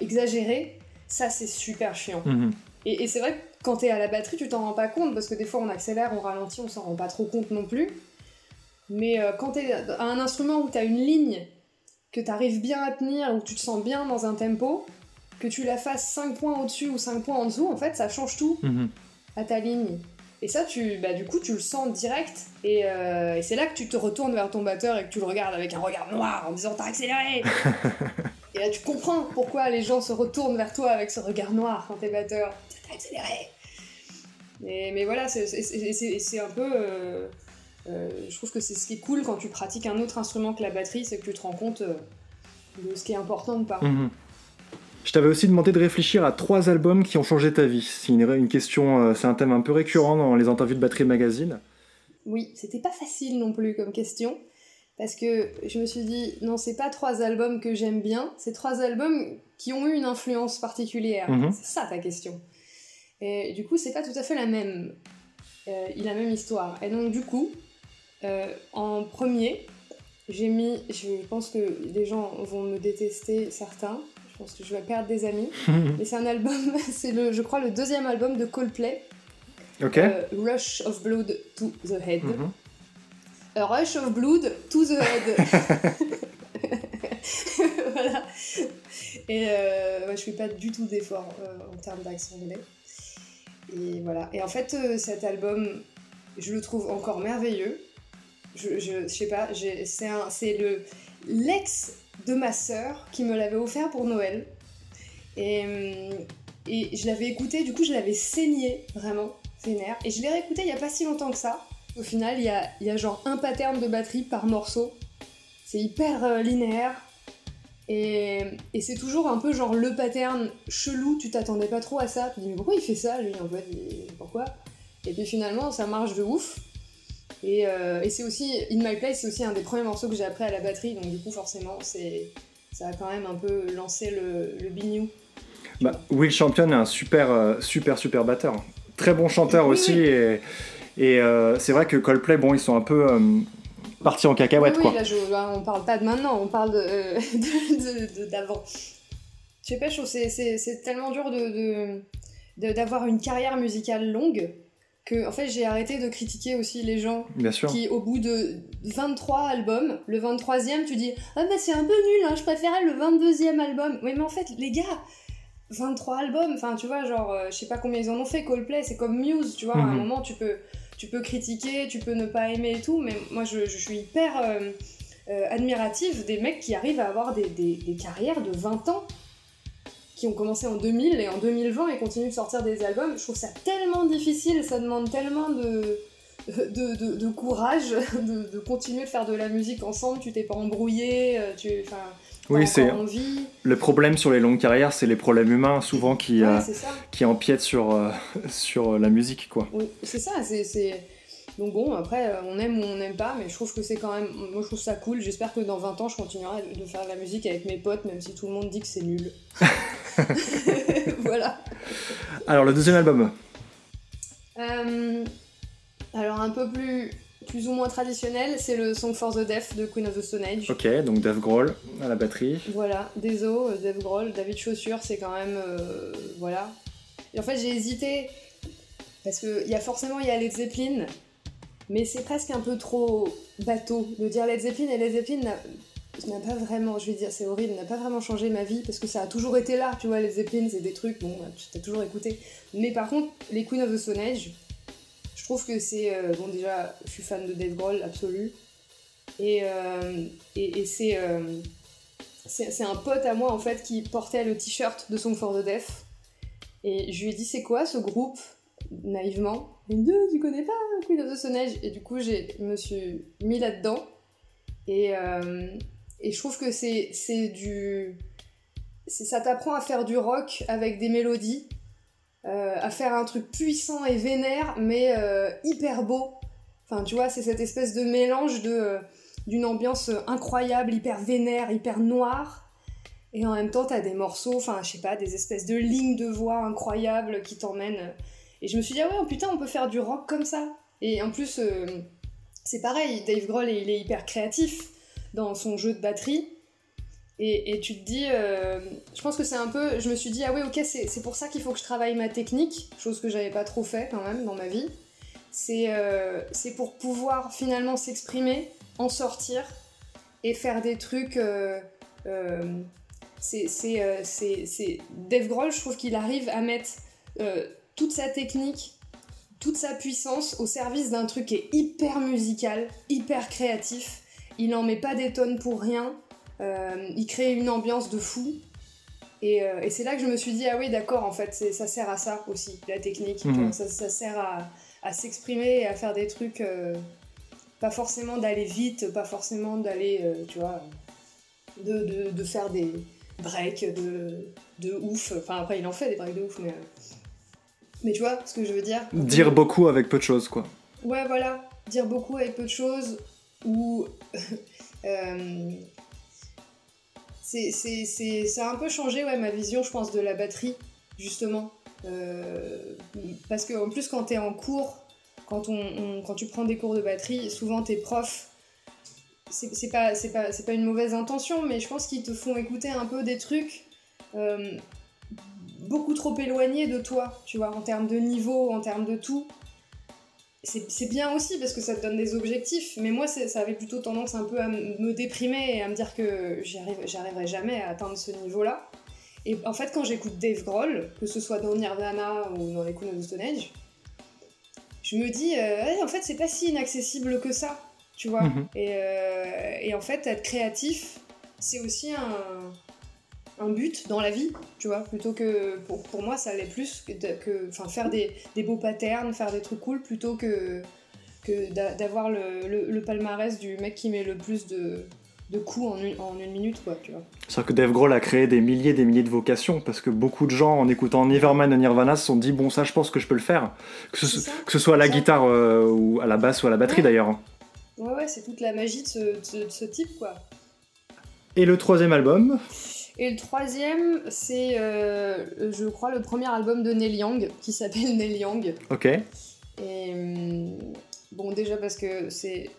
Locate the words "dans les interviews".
50.16-50.74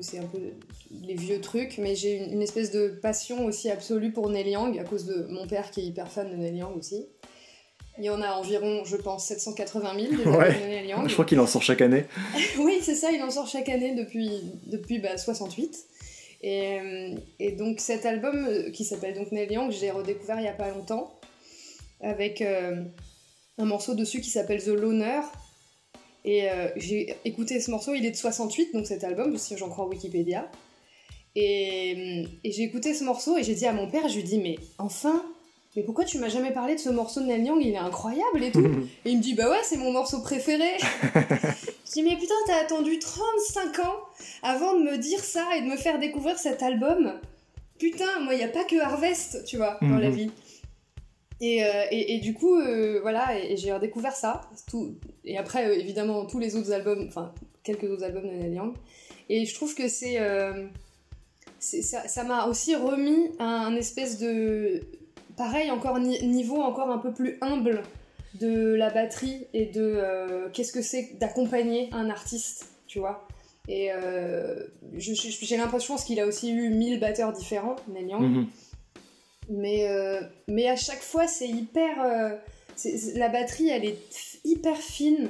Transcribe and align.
c'est 0.00 0.18
un 0.18 0.26
peu 0.26 0.38
les 1.02 1.14
vieux 1.14 1.40
trucs, 1.40 1.78
mais 1.78 1.94
j'ai 1.94 2.16
une, 2.16 2.42
espèce 2.42 2.70
de 2.70 2.88
passion 2.88 3.46
aussi 3.46 3.70
absolue 3.70 4.12
pour 4.12 4.28
Neil 4.28 4.50
Young, 4.50 4.78
à 4.78 4.84
cause 4.84 5.06
de 5.06 5.26
mon 5.30 5.46
père 5.46 5.70
qui 5.70 5.80
est 5.80 5.84
hyper 5.84 6.10
fan 6.10 6.30
de 6.30 6.36
Neil 6.36 6.56
Young 6.58 6.76
aussi. 6.76 7.06
Il 7.98 8.04
y 8.04 8.10
en 8.10 8.20
a 8.20 8.32
environ, 8.32 8.84
je 8.84 8.96
pense, 8.96 9.26
780 9.26 9.94
000 9.94 10.12
de 10.12 10.66
Neil 10.66 10.88
Young. 10.88 11.08
Je 11.08 11.12
crois 11.12 11.24
qu'il 11.24 11.38
en 11.38 11.46
sort 11.46 11.62
chaque 11.62 11.80
année. 11.80 12.04
oui, 12.58 12.80
c'est 12.82 12.96
ça, 12.96 13.12
il 13.12 13.22
en 13.22 13.30
sort 13.30 13.46
chaque 13.46 13.68
année 13.68 13.94
depuis, 13.94 14.42
depuis 14.66 14.98
bah, 14.98 15.16
68. 15.16 15.76
Euh, 16.44 17.16
et, 17.38 17.52
donc 17.52 17.80
cet 17.80 18.04
album 18.04 18.46
euh, 18.46 18.70
qui 18.70 18.84
s'appelle 18.84 19.14
donc 19.14 19.32
Neil 19.32 19.50
Young, 19.52 19.70
j'ai 19.70 19.90
redécouvert 19.90 20.38
il 20.40 20.44
y 20.44 20.48
a 20.48 20.52
pas 20.52 20.70
longtemps 20.70 21.18
avec 22.00 22.42
euh, 22.42 22.82
un 23.56 23.64
morceau 23.64 23.94
dessus 23.94 24.20
qui 24.20 24.30
s'appelle 24.30 24.62
The 24.62 24.68
Loner. 24.68 25.20
Et 26.26 26.48
j'ai 26.76 27.14
écouté 27.26 27.60
ce 27.60 27.70
morceau, 27.70 27.92
il 27.92 28.06
est 28.06 28.10
de 28.10 28.16
68, 28.16 28.72
donc 28.72 28.86
cet 28.86 29.04
album, 29.04 29.36
si 29.36 29.58
j'en 29.58 29.68
crois 29.68 29.86
Wikipédia. 29.86 30.50
Et, 31.34 32.24
et 32.42 32.50
j'ai 32.50 32.62
écouté 32.62 32.94
ce 32.94 33.04
morceau 33.04 33.36
et 33.36 33.42
j'ai 33.42 33.54
dit 33.54 33.66
à 33.66 33.74
mon 33.74 33.90
père, 33.90 34.08
je 34.08 34.16
lui 34.16 34.22
dis 34.22 34.38
mais 34.38 34.56
enfin, 34.78 35.22
mais 35.76 35.82
pourquoi 35.82 36.04
tu 36.04 36.18
m'as 36.18 36.28
jamais 36.28 36.52
parlé 36.52 36.74
de 36.74 36.80
ce 36.80 36.88
morceau 36.88 37.20
de 37.20 37.26
Neil 37.26 37.44
Young? 37.44 37.60
Il 37.60 37.72
est 37.72 37.76
incroyable 37.76 38.42
et 38.42 38.52
tout. 38.52 38.64
et 39.04 39.10
il 39.10 39.18
me 39.18 39.22
dit, 39.22 39.34
bah 39.34 39.50
ouais, 39.50 39.60
c'est 39.62 39.76
mon 39.76 39.90
morceau 39.90 40.20
préféré. 40.20 40.76
je 41.86 41.92
dis, 41.92 42.02
mais 42.02 42.16
putain, 42.16 42.34
t'as 42.46 42.60
attendu 42.60 42.98
35 42.98 43.78
ans 43.80 43.96
avant 44.42 44.78
de 44.78 44.84
me 44.84 44.98
dire 44.98 45.20
ça 45.20 45.44
et 45.56 45.62
de 45.62 45.66
me 45.66 45.76
faire 45.76 45.98
découvrir 45.98 46.38
cet 46.38 46.62
album? 46.62 47.14
Putain, 47.78 48.20
moi, 48.20 48.34
il 48.34 48.38
n'y 48.38 48.44
a 48.44 48.48
pas 48.48 48.64
que 48.64 48.80
Harvest, 48.80 49.44
tu 49.44 49.56
vois, 49.56 49.78
dans 49.82 49.98
la 49.98 50.10
mhm. 50.10 50.14
vie. 50.14 50.30
Et, 51.40 51.64
euh, 51.64 51.84
et, 51.90 52.14
et, 52.14 52.20
du 52.20 52.34
coup, 52.34 52.56
euh, 52.56 53.00
voilà, 53.02 53.36
et, 53.38 53.56
j'ai 53.56 53.72
redécouvert 53.72 54.14
ça. 54.14 54.42
Tout, 54.68 54.94
et 55.24 55.36
après, 55.36 55.66
euh, 55.66 55.74
évidemment, 55.74 56.24
tous 56.24 56.38
les 56.38 56.54
autres 56.54 56.72
albums, 56.72 57.04
enfin, 57.08 57.34
quelques 57.64 57.84
autres 57.84 58.04
albums 58.04 58.28
de 58.28 58.54
Young. 58.54 58.74
Et 59.28 59.44
je 59.44 59.54
trouve 59.54 59.74
que 59.74 59.88
c'est. 59.88 60.18
ça 61.58 62.24
m'a 62.24 62.46
aussi 62.46 62.76
remis 62.76 63.30
un 63.40 63.74
espèce 63.74 64.18
de 64.18 64.82
pareil, 65.36 65.70
encore 65.70 65.98
niveau 65.98 66.56
encore 66.56 66.90
un 66.90 66.98
peu 66.98 67.12
plus 67.12 67.38
humble 67.40 67.82
de 68.40 68.74
la 68.74 68.90
batterie 68.90 69.46
et 69.52 69.66
de 69.66 69.80
euh, 69.80 70.48
qu'est-ce 70.52 70.72
que 70.72 70.82
c'est 70.82 71.18
d'accompagner 71.20 71.88
un 71.92 72.10
artiste, 72.10 72.66
tu 72.86 72.98
vois. 72.98 73.26
Et 73.68 73.90
euh, 73.92 74.66
j'ai 74.96 75.56
l'impression 75.56 75.96
qu'il 75.96 76.20
a 76.20 76.26
aussi 76.26 76.50
eu 76.50 76.68
mille 76.70 77.00
batteurs 77.00 77.32
différents, 77.32 77.76
Neil 77.88 78.14
mhm. 78.14 78.46
Mais, 79.50 79.88
euh, 79.88 80.20
mais 80.48 80.68
à 80.68 80.76
chaque 80.76 81.02
fois, 81.02 81.26
c'est 81.26 81.48
hyper. 81.48 81.96
la 83.14 83.28
batterie, 83.28 83.68
elle 83.68 83.84
est 83.84 83.98
hyper 84.44 84.76
fine. 84.76 85.28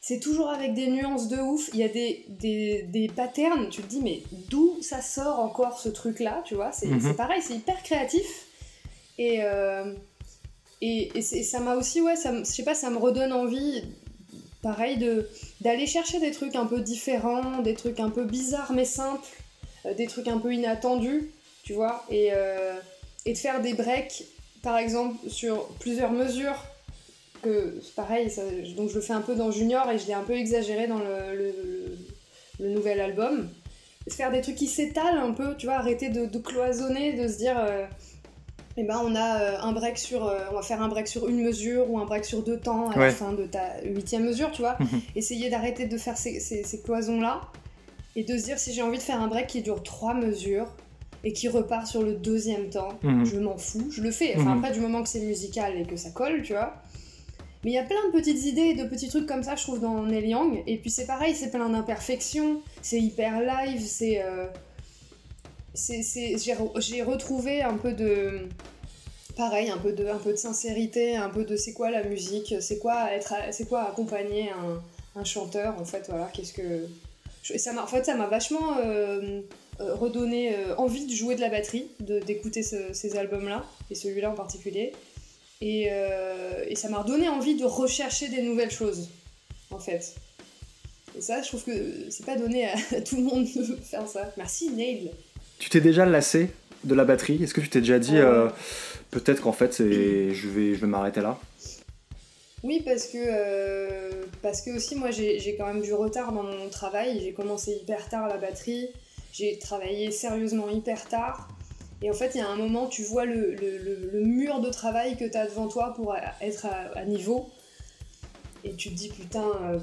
C'est 0.00 0.20
toujours 0.20 0.48
avec 0.48 0.74
des 0.74 0.86
nuances 0.86 1.28
de 1.28 1.38
ouf. 1.38 1.68
Il 1.74 1.80
y 1.80 1.82
a 1.82 1.88
des, 1.88 2.24
des, 2.28 2.82
des 2.84 3.08
patterns. 3.08 3.68
Tu 3.68 3.82
te 3.82 3.88
dis, 3.88 4.00
mais 4.00 4.22
d'où 4.48 4.80
ça 4.80 5.02
sort 5.02 5.40
encore 5.40 5.78
ce 5.80 5.88
truc-là, 5.88 6.42
tu 6.46 6.54
vois 6.54 6.72
C'est 6.72 6.86
mhm. 6.86 7.14
pareil, 7.14 7.42
c'est 7.42 7.54
hyper 7.54 7.82
créatif. 7.82 8.47
Et, 9.18 9.42
euh, 9.42 9.92
et, 10.80 11.10
et, 11.16 11.22
ça 11.22 11.58
m'a 11.58 11.74
aussi, 11.74 12.00
ouais, 12.00 12.16
ça, 12.16 12.32
je 12.38 12.44
sais 12.44 12.62
pas, 12.62 12.74
ça 12.74 12.88
me 12.88 12.98
redonne 12.98 13.32
envie, 13.32 13.82
pareil, 14.62 14.96
de, 14.96 15.28
d'aller 15.60 15.86
chercher 15.86 16.20
des 16.20 16.30
trucs 16.30 16.54
un 16.54 16.66
peu 16.66 16.80
différents, 16.80 17.60
des 17.60 17.74
trucs 17.74 17.98
un 17.98 18.10
peu 18.10 18.24
bizarres 18.24 18.72
mais 18.72 18.84
simples, 18.84 19.26
euh, 19.86 19.94
des 19.94 20.06
trucs 20.06 20.28
un 20.28 20.38
peu 20.38 20.54
inattendus, 20.54 21.32
tu 21.64 21.72
vois, 21.72 22.04
et, 22.10 22.30
euh, 22.32 22.78
et 23.26 23.32
de 23.32 23.38
faire 23.38 23.60
des 23.60 23.74
breaks, 23.74 24.24
par 24.62 24.78
exemple, 24.78 25.16
sur 25.28 25.66
plusieurs 25.80 26.12
mesures. 26.12 26.64
Que, 27.42 27.80
pareil, 27.94 28.32
donc 28.76 28.90
je 28.90 28.96
le 28.96 29.00
fais 29.00 29.12
un 29.12 29.20
peu 29.20 29.36
dans 29.36 29.52
Junior 29.52 29.88
et 29.90 29.98
je 29.98 30.08
l'ai 30.08 30.12
un 30.12 30.24
peu 30.24 30.32
exagéré 30.32 30.88
dans 30.88 30.98
le, 30.98 31.54
le, 32.58 32.68
nouvel 32.68 33.00
album. 33.00 33.48
Faire 34.08 34.32
des 34.32 34.40
trucs 34.40 34.56
qui 34.56 34.66
s'étalent 34.66 35.18
un 35.18 35.30
peu, 35.30 35.56
tu 35.56 35.66
vois, 35.66 35.76
arrêter 35.76 36.08
de 36.08 36.38
cloisonner, 36.38 37.12
de 37.12 37.28
se 37.28 37.38
dire 37.38 37.56
eh 38.80 38.84
ben, 38.84 39.00
on 39.04 39.16
a 39.16 39.40
euh, 39.40 39.56
un 39.60 39.72
break 39.72 39.98
sur, 39.98 40.24
euh, 40.24 40.38
on 40.52 40.54
va 40.54 40.62
faire 40.62 40.80
un 40.80 40.86
break 40.86 41.08
sur 41.08 41.28
une 41.28 41.42
mesure 41.42 41.90
ou 41.90 41.98
un 41.98 42.04
break 42.04 42.24
sur 42.24 42.44
deux 42.44 42.60
temps 42.60 42.90
à 42.90 42.96
la 42.96 43.10
fin 43.10 43.32
de 43.32 43.44
ta 43.44 43.82
huitième 43.82 44.24
mesure, 44.24 44.52
tu 44.52 44.62
vois. 44.62 44.76
Mhm. 44.78 45.00
Essayer 45.16 45.50
d'arrêter 45.50 45.86
de 45.86 45.98
faire 45.98 46.16
ces, 46.16 46.38
ces, 46.38 46.82
cloisons-là 46.82 47.40
et 48.14 48.22
de 48.22 48.38
se 48.38 48.44
dire 48.44 48.58
si 48.60 48.72
j'ai 48.72 48.82
envie 48.82 48.98
de 48.98 49.02
faire 49.02 49.20
un 49.20 49.26
break 49.26 49.48
qui 49.48 49.62
dure 49.62 49.82
trois 49.82 50.14
mesures 50.14 50.68
et 51.24 51.32
qui 51.32 51.48
repart 51.48 51.88
sur 51.88 52.02
le 52.04 52.12
deuxième 52.12 52.70
temps, 52.70 52.90
mhm. 53.02 53.24
je 53.24 53.40
m'en 53.40 53.56
fous, 53.56 53.90
je 53.90 54.00
le 54.00 54.12
fais. 54.12 54.34
Enfin, 54.36 54.54
mhm. 54.54 54.58
après, 54.58 54.72
du 54.72 54.80
moment 54.80 55.02
que 55.02 55.08
c'est 55.08 55.22
musical 55.22 55.76
et 55.76 55.82
que 55.82 55.96
ça 55.96 56.10
colle, 56.10 56.42
tu 56.42 56.52
vois. 56.52 56.74
Mais 57.64 57.72
il 57.72 57.74
y 57.74 57.78
a 57.78 57.82
plein 57.82 58.06
de 58.06 58.12
petites 58.12 58.44
idées 58.46 58.60
et 58.60 58.74
de 58.74 58.84
petits 58.84 59.08
trucs 59.08 59.26
comme 59.26 59.42
ça, 59.42 59.56
je 59.56 59.64
trouve, 59.64 59.80
dans 59.80 60.04
Neil 60.04 60.28
Young. 60.28 60.62
Et 60.68 60.76
puis 60.76 60.90
c'est 60.90 61.06
pareil, 61.06 61.34
c'est 61.34 61.50
plein 61.50 61.68
d'imperfections, 61.68 62.62
c'est 62.80 63.00
hyper 63.00 63.40
live, 63.40 63.80
c'est. 63.84 64.22
Euh, 64.22 64.46
j'ai 65.78 67.02
retrouvé 67.02 67.62
un 67.62 67.76
peu 67.76 67.92
de 67.92 68.48
pareil 69.36 69.70
un 69.70 69.78
peu 69.78 69.92
de 69.92 70.06
un 70.08 70.18
peu 70.18 70.32
de 70.32 70.36
sincérité 70.36 71.16
un 71.16 71.30
peu 71.30 71.44
de 71.44 71.56
c'est 71.56 71.72
quoi 71.72 71.90
la 71.90 72.02
musique 72.02 72.56
c'est 72.60 72.78
quoi 72.78 73.12
être 73.12 73.34
c'est 73.52 73.68
quoi 73.68 73.82
accompagner 73.82 74.50
un, 74.50 75.24
chanteur 75.24 75.74
en 75.80 75.84
fait 75.84 76.06
voilà 76.08 76.30
qu'est-ce 76.32 76.52
que 76.52 76.86
ça 77.42 77.82
en 77.82 77.86
fait 77.86 78.04
ça 78.04 78.14
m'a 78.14 78.26
vachement 78.26 78.78
euh, 78.78 79.40
euh, 79.80 79.94
redonné 79.94 80.54
euh, 80.54 80.76
envie 80.76 81.06
de 81.06 81.12
jouer 81.12 81.34
de 81.34 81.40
la 81.40 81.48
batterie 81.48 81.88
d'écouter 82.00 82.62
ces 82.62 83.16
albums 83.16 83.48
là 83.48 83.64
et 83.90 83.94
celui-là 83.94 84.30
en 84.30 84.34
particulier. 84.34 84.92
Et, 85.60 85.88
et 86.68 86.76
ça 86.76 86.88
m'a 86.88 86.98
redonné 86.98 87.28
envie 87.28 87.56
de 87.56 87.64
rechercher 87.64 88.28
des 88.28 88.42
nouvelles 88.42 88.70
choses 88.70 89.08
en 89.72 89.80
fait. 89.80 90.14
Et 91.16 91.20
ça 91.20 91.42
je 91.42 91.48
trouve 91.48 91.64
que 91.64 92.10
c'est 92.10 92.24
pas 92.24 92.36
donné 92.36 92.66
à 92.66 92.76
tout 93.04 93.16
le 93.16 93.22
monde 93.22 93.44
de 93.44 93.76
faire 93.82 94.06
ça. 94.06 94.32
Merci 94.36 94.70
Neil 94.70 95.10
tu 95.58 95.70
t'es 95.70 95.80
déjà 95.80 96.06
lassé 96.06 96.50
de 96.84 96.94
la 96.94 97.04
batterie? 97.04 97.42
Est-ce 97.42 97.54
que 97.54 97.60
tu 97.60 97.68
t'es 97.68 97.80
déjà 97.80 97.98
dit 97.98 98.16
euh, 98.16 98.48
peut-être 99.10 99.42
qu'en 99.42 99.52
fait 99.52 99.76
je 99.78 100.48
vais 100.48 100.74
je 100.74 100.80
vais 100.80 100.86
m'arrêter 100.86 101.20
là? 101.20 101.38
Oui 102.64 102.82
parce 102.84 103.06
que 103.06 103.18
euh, 103.18 104.24
parce 104.42 104.62
que 104.62 104.70
aussi 104.76 104.96
moi 104.96 105.10
j'ai 105.10 105.54
quand 105.56 105.66
même 105.66 105.82
du 105.82 105.92
retard 105.94 106.32
dans 106.32 106.42
mon 106.42 106.68
travail. 106.68 107.20
J'ai 107.22 107.32
commencé 107.32 107.72
hyper 107.72 108.08
tard 108.08 108.28
la 108.28 108.36
batterie. 108.36 108.88
J'ai 109.32 109.58
travaillé 109.58 110.10
sérieusement 110.10 110.68
hyper 110.68 111.06
tard. 111.08 111.48
Et 112.00 112.10
en 112.10 112.14
fait, 112.14 112.32
il 112.34 112.38
y 112.38 112.40
a 112.40 112.48
un 112.48 112.56
moment, 112.56 112.86
tu 112.86 113.02
vois 113.02 113.24
le, 113.24 113.54
le, 113.56 113.78
le, 114.12 114.20
mur 114.20 114.60
de 114.60 114.70
travail 114.70 115.16
que 115.16 115.24
tu 115.24 115.36
as 115.36 115.46
devant 115.46 115.66
toi 115.66 115.94
pour 115.94 116.14
être 116.40 116.66
à, 116.94 117.04
niveau. 117.04 117.50
Et 118.62 118.74
tu 118.74 118.90
te 118.90 118.94
dis, 118.94 119.08
putain, 119.08 119.48
euh, 119.62 119.80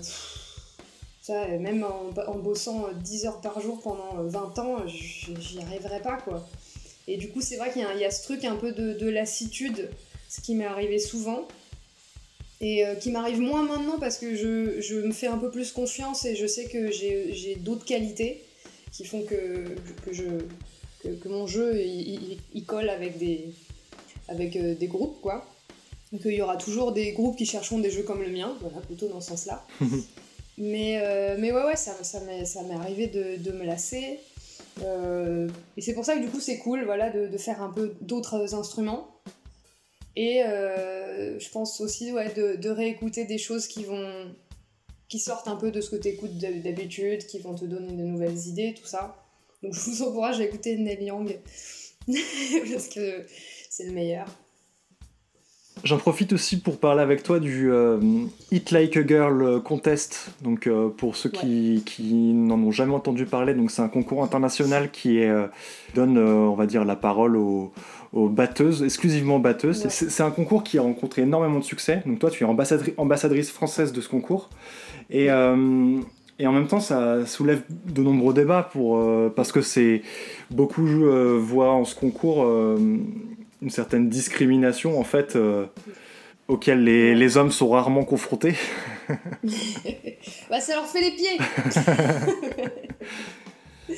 même 1.34 1.84
en, 1.84 2.38
bossant 2.38 2.88
10 3.04 3.26
heures 3.26 3.42
par 3.42 3.60
jour 3.60 3.82
pendant 3.82 4.24
20 4.24 4.60
ans, 4.60 4.78
j'y 4.88 5.60
arriverais 5.62 6.02
pas, 6.02 6.18
quoi. 6.18 6.48
Et 7.08 7.18
du 7.18 7.30
coup, 7.30 7.42
c'est 7.42 7.58
vrai 7.58 7.72
qu'il 7.72 7.82
y, 7.82 8.06
a 8.06 8.12
ce 8.12 8.24
truc 8.24 8.46
un 8.46 8.56
peu 8.56 8.72
de, 8.72 9.10
lassitude, 9.10 9.90
ce 10.30 10.42
qui 10.42 10.56
m'est 10.56 10.66
arrivé 10.66 11.00
souvent. 11.00 11.48
Et 12.62 12.86
euh, 12.86 12.96
qui 12.96 13.12
m'arrive 13.12 13.42
moins 13.42 13.64
maintenant 13.64 14.00
parce 14.00 14.18
que 14.18 14.34
je, 14.34 15.02
me 15.02 15.12
fais 15.12 15.28
un 15.28 15.38
peu 15.38 15.52
plus 15.52 15.74
confiance 15.74 16.24
et 16.24 16.36
je 16.36 16.48
sais 16.48 16.66
que 16.66 16.90
j'ai 16.90 17.58
d'autres 17.60 17.84
qualités 17.84 18.42
qui 18.94 19.04
font 19.04 19.24
que, 19.24 19.76
que, 20.06 21.28
mon 21.28 21.48
jeu 21.48 21.82
il, 21.82 22.66
colle 22.66 22.90
avec 22.90 23.18
des, 23.18 23.50
avec 24.30 24.56
euh, 24.56 24.74
des 24.74 24.88
groupes, 24.88 25.20
quoi. 25.22 25.46
Donc 26.14 26.22
il 26.26 26.34
y 26.34 26.42
aura 26.42 26.56
toujours 26.56 26.94
des 26.94 27.12
groupes 27.12 27.38
qui 27.38 27.46
chercheront 27.46 27.80
des 27.80 27.92
jeux 27.92 28.04
comme 28.04 28.22
le 28.22 28.32
mien, 28.32 28.56
voilà, 28.62 28.78
plutôt 28.78 29.10
dans 29.10 29.20
ce 29.20 29.30
sens-là. 29.30 29.68
Mais, 30.58 31.02
euh, 31.02 31.36
mais 31.38 31.52
ouais, 31.52 31.64
ouais, 31.64 31.76
ça, 31.76 31.92
ça 32.04 32.22
m'est 32.22 32.74
arrivé 32.74 33.08
de, 33.08 33.38
de, 33.38 33.52
me 33.52 33.66
lasser. 33.66 34.20
Euh, 34.82 35.50
et 35.76 35.82
c'est 35.82 35.94
pour 35.94 36.06
ça 36.06 36.16
que 36.16 36.22
du 36.22 36.30
coup, 36.30 36.40
c'est 36.40 36.58
cool 36.60 36.86
voilà, 36.86 37.10
de, 37.10 37.28
de 37.28 37.38
faire 37.38 37.62
un 37.62 37.70
peu 37.70 37.94
d'autres 38.02 38.56
instruments. 38.56 39.10
Et 40.16 40.44
euh, 40.44 41.38
je 41.40 41.50
pense 41.50 41.82
aussi 41.82 42.14
ouais, 42.14 42.34
de, 42.34 42.70
réécouter 42.70 43.26
des 43.26 43.38
choses 43.38 43.68
qui 43.68 43.84
vont, 43.84 44.34
qui 45.10 45.20
sortent 45.20 45.50
un 45.50 45.58
peu 45.58 45.72
de 45.72 45.82
ce 45.82 45.90
que 45.90 45.98
tu 45.98 46.08
écoutes 46.08 46.38
d'habitude, 46.38 47.26
qui 47.26 47.40
vont 47.40 47.54
te 47.54 47.66
donner 47.66 47.92
de 47.92 48.04
nouvelles 48.04 48.48
idées, 48.48 48.74
tout 48.74 48.88
ça. 48.88 49.22
Donc 49.62 49.74
je 49.74 49.80
vous 49.80 50.04
encourage 50.04 50.40
à 50.40 50.46
écouter 50.46 50.78
Neil 50.78 51.04
Young 51.04 51.38
parce 52.08 52.88
que 52.88 53.26
c'est 53.70 53.86
le 53.86 53.92
meilleur. 53.92 54.28
J'en 55.86 56.00
profite 56.00 56.34
aussi 56.34 56.60
pour 56.60 56.80
parler 56.80 57.04
avec 57.04 57.22
toi 57.22 57.40
du 57.40 57.72
euh, 57.72 58.00
Eat 58.52 58.72
Like 58.72 58.98
a 58.98 59.06
Girl 59.06 59.62
Contest. 59.62 60.32
Donc 60.42 60.66
euh, 60.66 60.90
pour 60.90 61.16
ceux 61.16 61.30
qui, 61.30 61.84
n'en 62.34 62.56
ont 62.56 62.72
jamais 62.72 62.96
entendu 62.96 63.26
parler, 63.26 63.54
donc 63.54 63.70
c'est 63.70 63.84
un 63.84 63.88
concours 63.88 64.24
international 64.24 64.90
qui 64.90 65.24
euh, 65.24 65.46
donne, 65.94 66.18
on 66.18 66.56
va 66.56 66.66
dire, 66.66 66.86
la 66.86 66.96
parole 66.96 67.38
aux, 67.38 67.72
batteuses, 68.14 68.82
exclusivement 68.82 69.38
batteuses. 69.38 69.88
C'est 69.90 70.24
un 70.24 70.32
concours 70.32 70.64
qui 70.64 70.80
a 70.80 70.82
rencontré 70.82 71.22
énormément 71.22 71.60
de 71.60 71.64
succès. 71.64 72.02
Donc 72.08 72.18
toi, 72.18 72.32
tu 72.32 72.44
es 72.44 72.48
ambassadrice 72.98 73.52
française 73.52 73.94
de 73.94 74.02
ce 74.02 74.10
concours. 74.10 74.50
Et, 75.12 75.26
et 75.26 76.48
en 76.48 76.52
même 76.52 76.68
temps, 76.68 76.80
ça 76.80 77.26
soulève 77.28 77.62
de 77.70 78.02
nombreux 78.02 78.34
débats 78.34 78.64
pour, 78.64 79.06
parce 79.36 79.52
que 79.52 79.62
c'est 79.62 80.02
beaucoup 80.50 80.86
voient 80.86 81.74
en 81.74 81.84
ce 81.84 81.94
concours 81.94 82.48
une 83.66 83.72
certaine 83.72 84.08
discrimination 84.10 84.98
en 85.00 85.04
fait 85.04 85.36
euh, 85.36 85.66
auquel 86.48 86.84
les, 86.84 87.16
les, 87.16 87.38
hommes 87.38 87.52
sont 87.52 87.70
rarement 87.70 88.06
confrontés. 88.06 88.54
bah 90.50 90.62
ça 90.62 90.76
leur 90.76 90.86
fait 90.86 91.02
les 91.02 91.12
pieds. 91.12 91.38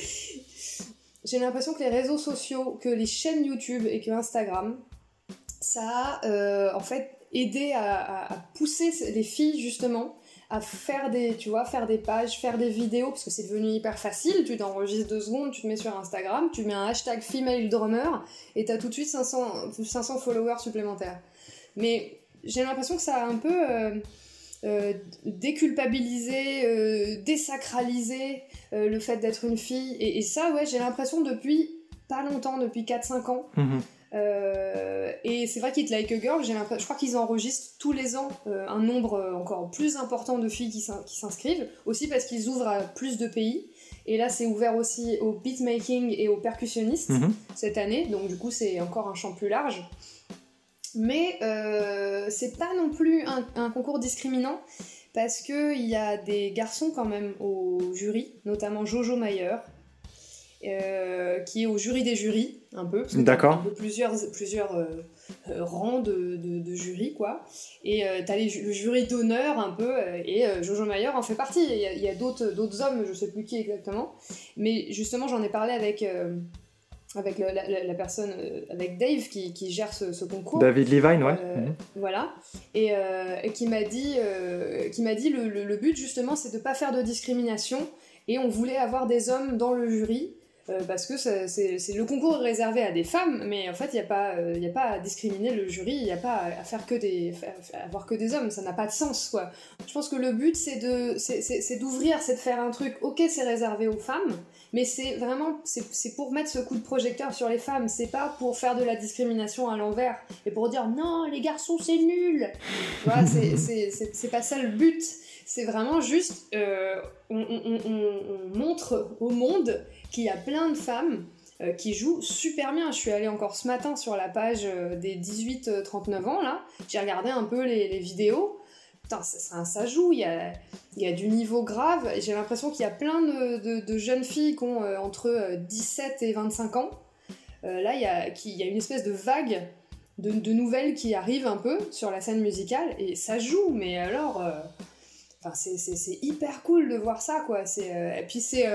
J'ai 1.24 1.38
l'impression 1.38 1.74
que 1.74 1.80
les 1.80 1.90
réseaux 1.90 2.16
sociaux, 2.16 2.78
que 2.82 2.88
les 2.88 3.04
chaînes 3.04 3.44
YouTube 3.44 3.84
et 3.86 4.00
que 4.00 4.10
Instagram, 4.10 4.78
ça 5.60 5.82
a 5.82 6.26
euh, 6.26 6.72
en 6.74 6.80
fait 6.80 7.10
aidé 7.32 7.72
à, 7.74 8.46
pousser 8.54 8.90
les 9.12 9.22
filles 9.22 9.60
justement 9.60 10.17
à 10.50 10.60
faire 10.60 11.10
des, 11.10 11.36
tu 11.36 11.50
vois, 11.50 11.64
faire 11.64 11.86
des 11.86 11.98
pages, 11.98 12.38
faire 12.40 12.56
des 12.56 12.70
vidéos, 12.70 13.10
parce 13.10 13.24
que 13.24 13.30
c'est 13.30 13.48
devenu 13.48 13.68
hyper 13.68 13.98
facile. 13.98 14.44
Tu 14.46 14.56
t'enregistres 14.56 15.08
deux 15.08 15.20
secondes, 15.20 15.52
tu 15.52 15.62
te 15.62 15.66
mets 15.66 15.76
sur 15.76 15.96
Instagram, 15.98 16.48
tu 16.52 16.62
mets 16.62 16.72
un 16.72 16.86
hashtag 16.86 17.20
female 17.20 17.68
drummer 17.68 18.24
et 18.56 18.64
t'as 18.64 18.78
tout 18.78 18.88
de 18.88 18.94
suite 18.94 19.08
500, 19.08 19.72
500 19.84 20.18
followers 20.18 20.58
supplémentaires. 20.58 21.20
Mais 21.76 22.18
j'ai 22.44 22.62
l'impression 22.62 22.96
que 22.96 23.02
ça 23.02 23.16
a 23.16 23.26
un 23.26 23.36
peu 23.36 23.70
euh, 23.70 23.90
euh, 24.64 24.94
déculpabilisé, 25.26 26.64
euh, 26.64 27.22
désacralisé 27.22 28.42
le 28.72 28.98
fait 29.00 29.18
d'être 29.18 29.44
une 29.44 29.58
fille. 29.58 29.96
Et, 30.00 30.22
ça, 30.22 30.52
ouais, 30.52 30.64
j'ai 30.64 30.78
l'impression 30.78 31.20
depuis 31.20 31.70
pas 32.08 32.22
longtemps, 32.22 32.56
depuis 32.56 32.84
4-5 32.84 33.30
ans. 33.30 33.50
Mhm. 33.56 33.80
Euh, 34.14 34.77
et 35.24 35.46
c'est 35.46 35.60
vrai 35.60 35.72
qu'Hit 35.72 35.90
Like 35.90 36.10
a 36.12 36.20
Girl, 36.20 36.44
je 36.44 36.84
crois 36.84 36.96
qu'ils 36.96 37.16
enregistrent 37.16 37.76
tous 37.78 37.92
les 37.92 38.16
ans 38.16 38.28
euh, 38.46 38.66
un 38.68 38.80
nombre 38.80 39.14
euh, 39.14 39.34
encore 39.34 39.70
plus 39.70 39.96
important 39.96 40.38
de 40.38 40.48
filles 40.48 40.70
qui 40.70 40.80
s'inscrivent, 40.80 41.68
aussi 41.86 42.08
parce 42.08 42.24
qu'ils 42.26 42.48
ouvrent 42.48 42.68
à 42.68 42.80
plus 42.80 43.18
de 43.18 43.26
pays. 43.26 43.70
Et 44.06 44.16
là, 44.16 44.28
c'est 44.28 44.46
ouvert 44.46 44.76
aussi 44.76 45.18
au 45.20 45.32
beatmaking 45.32 46.14
et 46.16 46.28
aux 46.28 46.38
percussionnistes 46.38 47.10
mhm. 47.10 47.32
cette 47.54 47.78
année, 47.78 48.06
donc 48.06 48.28
du 48.28 48.36
coup, 48.36 48.50
c'est 48.50 48.80
encore 48.80 49.08
un 49.08 49.14
champ 49.14 49.32
plus 49.32 49.48
large. 49.48 49.82
Mais 50.94 51.38
c'est 52.30 52.56
pas 52.58 52.74
non 52.76 52.90
plus 52.90 53.22
un, 53.26 53.46
un 53.56 53.70
concours 53.70 53.98
discriminant, 53.98 54.58
parce 55.12 55.42
qu'il 55.42 55.86
y 55.86 55.96
a 55.96 56.16
des 56.16 56.52
garçons 56.52 56.90
quand 56.94 57.04
même 57.04 57.34
au 57.40 57.92
jury, 57.92 58.32
notamment 58.44 58.84
Jojo 58.84 59.16
Mayer, 59.16 59.56
euh, 60.64 61.38
qui 61.38 61.62
est 61.62 61.66
au 61.66 61.78
jury 61.78 62.02
des 62.02 62.16
jurys, 62.16 62.58
un 62.74 62.84
peu. 62.84 63.04
D'accord. 63.14 63.62
Plusieurs, 63.76 64.12
plusieurs 64.32 64.74
euh, 64.74 64.86
euh, 65.50 65.62
rangs 65.62 66.00
de, 66.00 66.36
de, 66.36 66.74
jury, 66.74 67.14
quoi. 67.14 67.44
Et 67.84 68.02
tu 68.26 68.32
as 68.32 68.36
le 68.36 68.72
jury 68.72 69.06
d'honneur, 69.06 69.60
un 69.60 69.70
peu, 69.70 69.94
et 70.24 70.44
Jojo 70.62 70.84
Mayer 70.84 71.10
en 71.10 71.22
fait 71.22 71.36
partie. 71.36 71.64
Il 71.64 72.02
y 72.02 72.08
a, 72.08 72.14
d'autres 72.16 72.82
hommes, 72.82 73.04
je 73.06 73.12
sais 73.12 73.30
plus 73.30 73.44
qui 73.44 73.56
exactement. 73.56 74.16
Mais 74.56 74.90
justement, 74.90 75.28
j'en 75.28 75.42
ai 75.44 75.48
parlé 75.48 75.72
avec 75.72 76.04
avec 77.14 77.38
la, 77.38 77.94
personne, 77.94 78.32
avec 78.68 78.98
Dave 78.98 79.28
qui, 79.28 79.54
qui 79.54 79.70
gère 79.70 79.94
ce, 79.94 80.24
concours. 80.24 80.58
David 80.58 80.88
Levine, 80.88 81.22
ouais. 81.22 81.34
Mhm. 81.34 81.74
Voilà. 81.94 82.34
Et, 82.74 82.92
qui 83.54 83.68
m'a 83.68 83.84
dit, 83.84 84.16
qui 84.92 85.02
m'a 85.02 85.14
dit 85.14 85.30
le, 85.30 85.48
le, 85.48 85.76
but 85.76 85.96
justement, 85.96 86.34
c'est 86.34 86.52
de 86.52 86.58
pas 86.58 86.74
faire 86.74 86.90
de 86.92 87.00
discrimination. 87.00 87.78
Et 88.26 88.38
on 88.38 88.48
voulait 88.48 88.76
avoir 88.76 89.06
des 89.06 89.30
hommes 89.30 89.56
dans 89.56 89.72
le 89.72 89.88
jury 89.88 90.34
euh, 90.70 90.80
parce 90.86 91.06
que 91.06 91.16
c'est 91.16 91.94
le 91.94 92.04
concours 92.04 92.36
réservé 92.36 92.82
à 92.82 92.92
des 92.92 93.04
femmes, 93.04 93.44
mais 93.46 93.70
en 93.70 93.74
fait, 93.74 93.90
il 93.92 93.94
n'y 93.94 94.00
a, 94.00 94.06
pas, 94.06 94.34
euh, 94.36 94.62
a 94.62 94.72
pas 94.72 94.82
à 94.82 94.98
discriminer 94.98 95.54
le 95.54 95.66
jury, 95.66 95.92
il 95.92 96.04
n'y 96.04 96.12
a 96.12 96.18
pas 96.18 96.42
à 96.60 96.64
faire 96.64 96.84
que 96.84 96.94
des, 96.94 97.32
avoir 97.84 98.04
que 98.04 98.14
des 98.14 98.34
hommes, 98.34 98.50
ça 98.50 98.60
n'a 98.60 98.74
pas 98.74 98.86
de 98.86 98.92
sens, 98.92 99.30
quoi. 99.30 99.50
Je 99.86 99.92
pense 99.92 100.08
que 100.10 100.16
le 100.16 100.32
but, 100.32 100.56
c'est 100.56 100.76
d'ouvrir, 101.78 102.20
c'est 102.20 102.34
de 102.34 102.38
faire 102.38 102.60
un 102.60 102.70
truc, 102.70 102.96
ok, 103.00 103.22
c'est 103.28 103.44
réservé 103.44 103.88
aux 103.88 103.96
femmes, 103.96 104.36
mais 104.74 104.84
c'est 104.84 105.16
vraiment, 105.16 105.60
c'est 105.64 106.14
pour 106.16 106.32
mettre 106.32 106.50
ce 106.50 106.58
coup 106.58 106.76
de 106.76 106.84
projecteur 106.84 107.32
sur 107.32 107.48
les 107.48 107.58
femmes, 107.58 107.88
c'est 107.88 108.10
pas 108.10 108.36
pour 108.38 108.58
faire 108.58 108.76
de 108.76 108.84
la 108.84 108.96
discrimination 108.96 109.70
à 109.70 109.76
l'envers, 109.78 110.16
et 110.44 110.50
pour 110.50 110.68
dire, 110.68 110.86
non, 110.88 111.24
les 111.30 111.40
garçons, 111.40 111.78
c'est 111.78 111.96
nul. 111.96 112.46
Voilà, 113.04 113.24
c'est 113.56 114.30
pas 114.30 114.42
ça 114.42 114.58
le 114.58 114.68
but, 114.68 115.02
c'est 115.46 115.64
vraiment 115.64 116.02
juste, 116.02 116.46
euh, 116.54 117.00
on, 117.30 117.38
on, 117.40 117.80
on 117.86 118.58
montre 118.58 119.16
au 119.20 119.30
monde 119.30 119.86
qu'il 120.10 120.24
y 120.24 120.28
a 120.28 120.36
plein 120.36 120.70
de 120.70 120.76
femmes 120.76 121.26
euh, 121.60 121.72
qui 121.72 121.92
jouent 121.92 122.22
super 122.22 122.72
bien. 122.72 122.92
Je 122.92 122.96
suis 122.96 123.10
allée 123.10 123.26
encore 123.26 123.56
ce 123.56 123.66
matin 123.66 123.96
sur 123.96 124.14
la 124.14 124.28
page 124.28 124.60
euh, 124.64 124.94
des 124.94 125.16
18-39 125.16 126.24
ans, 126.24 126.40
là. 126.40 126.60
J'ai 126.88 127.00
regardé 127.00 127.30
un 127.30 127.42
peu 127.42 127.64
les, 127.64 127.98
vidéos. 127.98 128.60
Putain, 129.02 129.22
ça, 129.22 129.86
joue, 129.86 130.12
il 130.12 130.20
y 130.20 130.24
a, 130.24 130.52
il 130.96 131.02
y 131.02 131.06
a 131.08 131.12
du 131.12 131.26
niveau 131.26 131.64
grave. 131.64 132.12
J'ai 132.20 132.32
l'impression 132.32 132.70
qu'il 132.70 132.82
y 132.82 132.84
a 132.84 132.92
plein 132.92 133.22
de, 133.22 133.98
jeunes 133.98 134.22
filles 134.22 134.54
qui 134.54 134.62
ont 134.62 134.84
euh, 134.84 134.98
entre 134.98 135.56
17 135.68 136.22
et 136.22 136.32
25 136.32 136.76
ans. 136.76 136.90
là, 137.64 137.92
il 137.94 138.00
y, 138.02 138.06
a, 138.06 138.28
il 138.28 138.56
y 138.56 138.62
a 138.62 138.66
une 138.66 138.76
espèce 138.76 139.02
de 139.02 139.10
vague 139.10 139.66
de, 140.18 140.52
nouvelles 140.52 140.94
qui 140.94 141.14
arrivent 141.14 141.46
un 141.48 141.56
peu 141.56 141.78
sur 141.90 142.12
la 142.12 142.20
scène 142.20 142.40
musicale 142.40 142.94
et 142.98 143.16
ça 143.16 143.40
joue, 143.40 143.70
mais 143.70 143.98
alors. 143.98 144.44
C'est 145.54 146.18
hyper 146.20 146.62
cool 146.62 146.88
de 146.90 146.96
voir 146.96 147.22
ça, 147.22 147.42
quoi. 147.46 147.62
et 147.78 148.24
puis 148.28 148.40
c'est 148.40 148.66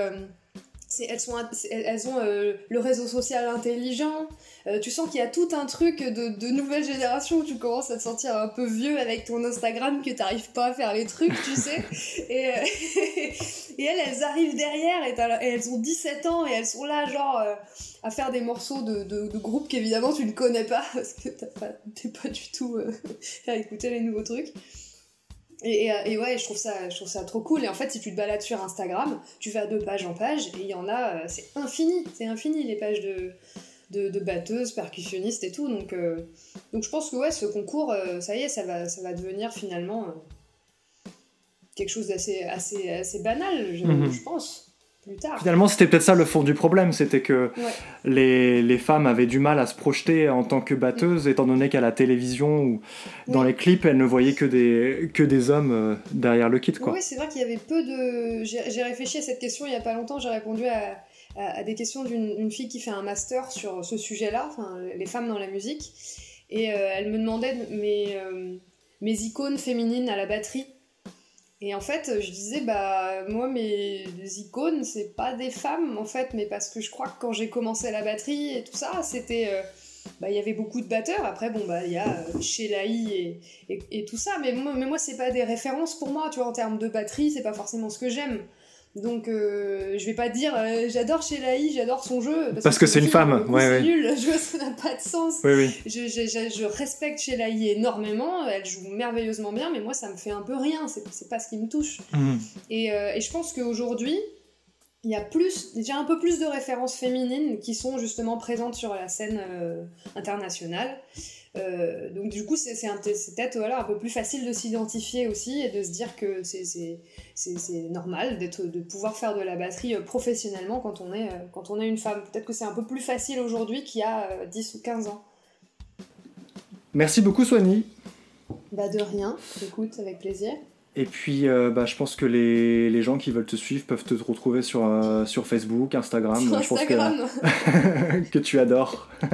elles, 1.00 1.20
sont, 1.20 1.34
elles 1.70 2.08
ont 2.08 2.18
euh, 2.18 2.54
le 2.68 2.80
réseau 2.80 3.06
social 3.06 3.48
intelligent. 3.48 4.28
Euh, 4.66 4.78
tu 4.80 4.90
sens 4.90 5.10
qu'il 5.10 5.20
y 5.20 5.22
a 5.22 5.28
tout 5.28 5.48
un 5.52 5.66
truc 5.66 6.02
de, 6.02 6.28
de 6.28 6.48
nouvelle 6.48 6.84
génération 6.84 7.38
où 7.38 7.44
tu 7.44 7.56
commences 7.56 7.90
à 7.90 7.96
te 7.96 8.02
sentir 8.02 8.36
un 8.36 8.48
peu 8.48 8.66
vieux 8.66 8.98
avec 8.98 9.24
ton 9.24 9.44
Instagram, 9.44 10.02
que 10.02 10.10
t'arrives 10.10 10.50
pas 10.50 10.66
à 10.66 10.74
faire 10.74 10.94
les 10.94 11.06
trucs, 11.06 11.34
tu 11.42 11.54
sais. 11.54 11.82
et, 12.28 12.48
euh, 12.48 12.52
et 13.78 13.84
elles, 13.84 14.00
elles 14.06 14.22
arrivent 14.22 14.56
derrière 14.56 15.04
et, 15.06 15.46
elles 15.46 15.68
ont 15.70 15.78
17 15.78 16.26
ans 16.26 16.46
et 16.46 16.52
elles 16.52 16.66
sont 16.66 16.84
là, 16.84 17.06
genre, 17.06 17.42
à 18.02 18.10
faire 18.10 18.30
des 18.30 18.40
morceaux 18.40 18.82
de, 18.82 19.04
de, 19.04 19.28
de 19.28 19.38
groupes 19.38 19.68
qu'évidemment 19.68 20.12
tu 20.12 20.24
ne 20.24 20.32
connais 20.32 20.64
pas 20.64 20.84
parce 20.94 21.14
que 21.14 21.28
t'es 21.28 21.46
pas, 21.46 21.68
pas 22.22 22.28
du 22.28 22.50
tout 22.52 22.78
à 23.46 23.56
écouter 23.56 23.90
les 23.90 24.00
nouveaux 24.00 24.22
trucs. 24.22 24.52
Et, 25.64 25.90
euh, 25.90 25.94
et, 26.04 26.18
ouais, 26.18 26.36
je 26.36 26.44
trouve, 26.44 26.58
ça, 26.58 26.90
je 26.90 26.96
trouve 26.96 27.08
ça 27.08 27.24
trop 27.24 27.40
cool. 27.40 27.64
Et 27.64 27.68
en 27.68 27.74
fait, 27.74 27.90
si 27.90 27.98
tu 27.98 28.10
te 28.10 28.16
balades 28.16 28.42
sur 28.42 28.62
Instagram, 28.62 29.20
tu 29.40 29.50
vas 29.50 29.66
de 29.66 29.78
page 29.78 30.04
en 30.04 30.12
page 30.12 30.48
et 30.48 30.60
il 30.60 30.66
y 30.66 30.74
en 30.74 30.88
a, 30.88 31.16
euh, 31.16 31.24
c'est 31.26 31.50
infini, 31.56 32.04
c'est 32.14 32.26
infini 32.26 32.62
les 32.64 32.76
pages 32.76 33.00
de, 33.00 33.32
de, 33.90 34.10
de, 34.10 34.20
batteuses, 34.20 34.72
percussionnistes 34.72 35.42
et 35.42 35.50
tout. 35.50 35.66
Donc, 35.66 35.94
euh, 35.94 36.18
donc 36.72 36.84
je 36.84 36.90
pense 36.90 37.10
que 37.10 37.16
ouais, 37.16 37.30
ce 37.30 37.46
concours, 37.46 37.94
ça 38.20 38.36
y 38.36 38.42
est, 38.42 38.48
ça 38.48 38.64
va, 38.64 38.88
ça 38.88 39.00
va 39.02 39.14
devenir 39.14 39.52
finalement 39.52 40.06
quelque 41.74 41.88
chose 41.88 42.08
d'assez 42.08 42.42
assez, 42.42 42.90
assez 42.90 43.20
banal, 43.20 43.74
je, 43.74 43.84
mhm. 43.84 44.12
je 44.12 44.22
pense. 44.22 44.63
Finalement, 45.38 45.68
c'était 45.68 45.86
peut-être 45.86 46.02
ça 46.02 46.14
le 46.14 46.24
fond 46.24 46.42
du 46.42 46.54
problème, 46.54 46.92
c'était 46.92 47.20
que 47.20 47.50
les, 48.04 48.62
les, 48.62 48.78
femmes 48.78 49.06
avaient 49.06 49.26
du 49.26 49.38
mal 49.38 49.58
à 49.58 49.66
se 49.66 49.74
projeter 49.74 50.28
en 50.28 50.44
tant 50.44 50.60
que 50.60 50.74
batteuses, 50.74 51.28
étant 51.28 51.46
donné 51.46 51.68
qu'à 51.68 51.80
la 51.80 51.92
télévision 51.92 52.62
ou 52.62 52.80
dans 53.28 53.42
les 53.42 53.54
clips, 53.54 53.84
elles 53.84 53.96
ne 53.96 54.04
voyaient 54.04 54.34
que 54.34 54.44
des, 54.44 55.10
que 55.12 55.22
des 55.22 55.50
hommes 55.50 55.72
euh, 55.72 55.94
derrière 56.12 56.48
le 56.48 56.58
kit. 56.58 56.72
Quoi. 56.72 56.92
Oui, 56.92 57.02
c'est 57.02 57.16
vrai 57.16 57.28
qu'il 57.28 57.40
y 57.40 57.44
avait 57.44 57.58
peu 57.58 57.82
de... 57.82 58.44
J'ai 58.44 58.82
réfléchi 58.82 59.18
à 59.18 59.22
cette 59.22 59.38
question 59.38 59.66
il 59.66 59.70
n'y 59.70 59.76
a 59.76 59.80
pas 59.80 59.94
longtemps, 59.94 60.18
j'ai 60.18 60.30
répondu 60.30 60.64
à, 60.66 60.98
à, 61.36 61.62
des 61.64 61.74
questions 61.74 62.04
d'une 62.04 62.50
fille 62.50 62.68
qui 62.68 62.80
fait 62.80 62.90
un 62.90 63.02
master 63.02 63.50
sur 63.50 63.84
ce 63.84 63.96
sujet-là, 63.96 64.50
les 64.96 65.06
femmes 65.06 65.28
dans 65.28 65.38
la 65.38 65.48
musique, 65.48 65.92
et 66.50 66.72
euh, 66.72 66.90
elle 66.94 67.10
me 67.10 67.18
demandait 67.18 67.54
mes, 67.70 68.16
euh, 68.16 68.56
mes 69.00 69.20
icônes 69.22 69.58
féminines 69.58 70.08
à 70.08 70.16
la 70.16 70.26
batterie. 70.26 70.66
Et 71.64 71.74
en 71.74 71.80
fait, 71.80 72.20
je 72.20 72.30
disais, 72.30 72.60
bah, 72.60 73.26
moi, 73.26 73.48
mes 73.48 74.04
icônes, 74.36 74.84
c'est 74.84 75.16
pas 75.16 75.32
des 75.32 75.50
femmes, 75.50 75.96
en 75.96 76.04
fait, 76.04 76.34
mais 76.34 76.44
parce 76.44 76.68
que 76.68 76.82
je 76.82 76.90
crois 76.90 77.06
que 77.06 77.18
quand 77.18 77.32
j'ai 77.32 77.48
commencé 77.48 77.90
la 77.90 78.02
batterie 78.02 78.54
et 78.54 78.64
tout 78.64 78.76
ça, 78.76 79.02
c'était. 79.02 79.48
Euh, 79.50 79.62
bah, 80.20 80.28
il 80.28 80.36
y 80.36 80.38
avait 80.38 80.52
beaucoup 80.52 80.82
de 80.82 80.86
batteurs. 80.86 81.24
Après, 81.24 81.48
bon, 81.48 81.62
bah, 81.66 81.86
il 81.86 81.92
y 81.92 81.96
a 81.96 82.06
euh, 82.06 82.40
et, 83.70 83.78
et, 83.90 84.04
tout 84.04 84.18
ça. 84.18 84.32
Mais 84.42 84.52
moi, 84.52 84.74
mais 84.76 84.84
moi 84.84 84.98
c'est 84.98 85.16
pas 85.16 85.30
des 85.30 85.42
références 85.42 85.98
pour 85.98 86.10
moi, 86.10 86.28
tu 86.30 86.40
vois, 86.40 86.48
en 86.48 86.52
termes 86.52 86.76
de 86.76 86.86
batterie, 86.88 87.30
c'est 87.30 87.42
pas 87.42 87.54
forcément 87.54 87.88
ce 87.88 87.98
que 87.98 88.10
j'aime. 88.10 88.40
Donc, 88.96 89.26
euh, 89.26 89.98
je 89.98 90.06
vais 90.06 90.14
pas 90.14 90.28
dire 90.28 90.54
euh, 90.56 90.88
j'adore 90.88 91.20
Shelaï, 91.22 91.72
j'adore 91.72 92.04
son 92.04 92.20
jeu. 92.20 92.54
Parce, 92.62 92.78
que, 92.78 92.86
c'est 92.86 93.00
une 93.00 93.08
femme, 93.08 93.50
ouais, 93.50 93.60
C'est 93.60 93.82
nul, 93.82 94.14
je 94.16 94.26
vois, 94.26 94.38
ça 94.38 94.58
n'a 94.58 94.70
pas 94.70 94.94
de 94.94 95.00
sens. 95.00 95.34
Oui, 95.42 95.52
oui. 95.54 95.80
Je, 95.84 96.06
je, 96.06 96.26
je, 96.26 96.56
je 96.56 96.64
respecte 96.64 97.20
Shelaï 97.20 97.70
énormément, 97.70 98.46
elle 98.46 98.64
joue 98.64 98.88
merveilleusement 98.90 99.52
bien, 99.52 99.70
mais 99.70 99.80
moi 99.80 99.94
ça 99.94 100.10
me 100.10 100.16
fait 100.16 100.30
un 100.30 100.42
peu 100.42 100.56
rien, 100.56 100.86
c'est, 100.86 101.28
pas 101.28 101.40
ce 101.40 101.48
qui 101.48 101.58
me 101.58 101.68
touche. 101.68 101.98
Mhm. 102.12 102.38
Et, 102.70 102.92
euh, 102.92 103.14
et 103.14 103.20
je 103.20 103.30
pense 103.32 103.52
qu'aujourd'hui, 103.52 104.16
il 105.04 105.10
y 105.10 105.14
a 105.16 105.20
plus, 105.20 105.74
déjà 105.74 105.96
un 105.96 106.04
peu 106.04 106.18
plus 106.18 106.38
de 106.38 106.46
références 106.46 106.96
féminines 106.96 107.58
qui 107.60 107.74
sont 107.74 107.98
justement 107.98 108.38
présentes 108.38 108.74
sur 108.74 108.94
la 108.94 109.08
scène 109.08 109.40
euh, 109.50 109.84
internationale. 110.16 110.96
Euh, 111.56 112.10
donc 112.10 112.30
du 112.30 112.44
coup, 112.44 112.56
c'est, 112.56 112.74
peut-être 112.74 113.56
voilà, 113.56 113.80
un 113.80 113.84
peu 113.84 113.96
plus 113.96 114.08
facile 114.08 114.46
de 114.46 114.52
s'identifier 114.52 115.28
aussi 115.28 115.60
et 115.60 115.70
de 115.70 115.82
se 115.82 115.90
dire 115.90 116.16
que 116.16 116.42
c'est, 116.42 116.98
normal 117.90 118.38
d'être, 118.38 118.62
de 118.64 118.80
pouvoir 118.80 119.16
faire 119.16 119.36
de 119.36 119.40
la 119.40 119.56
batterie 119.56 119.94
euh, 119.94 120.00
professionnellement 120.00 120.80
quand 120.80 121.00
on, 121.00 121.12
est, 121.12 121.28
euh, 121.28 121.46
quand 121.52 121.70
on 121.70 121.80
est 121.80 121.88
une 121.88 121.98
femme. 121.98 122.22
Peut-être 122.32 122.44
que 122.44 122.52
c'est 122.52 122.64
un 122.64 122.74
peu 122.74 122.84
plus 122.84 123.00
facile 123.00 123.38
aujourd'hui 123.40 123.84
qu'il 123.84 124.00
y 124.00 124.04
a 124.04 124.30
euh, 124.30 124.46
10 124.46 124.74
ou 124.74 124.82
15 124.82 125.08
ans. 125.08 125.24
Merci 126.92 127.20
beaucoup, 127.20 127.44
Soigny. 127.44 127.84
Bah 128.72 128.88
de 128.88 129.00
rien, 129.00 129.36
écoute, 129.62 129.98
avec 129.98 130.18
plaisir. 130.18 130.52
Et 130.96 131.06
puis, 131.06 131.48
euh, 131.48 131.70
bah, 131.70 131.86
je 131.86 131.96
pense 131.96 132.14
que 132.14 132.24
les, 132.24 132.88
les 132.88 133.02
gens 133.02 133.18
qui 133.18 133.32
veulent 133.32 133.46
te 133.46 133.56
suivre 133.56 133.84
peuvent 133.84 134.04
te 134.04 134.14
retrouver 134.14 134.62
sur, 134.62 134.84
euh, 134.84 135.24
sur 135.24 135.46
Facebook, 135.46 135.94
Instagram. 135.94 136.40
Sur 136.40 136.62
je 136.62 136.68
pense 136.68 136.80
Instagram. 136.80 137.16
que, 138.22 138.30
que 138.30 138.38
tu 138.38 138.60
adores. 138.60 139.08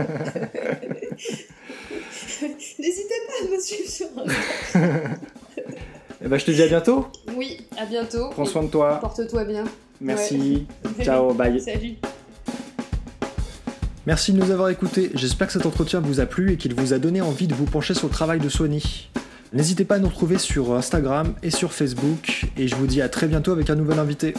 N'hésitez 2.78 3.14
pas 3.26 3.46
à 3.46 3.50
me 3.50 3.60
suivre 3.60 3.88
sur 3.88 4.06
Instagram. 4.16 5.16
Et 6.22 6.28
bah, 6.28 6.38
je 6.38 6.44
te 6.44 6.50
dis 6.50 6.62
à 6.62 6.66
bientôt. 6.66 7.06
Oui, 7.36 7.66
à 7.78 7.86
bientôt. 7.86 8.28
Prends 8.30 8.44
soin 8.44 8.62
de 8.62 8.68
toi. 8.68 8.98
Porte-toi 9.00 9.44
bien. 9.44 9.64
Merci. 10.00 10.66
Ciao, 11.02 11.32
bye. 11.34 11.60
Salut. 11.60 11.96
Merci 14.06 14.32
de 14.32 14.38
nous 14.38 14.50
avoir 14.50 14.68
écoutés. 14.70 15.10
J'espère 15.14 15.46
que 15.46 15.52
cet 15.52 15.66
entretien 15.66 16.00
vous 16.00 16.20
a 16.20 16.26
plu 16.26 16.52
et 16.52 16.56
qu'il 16.56 16.74
vous 16.74 16.92
a 16.92 16.98
donné 16.98 17.20
envie 17.20 17.46
de 17.46 17.54
vous 17.54 17.64
pencher 17.64 17.94
sur 17.94 18.08
le 18.08 18.12
travail 18.12 18.40
de 18.40 18.48
Sony. 18.48 19.10
N'hésitez 19.52 19.84
pas 19.84 19.96
à 19.96 19.98
nous 19.98 20.08
retrouver 20.08 20.38
sur 20.38 20.74
Instagram 20.74 21.34
et 21.42 21.50
sur 21.50 21.72
Facebook. 21.72 22.46
Et 22.56 22.68
je 22.68 22.76
vous 22.76 22.86
dis 22.86 23.02
à 23.02 23.08
très 23.08 23.26
bientôt 23.26 23.52
avec 23.52 23.68
un 23.68 23.74
nouvel 23.74 23.98
invité. 23.98 24.34